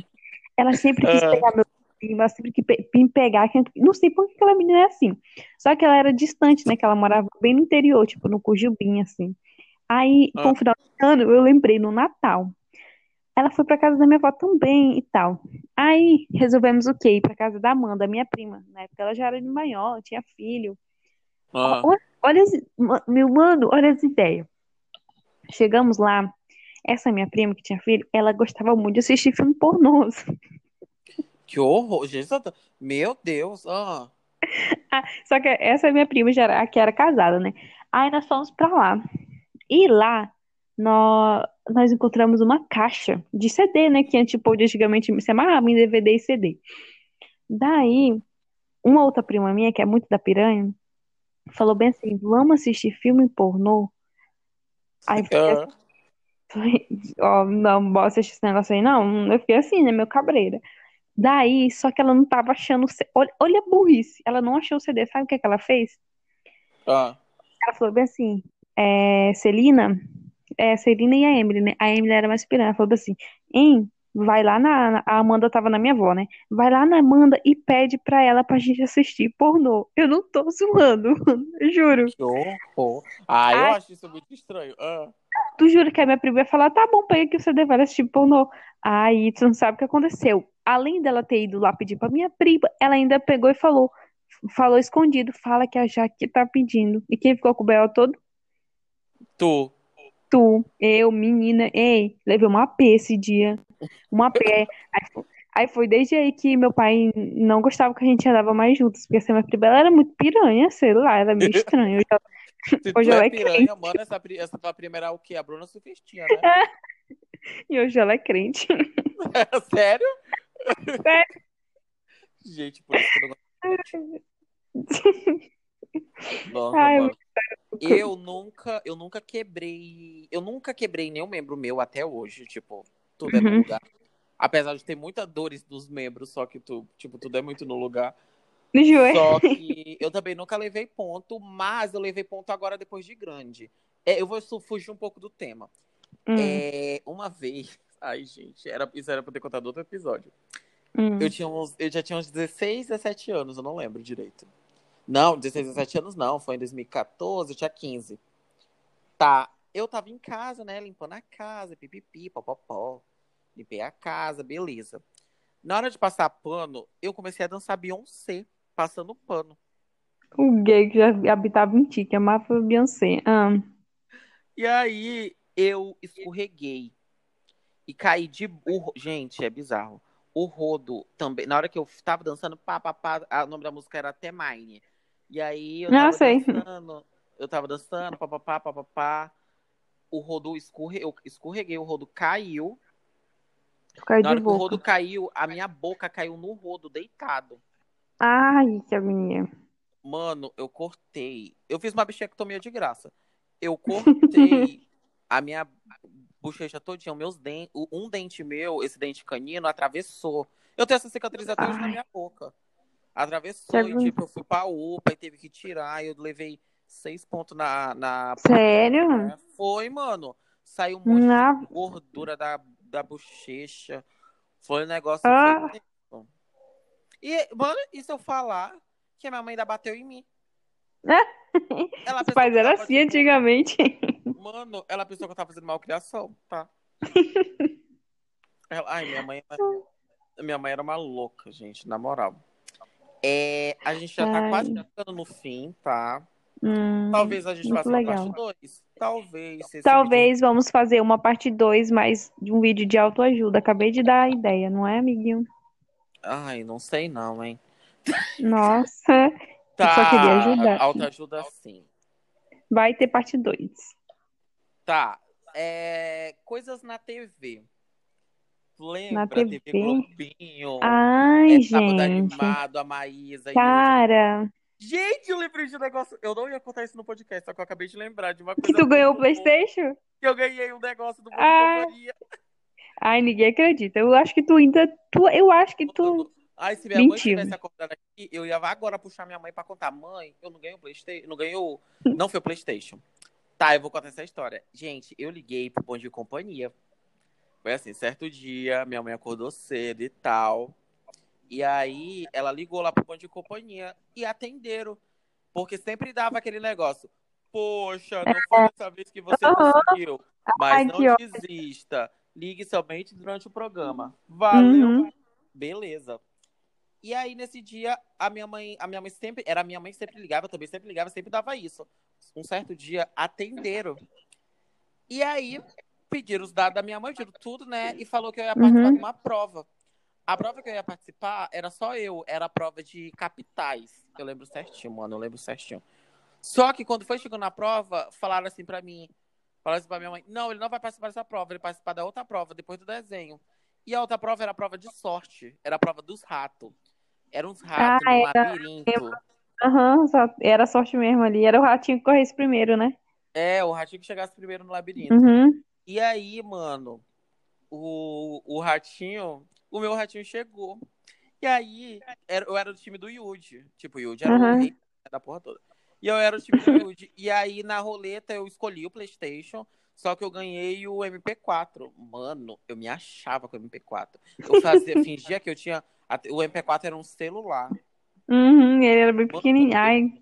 [0.57, 1.31] Ela sempre quis Ah.
[1.31, 1.65] pegar meu
[1.99, 5.17] primo, ela sempre quis pe- me pegar, não sei por que aquela menina é assim.
[5.59, 6.77] Só que ela era distante, né?
[6.77, 9.35] Que ela morava bem no interior, tipo no Cujubim, assim.
[9.89, 10.53] Aí, com Ah.
[10.53, 12.51] o final de ano, eu lembrei no Natal.
[13.37, 15.41] Ela foi pra casa da minha avó também e tal.
[15.77, 17.13] Aí resolvemos o quê?
[17.17, 18.63] Ir pra casa da Amanda, minha prima.
[18.73, 20.77] Na época ela já era de maior, tinha filho.
[21.55, 21.81] ah.
[22.23, 22.45] Olha
[23.07, 24.47] meu mano, olha as ideias.
[25.53, 26.33] Chegamos lá,
[26.87, 30.25] essa minha prima que tinha filho, ela gostava muito de assistir filme pornôs.
[31.47, 32.43] Que horror, Jesus.
[32.81, 33.65] Meu Deus.
[34.93, 35.05] Ah.
[35.25, 37.53] Só que essa minha prima já era, que era casada, né?
[37.93, 39.05] Aí nós fomos pra lá.
[39.69, 40.33] E lá
[40.77, 44.03] nós, nós encontramos uma caixa de CD, né?
[44.03, 46.59] Que tipo, antigamente se amarrava em DVD e CD.
[47.49, 48.21] Daí,
[48.83, 50.73] uma outra prima minha, que é muito da piranha,
[51.53, 53.91] falou bem assim: vamos assistir filme pornô.
[55.07, 55.69] Aí fiquei Ah.
[56.53, 56.87] Falei,
[57.21, 59.33] Ó, não, bora assistir esse negócio aí, não.
[59.33, 60.61] Eu fiquei assim, né, meu cabreira.
[61.17, 62.87] Daí, só que ela não tava achando.
[63.15, 64.23] Olha, olha a burrice.
[64.27, 65.07] Ela não achou o CD.
[65.07, 65.99] Sabe o que, que ela fez?
[66.87, 67.17] Ah.
[67.63, 68.43] Ela falou bem assim:
[68.77, 70.01] é, Celina,
[70.59, 71.75] é, Celina e a Emily, né?
[71.79, 72.69] A Emily era mais piranha.
[72.69, 73.15] Ela falou assim:
[73.55, 75.03] hein, vai lá na.
[75.07, 76.27] A Amanda tava na minha avó, né?
[76.51, 79.89] Vai lá na Amanda e pede pra ela pra gente assistir pornô.
[79.97, 81.15] Eu não tô zoando,
[81.73, 82.07] juro.
[82.07, 83.03] Que horror.
[83.27, 83.71] Ah, eu Ai.
[83.73, 84.75] acho isso muito estranho.
[84.79, 85.09] Ah.
[85.59, 88.05] Tu jura que a minha prima ia falar, tá bom, pega o CD, vai assistir
[88.05, 88.49] pornô.
[88.83, 90.45] Aí tu não sabe o que aconteceu.
[90.65, 93.91] Além dela ter ido lá pedir pra minha prima, ela ainda pegou e falou,
[94.55, 97.03] falou escondido, fala que a Jaque tá pedindo.
[97.09, 97.89] E quem ficou com o B.O.
[97.89, 98.19] todo?
[99.37, 99.73] Tu.
[100.31, 103.59] Tu, eu, menina, ei, levei uma P esse dia.
[104.11, 104.41] Uma P.
[104.93, 108.53] Aí, fo- aí foi desde aí que meu pai não gostava que a gente andava
[108.55, 112.01] mais juntos, porque essa minha prima ela era muito piranha, sei lá, era meio estranho.
[112.01, 112.21] Eu já-
[112.83, 115.37] Se Hoje tu ela é é piranha, mano, essa, essa tua prima era o quê?
[115.37, 116.41] A Bruna Sufistinha, né?
[117.69, 118.67] E hoje ela é crente.
[119.75, 120.07] Sério?
[121.03, 121.41] Sério.
[122.45, 124.23] Gente, por isso que eu não gosto.
[126.51, 127.17] Nossa, Ai, mano.
[127.81, 130.29] Eu nunca, eu nunca quebrei.
[130.31, 132.45] Eu nunca quebrei nenhum membro meu até hoje.
[132.45, 132.85] Tipo,
[133.21, 133.59] tudo é no Uhum.
[133.59, 133.83] lugar.
[134.39, 137.77] Apesar de ter muitas dores dos membros, só que tu, tipo, tudo é muito no
[137.77, 138.17] lugar.
[138.75, 139.13] Joé.
[139.13, 143.71] Só que eu também nunca levei ponto, mas eu levei ponto agora depois de grande.
[144.07, 145.71] É, eu vou fugir um pouco do tema.
[146.27, 147.79] Hum, É, uma vez.
[148.01, 150.33] Ai, gente, era, isso era pra ter contado outro episódio.
[150.97, 151.19] hum.
[151.21, 154.47] Eu, tinha uns, eu já tinha uns 16, 17 anos, eu não lembro direito.
[155.07, 158.19] Não, 16, 17 anos não, foi em 2014, eu tinha 15.
[159.19, 163.03] Tá, eu tava em casa, né, limpando a casa, pipipi, popopó.
[163.61, 165.05] Limpei a casa, beleza.
[165.63, 169.55] Na hora de passar pano, eu comecei a dançar Beyoncé, passando pano.
[170.39, 173.21] O gay que já habitava em ti, que amava Beyoncé.
[173.27, 173.51] Ah,
[174.57, 176.91] E aí eu escorreguei
[177.87, 178.95] e caí de burro.
[178.97, 180.01] Gente, é bizarro.
[180.33, 181.47] O rodo também.
[181.47, 184.33] Na hora que eu tava dançando, pá, pá, pá, o nome da música era até
[184.33, 184.81] Mine.
[185.29, 186.43] E aí eu Ah, tava sei.
[186.47, 187.07] dançando,
[187.39, 189.33] eu tava dançando, pá, pá, pá, pá, pá, pá.
[190.11, 191.01] O rodo escorre...
[191.01, 192.77] eu escorreguei, o rodo caiu.
[194.01, 194.59] Caiu Na hora que o boca.
[194.59, 197.61] rodo caiu, a minha boca caiu no rodo, deitado.
[198.19, 199.49] Ai, que agonia.
[200.03, 201.55] Mano, eu cortei.
[201.69, 203.13] Eu fiz uma bichectomia de graça.
[203.61, 204.87] Eu cortei
[205.29, 205.67] a minha
[206.41, 210.47] bochecha todinha, meus dentes, um dente meu, esse dente canino, atravessou.
[210.77, 212.53] Eu tenho essa cicatriz até hoje na minha boca.
[213.15, 216.03] Atravessou e tipo, eu fui pra UPA e teve que tirar.
[216.05, 219.11] Eu levei seis pontos na, na Sério?
[219.13, 220.35] É, Foi, mano.
[220.65, 222.59] Saiu monte Na- gordura da,
[222.91, 224.05] da bochecha.
[224.61, 225.23] Foi um negócio.
[225.29, 225.71] Ah.
[227.23, 228.75] E, mano, e se eu falar
[229.19, 230.25] que a minha mãe ainda bateu em mim?
[232.07, 233.77] Ela Os pais eram assim antigamente.
[234.39, 236.69] Mano, ela pensou que eu tava fazendo malcriação, tá?
[238.71, 239.43] Ela- ai, minha mãe.
[240.39, 242.35] Minha mãe era uma louca, gente, na moral.
[243.23, 244.49] É, a gente já tá Ai.
[244.49, 246.27] quase chegando no fim, tá?
[246.63, 248.33] Hum, Talvez a gente faça uma legal.
[248.33, 248.85] parte 2.
[248.99, 249.61] Talvez.
[249.83, 253.59] Talvez vamos fazer uma parte 2, mais de um vídeo de autoajuda.
[253.59, 255.39] Acabei de dar a ideia, não é, amiguinho?
[255.39, 255.51] vídeo-
[256.23, 257.59] Ai, não sei não, hein?
[258.39, 259.33] Nossa,
[259.77, 260.81] Tá, só queria ajudar.
[260.83, 261.83] autoajuda sim.
[262.71, 263.71] vai ter parte 2.
[264.85, 265.19] Tá.
[265.55, 267.63] É, coisas na TV.
[268.79, 269.13] Lembra?
[269.21, 269.79] Na TV, TV?
[269.81, 270.79] Globinho.
[270.83, 272.01] Ai, é, Sábado gente.
[272.03, 273.53] Animado, a Maísa.
[273.55, 274.49] Cara,
[274.83, 276.19] Gente, eu lembrei de um negócio.
[276.23, 278.55] Eu não ia contar isso no podcast, só que eu acabei de lembrar de uma
[278.55, 278.67] coisa.
[278.67, 279.95] que tu ganhou o PlayStation?
[280.19, 281.83] Que eu ganhei um negócio do de Ah.
[281.85, 282.15] Companhia.
[283.03, 283.99] Ai, ninguém acredita.
[283.99, 284.87] Eu acho que tu ainda.
[285.13, 286.33] Tu, eu acho que tu.
[286.57, 289.91] Ai, se minha mãe tivesse acordado aqui, eu ia agora puxar minha mãe pra contar.
[289.91, 291.27] Mãe, eu não ganhei o Playstation.
[291.29, 291.81] Não ganhou.
[292.05, 292.99] Não foi o Playstation.
[293.59, 294.63] Tá, eu vou contar essa história.
[294.73, 296.73] Gente, eu liguei pro Bom de Companhia.
[297.63, 300.75] Foi assim, certo dia, minha mãe acordou cedo e tal.
[301.51, 304.97] E aí, ela ligou lá pro Bom de Companhia e atenderam.
[305.53, 307.11] Porque sempre dava aquele negócio.
[307.51, 309.57] Poxa, não foi dessa vez que você Aham.
[309.57, 310.21] conseguiu.
[310.57, 311.17] Mas Ai, não ótimo.
[311.19, 312.09] desista.
[312.37, 314.17] Ligue somente durante o programa.
[314.29, 314.89] Valeu.
[314.89, 315.13] Uhum.
[315.53, 316.21] Beleza.
[317.03, 319.91] E aí, nesse dia, a minha mãe, a minha mãe sempre, era a minha mãe
[319.91, 321.85] que sempre ligava, eu também sempre ligava, sempre dava isso.
[322.37, 323.97] Um certo dia, atenderam.
[325.09, 325.61] E aí,
[326.09, 327.97] pediram os dados da minha mãe, pediram tudo, né?
[327.97, 328.93] E falou que eu ia participar Uhum.
[328.93, 329.67] de uma prova.
[330.27, 334.07] A prova que eu ia participar era só eu, era a prova de capitais.
[334.19, 335.83] Eu lembro certinho, mano, eu lembro certinho.
[336.41, 339.09] Só que quando foi chegando na prova, falaram assim pra mim,
[339.63, 341.93] falaram assim pra minha mãe, não, ele não vai participar dessa prova, ele vai participar
[341.93, 343.41] da outra prova, depois do desenho.
[343.87, 346.73] E a outra prova era a prova de sorte, era a prova dos ratos.
[347.33, 349.11] Eram uns ratos Ah, no era- labirinto.
[349.63, 351.45] Aham, só- era sorte mesmo ali.
[351.45, 352.97] Era o ratinho que corresse primeiro, né?
[353.35, 355.15] É, o ratinho que chegasse primeiro no labirinto.
[355.15, 355.63] Uhum.
[355.87, 357.03] E aí, mano,
[357.71, 360.79] o, o ratinho, o meu ratinho chegou.
[361.43, 363.65] E aí, eu era do time do Yuji.
[363.77, 364.57] Tipo, o Yuji era Aham.
[364.57, 364.77] o rei
[365.11, 365.61] da porra toda.
[366.03, 367.13] E eu era do time do Yuji.
[367.17, 371.91] E aí, na roleta, eu escolhi o PlayStation, só que eu ganhei o MP4.
[371.97, 374.09] Mano, eu me achava com o MP4.
[374.39, 375.83] Eu fazia, fingia que eu tinha.
[376.31, 377.71] O MP4 era um celular.
[378.29, 379.77] Uhum, ele era bem pequenininho.
[379.77, 380.13] Ai,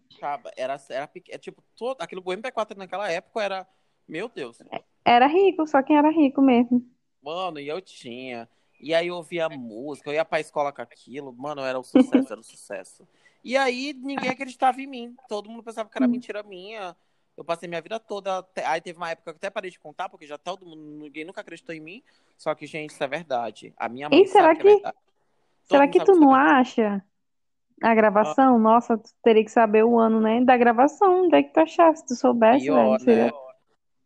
[0.56, 3.68] era, era, é, tipo, todo, aquilo, o MP4 naquela época era.
[4.06, 4.58] Meu Deus.
[5.04, 6.82] era rico, só quem era rico mesmo.
[7.22, 8.48] Mano, e eu tinha.
[8.80, 11.32] E aí eu ouvia música, eu ia pra escola com aquilo.
[11.32, 13.06] Mano, era um sucesso, era um sucesso.
[13.42, 15.16] E aí ninguém acreditava em mim.
[15.28, 16.96] Todo mundo pensava que era mentira minha.
[17.36, 18.46] Eu passei minha vida toda.
[18.66, 21.24] Aí teve uma época que eu até parei de contar, porque já todo mundo, ninguém
[21.24, 22.02] nunca acreditou em mim.
[22.36, 23.72] Só que, gente, isso é verdade.
[23.76, 24.82] A minha mãe E será que, é que-.
[24.82, 24.94] Todo
[25.62, 27.04] Será que tu é não acha
[27.82, 28.58] a gravação?
[28.58, 30.40] Nossa, tu teria que saber o ano, né?
[30.44, 31.24] Da gravação.
[31.24, 32.00] Onde é que tu achasse?
[32.00, 33.30] Se tu soubesse, Pior, né?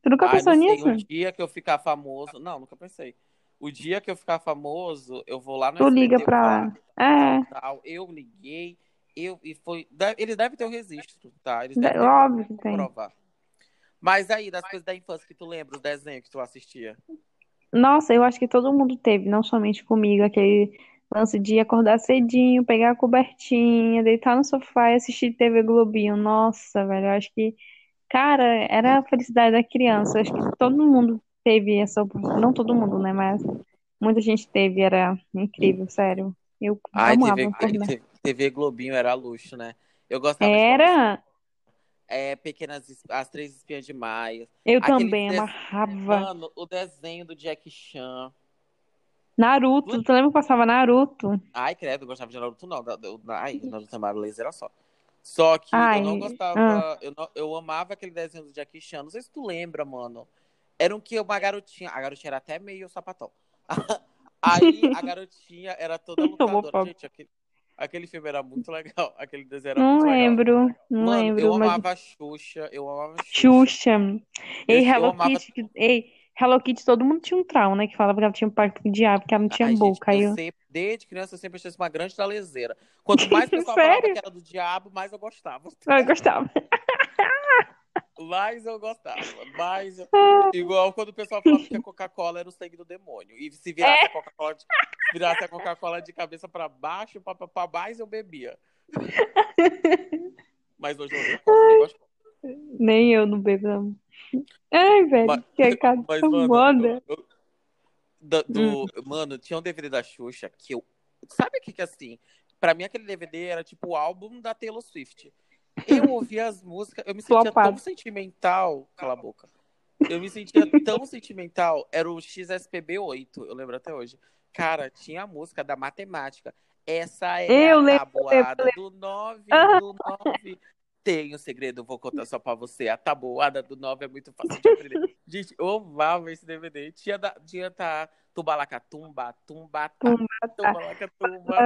[0.02, 0.88] Tu nunca Ai, pensou nisso?
[0.88, 2.38] o dia que eu ficar famoso.
[2.38, 3.14] Não, nunca pensei.
[3.62, 6.76] O dia que eu ficar famoso, eu vou lá no Tu SBT, liga pra lá.
[6.98, 7.80] É, tal.
[7.84, 8.76] Eu liguei,
[9.14, 9.86] eu e foi.
[9.88, 11.64] deve- eles devem ter o registro, tá?
[11.64, 12.74] Eles de- devem ter óbvio que tem.
[12.74, 13.12] provar.
[14.00, 16.98] Mas aí, das coisas da infância que tu lembra, os desenhos que tu assistia.
[17.72, 20.76] Nossa, eu acho que todo mundo teve, não somente comigo, aquele
[21.14, 26.16] lance de acordar cedinho, pegar a cobertinha, deitar no sofá e assistir TV Globinho.
[26.16, 27.54] Nossa, velho, eu acho que,
[28.10, 30.18] cara, era a felicidade da criança.
[30.18, 32.40] Eu acho que todo mundo teve essa oportunidade.
[32.40, 33.12] Não todo mundo, né?
[33.12, 33.42] Mas
[34.00, 36.34] muita gente teve, era incrível, sério.
[36.60, 37.78] Eu Ai, amava TV.
[37.78, 39.74] TV, TV Globinho era luxo, né?
[40.08, 41.22] Eu gostava de Era,
[42.06, 44.48] é, Pequenas, As Três Espiãs de Maia.
[44.64, 46.20] eu Aquele também amarrava.
[46.20, 48.32] Mano, o desenho do Jack Chan.
[49.36, 51.40] Naruto, tu lembra que passava Naruto?
[51.54, 52.84] Ai, credo, eu gostava de Naruto, não.
[53.28, 54.70] Ai, Naruto Amaro Laser era só.
[55.22, 56.98] Só que Ai, eu não gostava.
[57.00, 59.04] Eu, não- eu amava aquele desenho do Jackie Chan.
[59.04, 60.26] Não sei se tu lembra, mano.
[60.78, 61.90] Era um que uma garotinha.
[61.90, 63.30] A garotinha era até meio sapatão.
[64.42, 66.84] Aí a garotinha era toda lutadora.
[66.86, 67.28] Gente, aquele,
[67.76, 69.14] aquele filme era muito legal.
[69.18, 70.18] Aquele desenho era Não muito legal.
[70.18, 72.68] lembro, não Mano, lembro, eu amava a Xuxa.
[72.72, 73.40] Eu amava a Xuxa.
[73.40, 73.90] Xuxa.
[74.66, 77.86] Ei, Eu- Hello amava- Kitty, ei, Hello Kitty, todo mundo tinha um trauma, né?
[77.86, 79.76] Que falava que ela tinha um pacto com o diabo, que ela não tinha Ai,
[79.76, 80.10] gente, boca.
[80.10, 80.34] Aí eu eu...
[80.34, 82.76] sempre, desde criança eu sempre achei isso uma grande talezeira.
[83.04, 85.68] Quanto mais o pessoal falava que era do diabo, mais eu gostava.
[85.86, 86.50] eu gostava.
[88.28, 89.20] Mais eu gostava.
[90.12, 90.50] Ah.
[90.54, 93.36] Igual quando o pessoal falava que a Coca-Cola era o sangue do demônio.
[93.36, 94.64] E se virasse a Coca-Cola de,
[95.12, 97.36] virasse a Coca-Cola de cabeça pra baixo, pra
[97.72, 98.58] mais eu bebia.
[100.78, 102.00] Mas hoje eu não gosto,
[102.78, 103.96] nem eu não bebo, não.
[104.72, 107.26] Ai, velho, Mas- que é cada Mas, mano, eu-
[108.20, 110.84] Do, do- Mano, tinha um DVD da Xuxa que eu.
[111.28, 112.18] Sabe o que que assim?
[112.60, 115.32] Pra mim, aquele DVD era tipo o álbum da Taylor Swift.
[115.86, 117.68] Eu ouvia as músicas, eu me sentia Flopado.
[117.70, 118.88] tão sentimental.
[118.96, 119.48] Cala a boca.
[120.08, 121.88] Eu me sentia tão sentimental.
[121.92, 124.18] Era o XSPB8, eu lembro até hoje.
[124.52, 126.54] Cara, tinha a música da matemática.
[126.86, 129.78] Essa é Eu a lembro, tabuada do 9, Aham.
[129.80, 130.58] do 9.
[131.04, 132.88] Tem um segredo, vou contar só pra você.
[132.88, 135.16] A tabuada do 9 é muito fácil de aprender.
[135.26, 136.92] Gente, eu amava esse DVD.
[136.92, 140.26] Tinha, da, tinha tá, Tubalacatumba, Tumba, Tumba.
[140.56, 141.56] Tubalacatumba.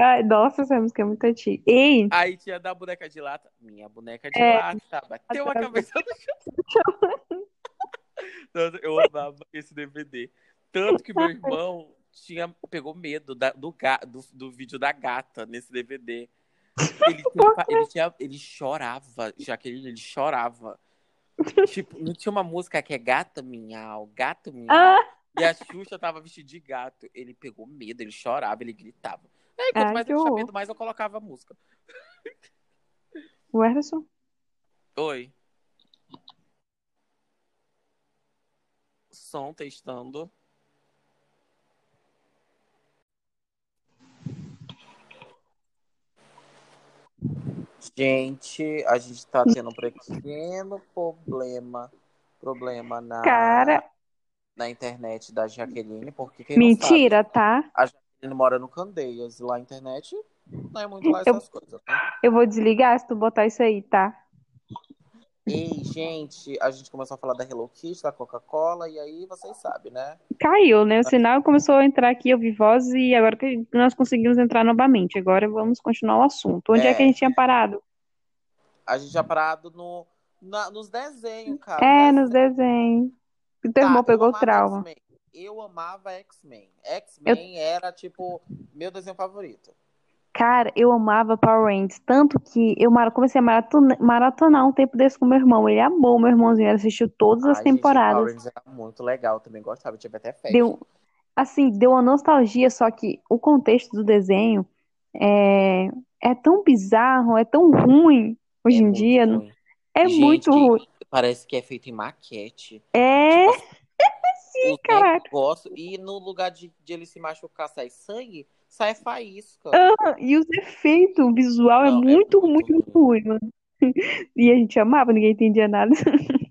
[0.00, 1.62] Ai, nossa, essa música é muito antiga.
[1.66, 3.48] Ei, Aí tinha da boneca de lata.
[3.60, 4.58] Minha boneca de É.
[4.58, 5.02] lata.
[5.08, 6.82] Bateu a cabeça no chão.
[8.54, 10.30] Nossa, Eu amava esse DVD.
[10.72, 13.74] Tanto que meu irmão tinha, pegou medo da- do,
[14.06, 16.28] do, do vídeo da gata nesse DVD.
[17.06, 17.22] Ele,
[17.68, 20.78] ele, tinha- ele chorava, Jaqueline, ele chorava.
[21.72, 24.68] Tipo, não tinha uma música que é gata minhau, gato minhau.
[24.76, 25.14] Ah!
[25.36, 27.08] E a Xuxa tava vestida de gato.
[27.14, 29.22] Ele pegou medo, ele chorava, ele gritava.
[29.58, 30.34] Aí, quanto Ai, mais tinha horror.
[30.34, 31.56] medo, mais eu colocava a música.
[33.52, 34.04] o Anderson?
[34.96, 35.32] Oi.
[39.10, 40.30] Som testando.
[47.96, 51.92] Gente, a gente tá tendo um pequeno problema.
[52.40, 53.84] Problema na, Cara,
[54.56, 57.54] na internet da Jaqueline, porque mentira, tá?
[57.54, 59.40] sabe, a Jaqueline mora no Candeias.
[59.40, 60.14] Lá a internet
[60.72, 62.00] não é muito lá Eu- essas coisas, né?
[62.22, 64.16] Eu vou desligar se tu botar isso aí, tá?
[65.48, 69.56] Ei, gente, a gente começou a falar da Hello Kitty, da Coca-Cola, e aí vocês
[69.56, 70.18] sabem, né?
[70.38, 71.00] Caiu, né?
[71.00, 74.64] O sinal começou a entrar aqui, eu vi voz e agora que nós conseguimos entrar
[74.64, 75.18] novamente.
[75.18, 76.72] Agora vamos continuar o assunto.
[76.72, 76.94] Onde é, É.
[76.94, 77.82] que a gente tinha parado?
[78.86, 80.06] A gente já parado no,
[80.40, 81.84] na- nos desenhos, cara.
[81.84, 83.10] É, nos desenhos.
[83.64, 84.84] O teu irmão eu pegou trauma.
[85.34, 86.68] Eu amava X-Men.
[86.82, 88.40] X-Men era, tipo,
[88.74, 89.72] meu desenho favorito.
[90.38, 95.18] Cara, eu amava Power Rangers, tanto que eu comecei a maratona- maratonar um tempo desse
[95.18, 95.68] com meu irmão.
[95.68, 98.22] Ele amou, meu irmãozinho, ele assistiu todas as Ai, gente, Power temporadas.
[98.22, 100.52] Rangers era muito legal, também gostava, tive até festa.
[100.52, 100.78] Deu,
[101.34, 104.64] assim, deu uma nostalgia, só que o contexto do desenho
[105.12, 105.88] é,
[106.22, 109.26] é tão bizarro, é tão ruim hoje É em dia.
[109.26, 109.52] ruim.
[109.92, 110.86] É Gente, muito ruim.
[111.10, 112.80] Parece que é feito em maquete.
[112.94, 113.46] É,
[114.52, 115.24] Sim, caraca.
[115.24, 119.70] negócio, e no lugar de, de ele se machucar, sai sangue, sai faísca.
[120.18, 123.40] e os efeitos, o visual é Não, é muito, muito muito, muito ruim, mano.
[124.36, 125.92] E a gente amava, ninguém entendia nada.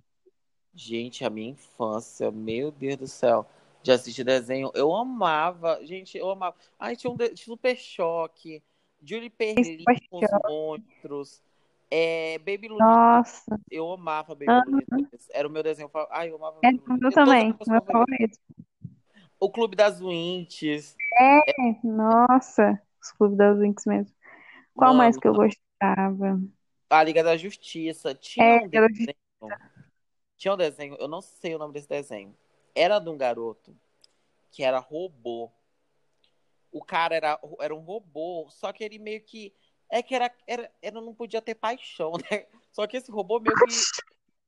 [0.73, 3.47] Gente, a minha infância, meu Deus do céu,
[3.81, 6.55] de assistir desenho, eu amava, gente, eu amava.
[6.77, 8.61] Ai, tinha um de- Super Choque,
[9.03, 11.41] Julie Perlin com os monstros,
[11.89, 14.51] é, Baby Looney Nossa, eu amava Baby.
[14.51, 16.13] Looney Tunes, era o meu desenho favorito.
[16.15, 18.37] Ai, eu amava é eu também, meu favorito.
[19.39, 19.99] O Clube das
[21.19, 24.15] Winches, Nossa, os clubes das Winx mesmo.
[24.75, 26.39] Qual mano, mais que eu gostava?
[26.89, 29.15] a Liga da Justiça, tinha É, um desenho,
[30.37, 32.35] tinha um desenho, eu não sei o nome desse desenho,
[32.75, 33.75] era de um garoto
[34.51, 35.51] que era robô.
[36.71, 39.53] O cara era, era um robô, só que ele meio que.
[39.89, 42.45] É que era, era, era, não podia ter paixão, né?
[42.71, 43.87] Só que esse robô meio que.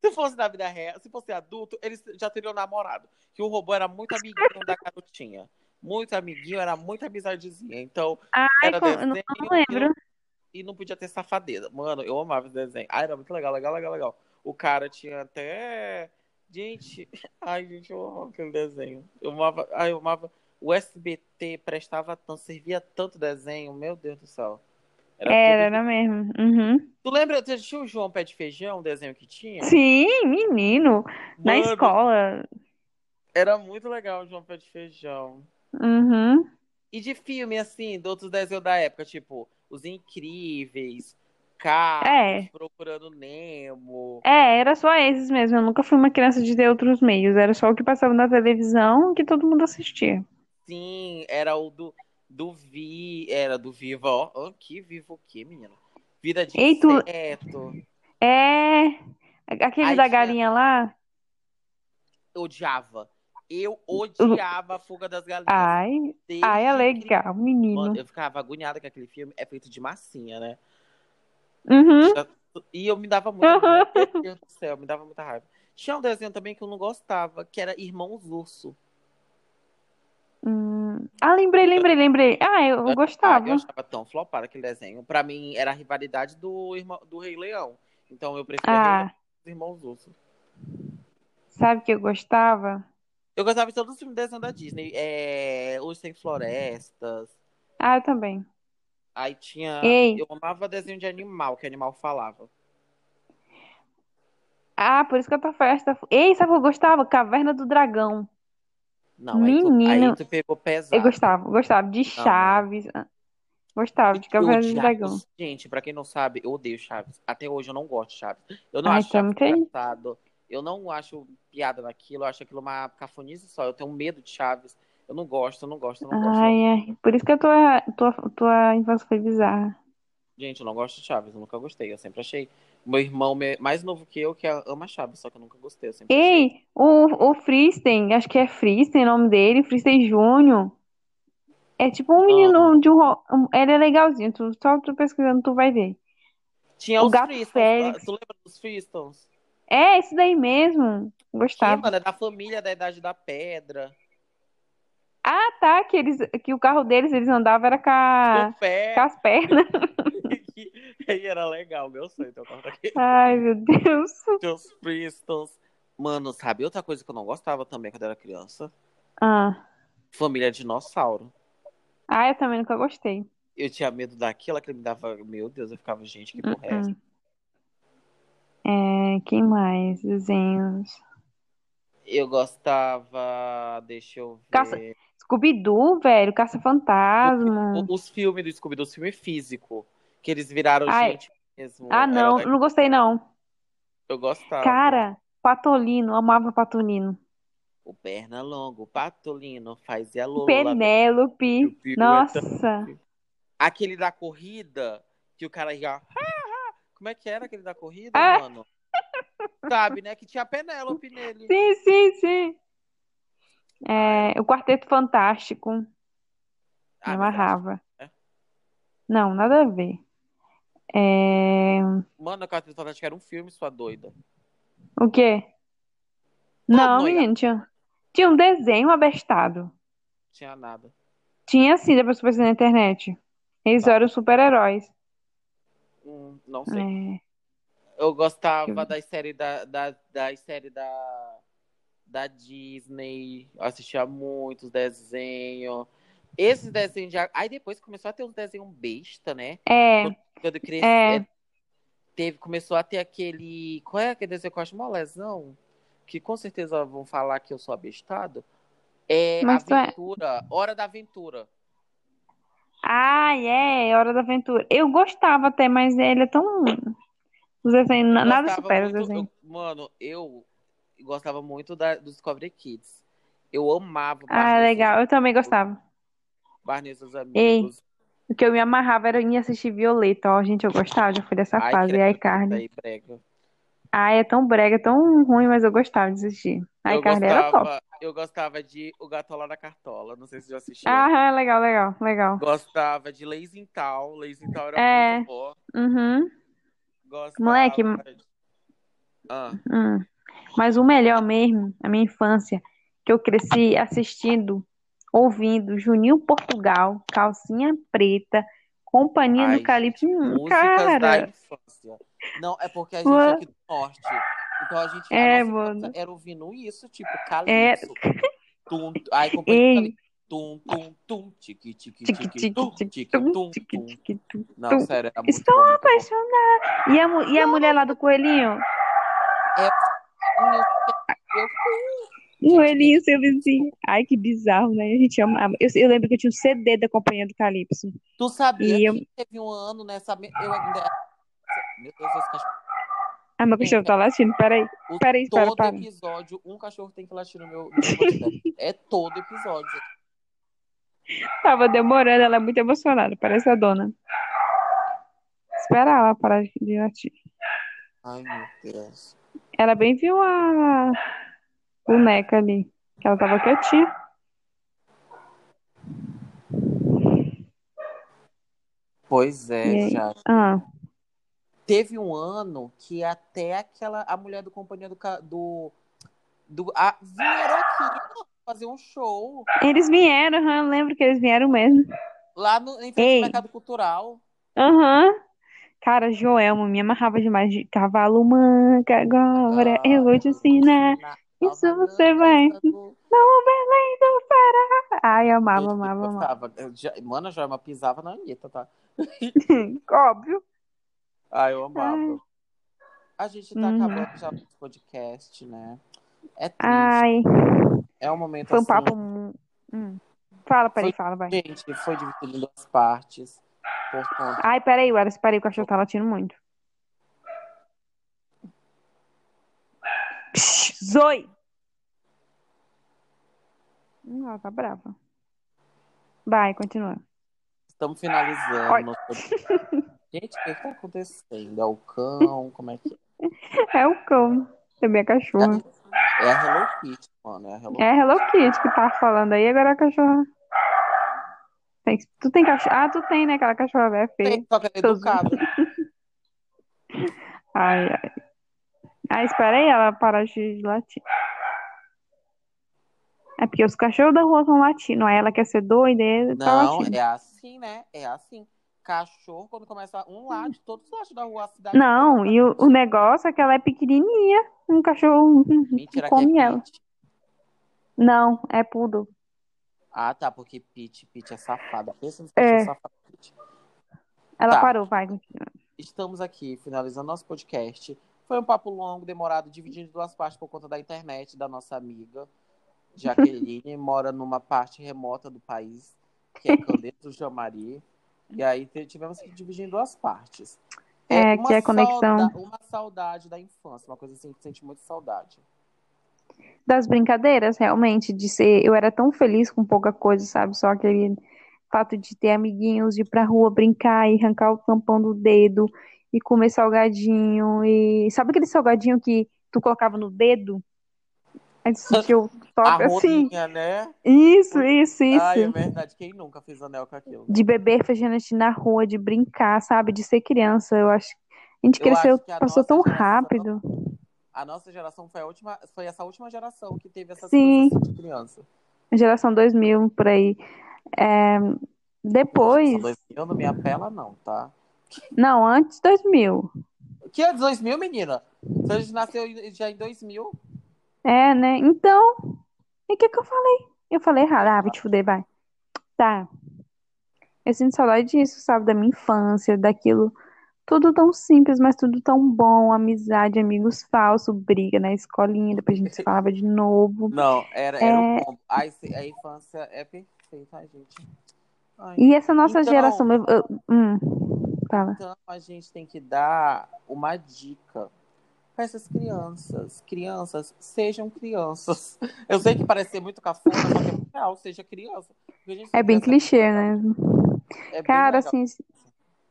[0.03, 3.09] Se fosse na vida real, se fosse adulto, eles já teriam namorado.
[3.33, 5.49] Que o robô era muito amiguinho da garotinha.
[5.81, 7.81] Muito amiguinho, era muito amizadezinha.
[7.81, 9.95] Então, Ai, era com- eu não, desenho não lembro.
[10.53, 11.69] e não podia ter safadeza.
[11.71, 12.87] Mano, eu amava esse desenho.
[12.89, 14.19] Ai, era muito legal, legal, legal, legal.
[14.43, 16.09] O cara tinha até.
[16.51, 17.07] Gente,
[17.39, 19.07] ai, gente, eu amava aquele desenho.
[19.21, 19.67] Eu amava.
[19.73, 20.31] Ai, eu amava.
[20.61, 24.59] O SBT prestava tanto, servia tanto desenho, meu Deus do céu.
[25.17, 26.31] Era Era, tudo- era mesmo.
[26.37, 26.89] Uhum.
[27.01, 29.63] Tu lembra, assistiu o João Pé de Feijão, o desenho que tinha?
[29.63, 31.05] Sim, menino.
[31.37, 32.45] Na Mano, escola.
[33.33, 35.41] Era muito legal o João Pé de Feijão.
[35.73, 36.49] Uhum.
[36.91, 41.15] E de filme, assim, de outros desenhos da época, tipo, Os Incríveis,
[41.57, 42.49] Carlos, É.
[42.51, 44.21] Procurando Nemo.
[44.23, 45.57] É, era só esses mesmo.
[45.57, 47.35] Eu nunca fui uma criança de ter outros meios.
[47.35, 50.25] Era só o que passava na televisão que todo mundo assistia.
[50.65, 51.93] Sim, era o do,
[52.29, 54.31] do Vi, era do Viva, ó.
[54.33, 55.73] ó, que vivo o quê, menina?
[56.23, 57.03] Vida de Ei, tu-.
[58.21, 58.97] É.
[59.47, 60.95] Aquele Ai, da tinha- galinha lá.
[62.33, 63.09] Eu odiava.
[63.49, 65.47] Eu odiava a Fuga das Galinhas.
[65.47, 67.81] Ai, Desde ai, é legal, menino.
[67.81, 70.57] Mano, eu ficava agoniada que aquele filme é feito de massinha, né?
[71.67, 72.13] Uhum.
[72.73, 73.91] E eu me dava muita raiva.
[73.95, 75.45] Meu Deus do céu, me dava muita raiva.
[75.75, 78.75] Tinha um desenho também que eu não gostava, que era Irmãos Urso.
[80.45, 81.07] Hum.
[81.21, 82.39] Ah, lembrei, lembrei, lembrei.
[82.41, 83.47] Ah, eu Ah, gostava.
[83.49, 85.03] eu achava tão flopado aquele desenho.
[85.03, 87.77] Pra mim, era a rivalidade do, irmão, do Rei Leão.
[88.09, 90.15] Então eu preferia Rei Leão Ah, dos Irmãos Urso.
[91.49, 92.83] sabe o que eu gostava?
[93.39, 94.91] Eu gostava de todos os filmes de desenho da Disney.
[94.93, 95.77] É...
[95.81, 97.29] Os Sem Florestas.
[97.79, 98.45] Ah, eu também.
[99.15, 99.79] Aí tinha.
[99.81, 100.19] Ei.
[100.19, 102.49] Eu amava desenho de animal, que animal falava.
[104.75, 105.97] Ah, por isso que a tua festa.
[106.11, 107.05] Ei, sabe o que eu gostava?
[107.05, 108.27] Caverna do Dragão.
[109.17, 111.01] Não, aí tu, Menino, aí tu pegou Eu pesado.
[111.01, 112.87] gostava, gostava de Não, Chaves.
[112.93, 113.07] ah,
[113.73, 115.17] Gostava de Eu Caverna do Dragão.
[115.37, 117.21] Gente, pra quem não sabe, eu odeio Chaves.
[117.25, 118.43] Até hoje eu não gosto de Chaves.
[118.73, 120.17] Eu não Ai, acho Chaves engraçado.
[120.49, 122.23] Eu não acho piada naquilo.
[122.23, 123.63] Eu acho aquilo uma cafonice só.
[123.63, 124.75] Eu tenho medo de Chaves.
[125.07, 126.39] Eu não gosto, eu não gosto, eu não gosto.
[126.39, 126.97] Ai, ai.
[127.01, 129.77] Por isso que a tua, tua, tua infância foi bizarra.
[130.37, 131.33] Gente, eu não gosto de Chaves.
[131.33, 131.91] Eu nunca gostei.
[131.91, 132.47] Eu sempre achei.
[132.85, 135.89] Meu irmão mais novo que eu, que ama Chaves, só que eu nunca gostei.
[135.89, 136.33] Eu sempre achei.
[136.33, 140.71] Ei, o, o Fristen, acho que é Fristen o nome dele, Fristen Júnior.
[141.77, 145.71] É tipo um menino de um, Ele é legalzinho, tu, só tu pesquisando tu vai
[145.71, 145.95] ver.
[146.77, 148.03] Tinha O os Gato Fristons.
[148.03, 149.29] Tu lembra dos Fristons?
[149.69, 151.11] É, esse daí mesmo.
[151.33, 151.81] Gostava.
[151.81, 153.91] mano, é da família da Idade da Pedra.
[155.23, 158.93] Ah, tá, que, eles, que o carro deles, eles andavam era com, a- pé.
[158.95, 159.67] com as pernas.
[161.07, 162.31] E era legal, meu sonho.
[162.33, 162.93] Carro daquele.
[162.95, 164.11] Ai, meu Deus.
[164.43, 165.57] Os Fristons.
[165.97, 168.71] Mano, sabe outra coisa que eu não gostava também quando era criança?
[169.19, 169.65] Ah.
[170.11, 171.33] Família Dinossauro.
[172.07, 173.25] ah, eu também nunca gostei.
[173.57, 175.17] Eu tinha medo daquilo, que me dava.
[175.25, 176.95] Meu Deus, eu ficava, gente, que porra é essa?
[178.69, 180.01] É, quem mais?
[180.01, 180.91] Desenhos.
[182.05, 183.81] Eu gostava.
[183.87, 184.43] Deixa eu ver.
[184.51, 184.77] Caça-
[185.21, 187.85] Scooby-Doo, velho, Caça-Fantasma.
[187.89, 189.85] Os filmes do Scooby-Doo, os filmes físicos.
[190.21, 191.11] Que eles viraram Ai.
[191.13, 191.87] gente mesmo.
[191.91, 193.21] Ah, não, Era- não gostei não.
[194.07, 194.63] Eu gostava.
[194.63, 197.17] Cara, Patolino, amava Patolino.
[197.85, 200.45] O perna longo, o patolino, fazia Lola.
[200.45, 202.85] Penélope, é nossa.
[203.57, 205.03] Aquele da corrida,
[205.37, 205.99] que o cara ia.
[206.99, 208.39] Como é que era aquele da corrida, Ah.
[208.39, 208.65] mano?
[209.69, 210.15] Sabe, né?
[210.15, 211.47] Que tinha a Penélope nele.
[211.47, 212.59] Sim, sim, sim.
[213.87, 215.85] É, o Quarteto Fantástico, Ah,
[217.01, 217.81] mas amarrava.
[217.97, 218.09] é?
[219.07, 219.97] Não, nada a ver.
[220.93, 221.79] É,
[222.17, 224.13] Mano, a Catrína Fantástica era um filme, sua doida.
[224.99, 225.45] o quê?
[226.67, 227.67] Não, menino, tinha,
[228.13, 229.71] tinha um desenho abestado.
[230.31, 230.93] Tinha nada.
[231.47, 233.17] Tinha sim, depois que pensei na internet.
[233.63, 233.93] Eles Tá.
[233.93, 234.83] eram super-heróis.
[236.05, 236.81] Hum, não sei.
[237.17, 237.19] É.
[237.97, 241.37] Eu gostava Eu- das séries da, da, das séries da,
[242.05, 243.49] da Disney.
[243.55, 245.85] Eu assistia muitos desenhos.
[246.37, 247.17] Esses desenhos de.
[247.33, 249.59] Aí depois começou a ter uns desenhos besta, né?
[249.67, 250.03] É,
[250.41, 251.25] Quando eu cresci, É.
[252.15, 253.81] teve, começou a ter aquele.
[253.81, 255.57] Qual é aquele desenho que eu acho uma lesão?
[256.07, 258.43] Que com certeza vão falar que eu sou abestado.
[259.07, 261.47] É Mas é- Aventura, Hora da Aventura.
[262.83, 264.65] Ai, é, Hora da Aventura.
[264.69, 266.63] Eu gostava até, mas ele é tão.
[267.63, 269.27] Os desenhos, na- nada Gostava supera os desenhos.
[269.43, 270.45] eu- mano, eu
[271.01, 273.03] gostava muito da, do Discovery Kids.
[273.51, 274.99] Eu amava Ah, Barney legal.
[275.01, 275.77] Eu também gostava.
[276.63, 277.83] Barney e seus Ei, amigos.
[278.29, 280.29] O que eu me amarrava era em assistir Violeta.
[280.29, 281.89] Ó, gente, eu gostava, já fui dessa Ai, fase.
[281.89, 282.55] E credo, aí, carne.
[282.55, 283.19] aí, brega.
[283.91, 286.61] Ai, é tão brega, tão ruim, mas eu gostava de assistir.
[286.83, 287.88] Carne era top.
[288.01, 290.15] Eu gostava de O Gatola da Cartola.
[290.15, 290.89] Não sei se já assistiu.
[290.91, 292.37] Aham, legal, legal, legal.
[292.37, 294.15] Gostava de Leizintal.
[294.15, 295.15] Leizintal era É.
[295.15, 295.55] muito boa.
[295.75, 296.29] Uhum.
[297.05, 298.23] Gostava Moleque, de-
[299.29, 300.03] Ah, hum.
[300.57, 302.61] Mas o melhor mesmo, a minha infância,
[303.05, 304.65] que eu cresci assistindo,
[305.13, 308.43] ouvindo Juninho Portugal, Calcinha Preta,
[308.85, 310.07] Companhia Ai, do Calypso.
[310.07, 311.97] Hum, músicas da cara, infância.
[312.41, 314.01] Não, é porque a gente é aqui do norte.
[314.65, 315.91] Então a gente É, a mano.
[315.95, 317.25] era ouvindo isso, tipo, É.
[317.27, 317.93] calypso.
[318.67, 319.75] Tum, aí companhia do Ei.
[319.75, 320.09] Calypso.
[320.29, 324.45] Tum, tum, tum, tiqui, tiqui, tique, tiqui, tique, tum, tiqui, tum, tum, tique, tum.
[324.55, 325.87] Não, sério, era muito Estou bom, muito bom.
[325.89, 326.93] apaixonada.
[326.93, 328.59] E a, e a mulher lá do coelhinho?
[329.57, 329.69] Eu,
[332.41, 333.71] O coelhinho, seu vizinho.
[333.87, 334.83] Ai, que bizarro, né?
[334.85, 335.53] A gente amava.
[335.59, 337.91] Eu, eu lembro que eu tinha um CD da Companhia do Calypso.
[338.17, 340.15] tu sabia E eu- que teve um ano nessa.
[340.15, 340.89] me- Eu ainda.
[341.81, 342.58] Meu Deus, esse cachorro.
[343.39, 344.67] Ah, meu cachorro tá latindo, peraí.
[344.89, 345.75] O- Peraí, espera, todo para.
[345.77, 347.79] episódio, um cachorro tem que latir no meu, meu.
[348.59, 349.81] É todo episódio.
[351.41, 353.91] Tava demorando, ela é muito emocionada, parece a dona.
[355.61, 357.13] Espera ela parar de latir.
[358.03, 359.17] Ai, meu Deus.
[359.57, 360.91] Ela bem viu a
[361.87, 363.95] boneca ali, que ela tava quietinha.
[369.07, 370.13] Pois é, já.
[370.27, 370.61] Ah,
[371.69, 374.01] Teve um ano que até aquela.
[374.07, 374.97] A mulher do companhia do.
[375.21, 375.71] do,
[376.47, 377.99] do a, vieram aqui
[378.43, 381.85] fazer um show eles vieram, eu lembro que eles vieram mesmo.
[382.35, 384.19] lá no, em frente Mercado Cultural.
[384.57, 385.13] Aham.
[385.79, 390.97] Cara, Joelma, me amarrava demais de cavalo manca, agora eu vou te ensinar.
[391.39, 392.47] Isso você vai.
[392.49, 394.99] Não, Belém do Pará.
[395.03, 396.51] Ai, amava, amava, amava.
[397.03, 398.67] Mano, a Joelma pisava na Anitta, tá?
[399.87, 400.43] Óbvio.
[401.31, 401.97] Ai, eu amava.
[401.97, 402.19] Ai.
[403.17, 403.83] A gente tá uhum.
[403.83, 405.79] acabando já o podcast, né?
[406.37, 406.57] É triste.
[406.59, 407.21] Ai.
[407.99, 408.67] É um momento Foi um assim...
[408.67, 408.95] papo.
[409.73, 409.97] Hum.
[410.45, 410.97] Fala, peraí, foi...
[410.97, 411.29] fala, vai.
[411.29, 413.41] Gente, foi dividido em duas partes.
[413.91, 414.39] Por conta...
[414.43, 416.35] Ai, peraí, Wallace, peraí, o cachorro tá latindo muito.
[420.83, 421.29] Zoe!
[424.05, 424.95] Hum, ela tá brava.
[426.25, 426.95] Vai, continua.
[427.67, 428.93] Estamos finalizando.
[430.11, 431.61] Gente, o que, que tá acontecendo?
[431.61, 432.49] É o cão?
[432.51, 432.97] Como é que é?
[433.79, 434.47] É o cão.
[434.81, 435.61] É minha cachorra.
[436.19, 437.49] É, é a Hello Kitty, mano.
[437.49, 440.25] É a Hello, é a Hello Kitty que tá falando aí, agora a cachorra.
[441.83, 442.75] Tem, tu tem cachorro?
[442.75, 443.33] Ah, tu tem, né?
[443.35, 444.29] Aquela cachorra velha feia.
[444.29, 445.29] Tem, só que é educada.
[447.53, 448.11] ai, ai.
[449.09, 451.03] Ah, espera aí, ela parar de latir.
[453.39, 455.05] É porque os cachorros da rua estão latindo.
[455.05, 456.95] Aí ela quer ser doida e tá Não, latindo.
[456.95, 457.85] é assim, né?
[457.93, 458.47] É assim.
[458.89, 461.77] Cachorro, quando começa um lado, todos lados da rua, a cidade.
[461.77, 464.49] Não, e o, o, negócio é que ela é pequenininha.
[464.67, 466.59] Um cachorro Mentira, come que é ela.
[466.59, 466.81] Pit.
[467.95, 469.07] Não, é poodle.
[469.91, 471.93] Ah, tá, porque Pete, Pete é safada.
[472.01, 472.65] Pensa nos é.
[472.65, 473.31] safado, Pete.
[474.39, 474.61] Ela tá.
[474.61, 475.07] parou, vai.
[475.77, 477.95] Estamos aqui, finalizando nosso podcast.
[478.27, 481.75] Foi um papo longo, demorado, dividido em duas partes por conta da internet da nossa
[481.75, 482.27] amiga.
[482.95, 485.95] Jaqueline mora numa parte remota do país,
[486.41, 487.83] que é Candeto do Jamari.
[488.31, 490.59] E aí tivemos que dividir em duas partes.
[491.09, 492.29] É, é que é conexão.
[492.35, 495.39] uma saudade da infância, uma coisa assim que sente muito saudade.
[496.65, 498.63] Das brincadeiras, realmente, de ser.
[498.63, 500.55] Eu era tão feliz com pouca coisa, sabe?
[500.55, 501.15] Só aquele
[501.71, 505.65] fato de ter amiguinhos, de ir pra rua brincar e arrancar o tampão do dedo
[506.13, 507.65] e comer salgadinho.
[507.65, 510.63] E sabe aquele salgadinho que tu colocava no dedo?
[511.73, 513.29] Tu sentiu top assim.
[513.51, 513.89] né?
[514.03, 515.23] Isso, isso, isso.
[515.23, 515.95] Ai, é verdade.
[515.95, 517.25] Quem nunca fez anel com aquilo?
[517.27, 519.91] De beber refrigerante na rua, de brincar, sabe?
[519.91, 520.75] De ser criança.
[520.77, 521.09] Eu acho.
[521.63, 523.61] A gente cresceu, passou tão rápido.
[524.33, 527.69] A nossa geração foi a última, foi essa última geração que teve essa Sim.
[527.69, 528.41] de criança.
[528.93, 530.37] Geração 2000, por aí.
[530.97, 531.37] É,
[532.01, 532.69] depois.
[532.69, 534.49] Geração 2000 não me apela, não, tá?
[535.11, 536.49] Não, antes 2000.
[537.11, 538.23] Que é 2000, menina?
[538.41, 539.23] Você nasceu
[539.53, 540.31] já em 2000?
[541.03, 541.57] É, né?
[541.57, 542.15] Então,
[542.89, 543.57] e o que que eu falei?
[543.89, 544.47] Eu falei errado.
[544.47, 545.23] Ah, vou te fuder, vai.
[545.97, 546.27] Tá.
[547.45, 548.65] Eu sinto saudade disso, sabe?
[548.65, 550.13] Da minha infância, daquilo.
[550.65, 552.71] Tudo tão simples, mas tudo tão bom.
[552.71, 557.09] Amizade, amigos falsos, briga na escolinha, depois a gente se falava de novo.
[557.09, 557.97] Não, era, era é...
[557.97, 560.95] um a, a infância é perfeita, gente.
[561.77, 561.95] Ai.
[561.97, 563.11] E essa nossa então, geração.
[563.11, 563.97] Eu, eu, hum,
[564.69, 564.91] fala.
[564.91, 567.89] Então a gente tem que dar uma dica
[568.59, 569.81] para essas crianças.
[569.87, 571.97] Crianças, sejam crianças.
[572.27, 575.07] Eu sei que parece ser muito cafona, mas é muito real, seja criança.
[575.71, 576.77] É bem clichê, né?
[577.71, 578.61] É Cara, assim, se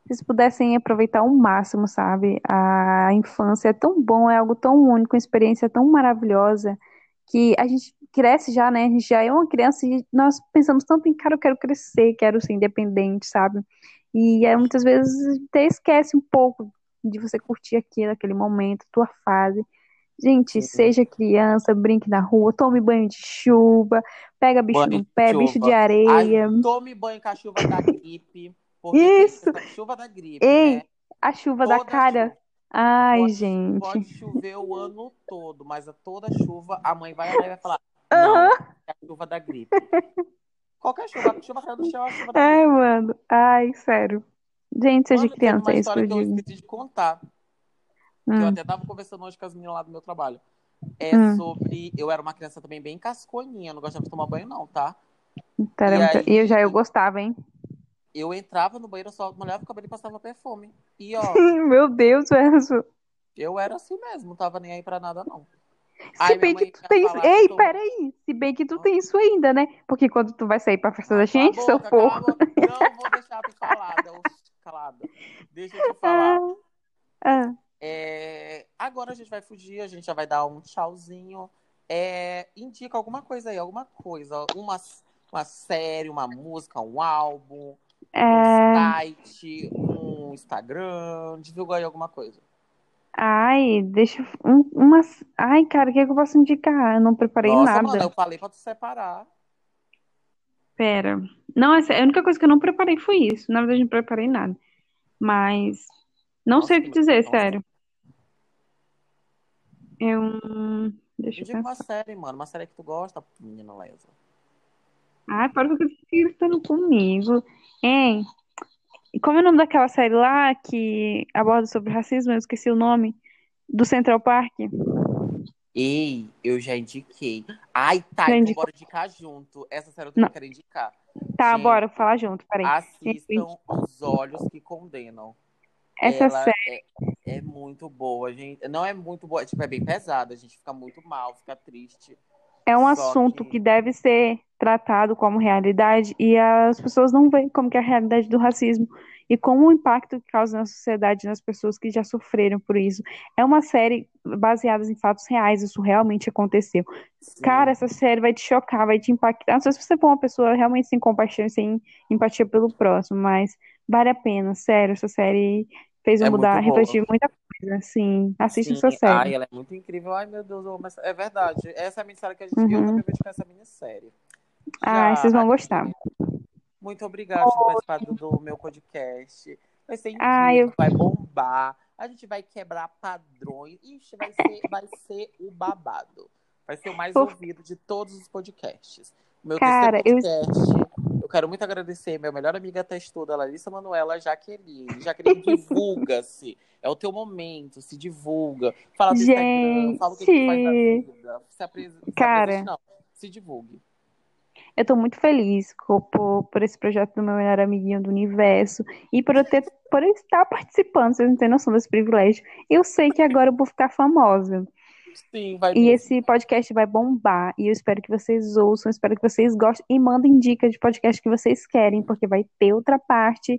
[0.07, 2.41] vocês pudessem aproveitar ao máximo, sabe?
[2.49, 6.79] A infância é tão bom, é algo tão único, uma experiência tão maravilhosa
[7.27, 8.87] que a gente cresce já, né?
[8.87, 12.15] A gente já é uma criança e nós pensamos tanto em, cara, eu quero crescer,
[12.15, 13.61] quero ser independente, sabe?
[14.15, 16.73] E é, muitas vezes até esquece um pouco
[17.05, 19.65] de você curtir aquilo, aquele momento, tua fase.
[20.21, 24.03] Gente, seja criança, brinque na rua, tome banho de chuva,
[24.39, 26.49] pega bicho banho no pé, de bicho de areia.
[26.49, 28.53] Ai, tome banho com a chuva da gripe.
[28.93, 29.51] Isso.
[29.51, 30.83] A chuva da gripe, Ei, né?
[31.23, 32.29] a chuva toda da cara.
[32.31, 32.39] Chuva.
[32.71, 33.81] Ai, pode, gente.
[33.81, 37.79] Pode chover o ano todo, mas a toda chuva a mãe vai e vai falar:
[38.11, 38.51] Não, é
[38.89, 39.71] a chuva da gripe.
[40.81, 42.61] Qualquer chuva, a chuva caiu do chão, a chuva da gripe.
[42.61, 43.15] Ai, mano.
[43.29, 44.25] Ai, sério.
[44.77, 46.21] Gente, seja Mano, criança, é isso que eu digo.
[46.21, 47.21] eu esqueci de contar.
[48.27, 48.37] Hum.
[48.37, 50.41] Que eu até tava conversando hoje com as meninas lá do meu trabalho.
[50.99, 51.37] É hum.
[51.37, 51.93] sobre.
[51.97, 54.95] Eu era uma criança também bem casconinha, não gostava de tomar banho, não, tá?
[55.59, 57.35] E, aí, eu já eu gostava, hein?
[58.15, 60.73] Eu entrava no banheiro, só molhava o cabelo e passava perfume.
[60.99, 61.23] E ó.
[61.69, 62.85] meu Deus, Enzo.
[63.37, 65.47] Eu era assim mesmo, não tava nem aí pra nada, não.
[66.27, 67.07] Se bem que tu tem.
[67.25, 67.57] Ei, tô...
[67.57, 68.15] peraí.
[68.25, 68.79] Se bem que tu ah.
[68.79, 69.67] tem isso ainda, né?
[69.87, 72.31] Porque quando tu vai sair pra festa da gente, seu porco.
[72.31, 74.13] Não vou deixar tu falada
[74.69, 75.09] calada.
[75.53, 76.39] Deixa eu te falar.
[77.25, 77.55] Ah.
[77.81, 81.49] É, agora a gente vai fugir, a gente já vai dar um tchauzinho.
[81.89, 84.45] É, indica alguma coisa aí, alguma coisa.
[84.55, 84.79] Uma,
[85.33, 87.75] uma série, uma música, um álbum,
[88.13, 88.25] é...
[88.25, 91.41] um site, um Instagram.
[91.41, 92.41] Divulga aí alguma coisa.
[93.17, 95.25] Ai, deixa um, umas.
[95.37, 96.97] Ai, cara, o que, é que eu posso indicar?
[96.97, 97.83] Eu não preparei Nossa, nada.
[97.83, 99.27] Mano, eu falei pra tu separar.
[100.79, 101.21] Pera.
[101.57, 103.51] Não, essa, a única coisa que eu não preparei foi isso.
[103.51, 104.57] Na verdade, não preparei nada.
[105.19, 105.85] Mas
[106.47, 107.65] não Nossa, sei o que dizer, sério.
[109.99, 110.39] Eu.
[111.19, 111.85] Deixa eu Indica uma pensar.
[111.85, 112.39] série, mano.
[112.39, 114.09] Uma série que tu gosta, menina Lesa.
[115.29, 117.43] Ai, para que você gritando comigo.
[117.83, 118.25] Hein?
[119.21, 122.33] Como é o nome daquela série lá que aborda sobre racismo?
[122.33, 123.17] Eu esqueci o nome.
[123.69, 124.53] Do Central Park.
[125.81, 127.45] Ei, eu já indiquei.
[127.73, 129.65] Ai, tá, Já então bora indicar junto.
[129.71, 130.33] Essa série eu também Não.
[130.33, 130.93] quero indicar.
[131.37, 132.67] Tá, Gente, bora falar junto, peraí.
[132.67, 135.37] Assistam Os Olhos que Condenam.
[136.01, 136.85] Essa Ela série.
[137.27, 138.67] é, é muito boa, gente.
[138.69, 140.35] Não é muito boa, tipo, é bem pesada.
[140.35, 142.19] A gente fica muito mal, fica triste.
[142.67, 147.31] É um Só assunto que- que deve ser tratado como realidade e as pessoas não
[147.31, 148.89] veem como que é a realidade do racismo
[149.29, 153.03] e como o impacto que causa na sociedade nas pessoas que já sofreram por isso.
[153.37, 156.85] É uma série baseada em fatos reais, isso realmente aconteceu.
[157.21, 157.43] Sim.
[157.43, 159.55] Cara, essa série vai te chocar, vai te impactar.
[159.55, 161.81] Não sei se você for uma pessoa realmente sem compaixão sem
[162.11, 163.57] empatia pelo próximo, mas
[163.89, 165.67] vale a pena, sério, essa série
[166.05, 167.29] fez eu É mudar, refletir muita
[167.61, 168.35] coisa, assim.
[168.39, 169.13] Assiste essa série.
[169.13, 170.13] Ai, ela é muito incrível.
[170.15, 171.61] Ai, meu Deus, eu essa- é verdade.
[171.77, 172.59] Essa é a minissérie que a gente.
[172.59, 172.71] Eu Uhum.
[172.87, 174.11] também vou indicar essa minissérie.
[174.83, 175.87] Ai, vocês vão gostar.
[176.81, 179.59] Muito obrigada por ter participado do meu podcast.
[179.87, 181.77] Vai ser incrível, Ai, eu- vai bombar.
[181.97, 183.79] A gente vai quebrar padrões.
[183.83, 186.31] Ixi, vai ser, vai ser o babado.
[186.67, 189.13] Vai ser o mais Por- ouvido de todos os podcasts.
[189.43, 190.89] O meu Cara, eu- podcast.
[191.23, 191.29] Eu...
[191.29, 195.01] quero muito agradecer minha melhor amiga textuda, Larissa Manuela Jaqueline.
[195.01, 196.57] Jaqueline, divulga-se.
[196.81, 198.73] É o teu momento, se divulga.
[198.97, 201.11] Fala do Instagram, fala o que, que tu faz na Gente.
[201.13, 201.43] vida.
[201.51, 201.93] Se apres...
[201.93, 202.43] se Cara.
[202.43, 202.79] apresente, não.
[203.15, 203.83] Se divulgue.
[204.79, 209.23] Eu tô muito feliz por, por esse projeto do meu melhor amiguinho do universo e
[209.23, 212.45] por eu ter, por eu estar participando, vocês não têm noção desse privilégio.
[212.71, 214.67] Eu sei que agora eu vou ficar famosa.
[215.33, 215.91] Sim, vai E mesmo.
[215.91, 217.53] esse podcast vai bombar.
[217.59, 221.21] E eu espero que vocês ouçam, espero que vocês gostem e mandem dicas de podcast
[221.21, 223.59] que vocês querem, porque vai ter outra parte.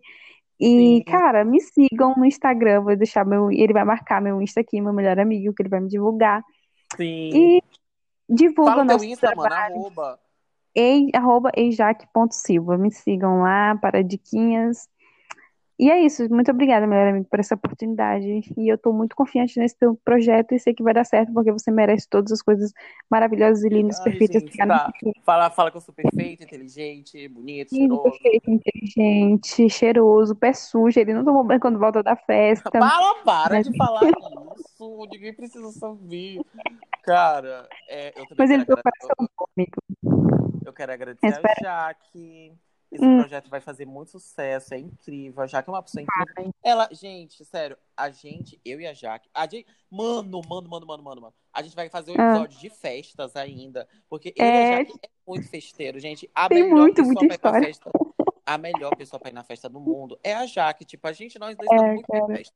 [0.59, 1.03] E, Sim.
[1.05, 3.51] cara, me sigam no Instagram, vou deixar meu.
[3.51, 6.43] Ele vai marcar meu Insta aqui, meu melhor amigo, que ele vai me divulgar.
[6.95, 7.29] Sim.
[7.33, 7.63] E
[8.29, 9.75] divulga Fala o o teu nosso Insta, mano, trabalho.
[9.75, 10.19] arroba.
[10.75, 12.77] Ei, arroba eijaque.silva.
[12.77, 14.87] Me sigam lá para diquinhas.
[15.79, 16.27] E é isso.
[16.29, 18.41] Muito obrigada, melhor amigo, por essa oportunidade.
[18.57, 21.53] E eu tô muito confiante nesse teu projeto e sei que vai dar certo, porque
[21.53, 22.73] você merece todas as coisas
[23.09, 24.91] maravilhosas e lindas, Ai, perfeitas gente, tá.
[25.23, 28.11] Fala, fala que eu sou perfeito, inteligente, bonito, Lindo, cheiroso.
[28.19, 30.99] perfeito, inteligente, cheiroso, pé sujo.
[30.99, 32.69] Ele não tomou banho quando volta da festa.
[32.71, 35.07] Para, para Mas- de falar isso.
[35.11, 36.41] Ninguém precisa saber.
[37.03, 40.65] Cara, é, eu também Mas quero ele tem o agra- coração eu- bom, amigo.
[40.65, 41.53] Eu quero agradecer Espera.
[41.57, 42.51] a Jaque.
[42.91, 43.19] Esse Hum.
[43.19, 45.43] projeto vai fazer muito sucesso, é incrível.
[45.43, 46.51] A Jaque é uma pessoa incrível.
[46.63, 51.03] Ela, gente, sério, a gente, eu e a Jaque, a gente, mano, mano, mano, mano,
[51.03, 51.33] mano, mano.
[51.53, 52.29] A gente vai fazer um Ah.
[52.31, 54.63] episódio de festas ainda, porque eu e É.
[54.73, 56.27] a Jaque é muito festeiro, gente.
[56.33, 57.61] A Tem melhor muito, pessoa muita história.
[57.67, 57.91] festa,
[58.43, 60.83] a melhor pessoa pra ir na festa do mundo é a Jaque.
[60.83, 62.37] Tipo, a gente, nós dois É, estamos muito cara.
[62.37, 62.55] festa.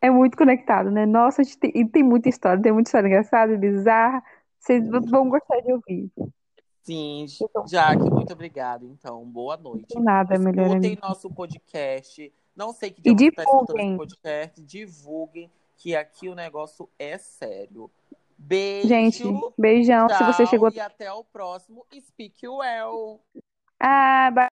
[0.00, 1.06] É muito conectado, né?
[1.06, 4.22] Nossa, a gente tem, e tem muita história, tem muita história engraçada, bizarra.
[4.58, 6.10] Vocês vão gostar de ouvir.
[6.86, 7.66] Sim, Então.
[7.66, 8.86] Jaque, muito obrigado.
[8.86, 9.88] Então, boa noite.
[9.88, 12.32] De nada, melhor Escutem nosso podcast.
[12.54, 13.88] Não sei que dia E divulguem.
[13.88, 14.62] esse podcast.
[14.62, 17.90] Divulguem que aqui o negócio é sério.
[18.38, 18.86] Beijo.
[18.86, 19.24] Gente,
[19.58, 20.08] beijão.
[20.08, 20.70] Se você tchau, chegou.
[20.72, 23.20] E até o próximo Speak Well.
[23.80, 24.48] Ah,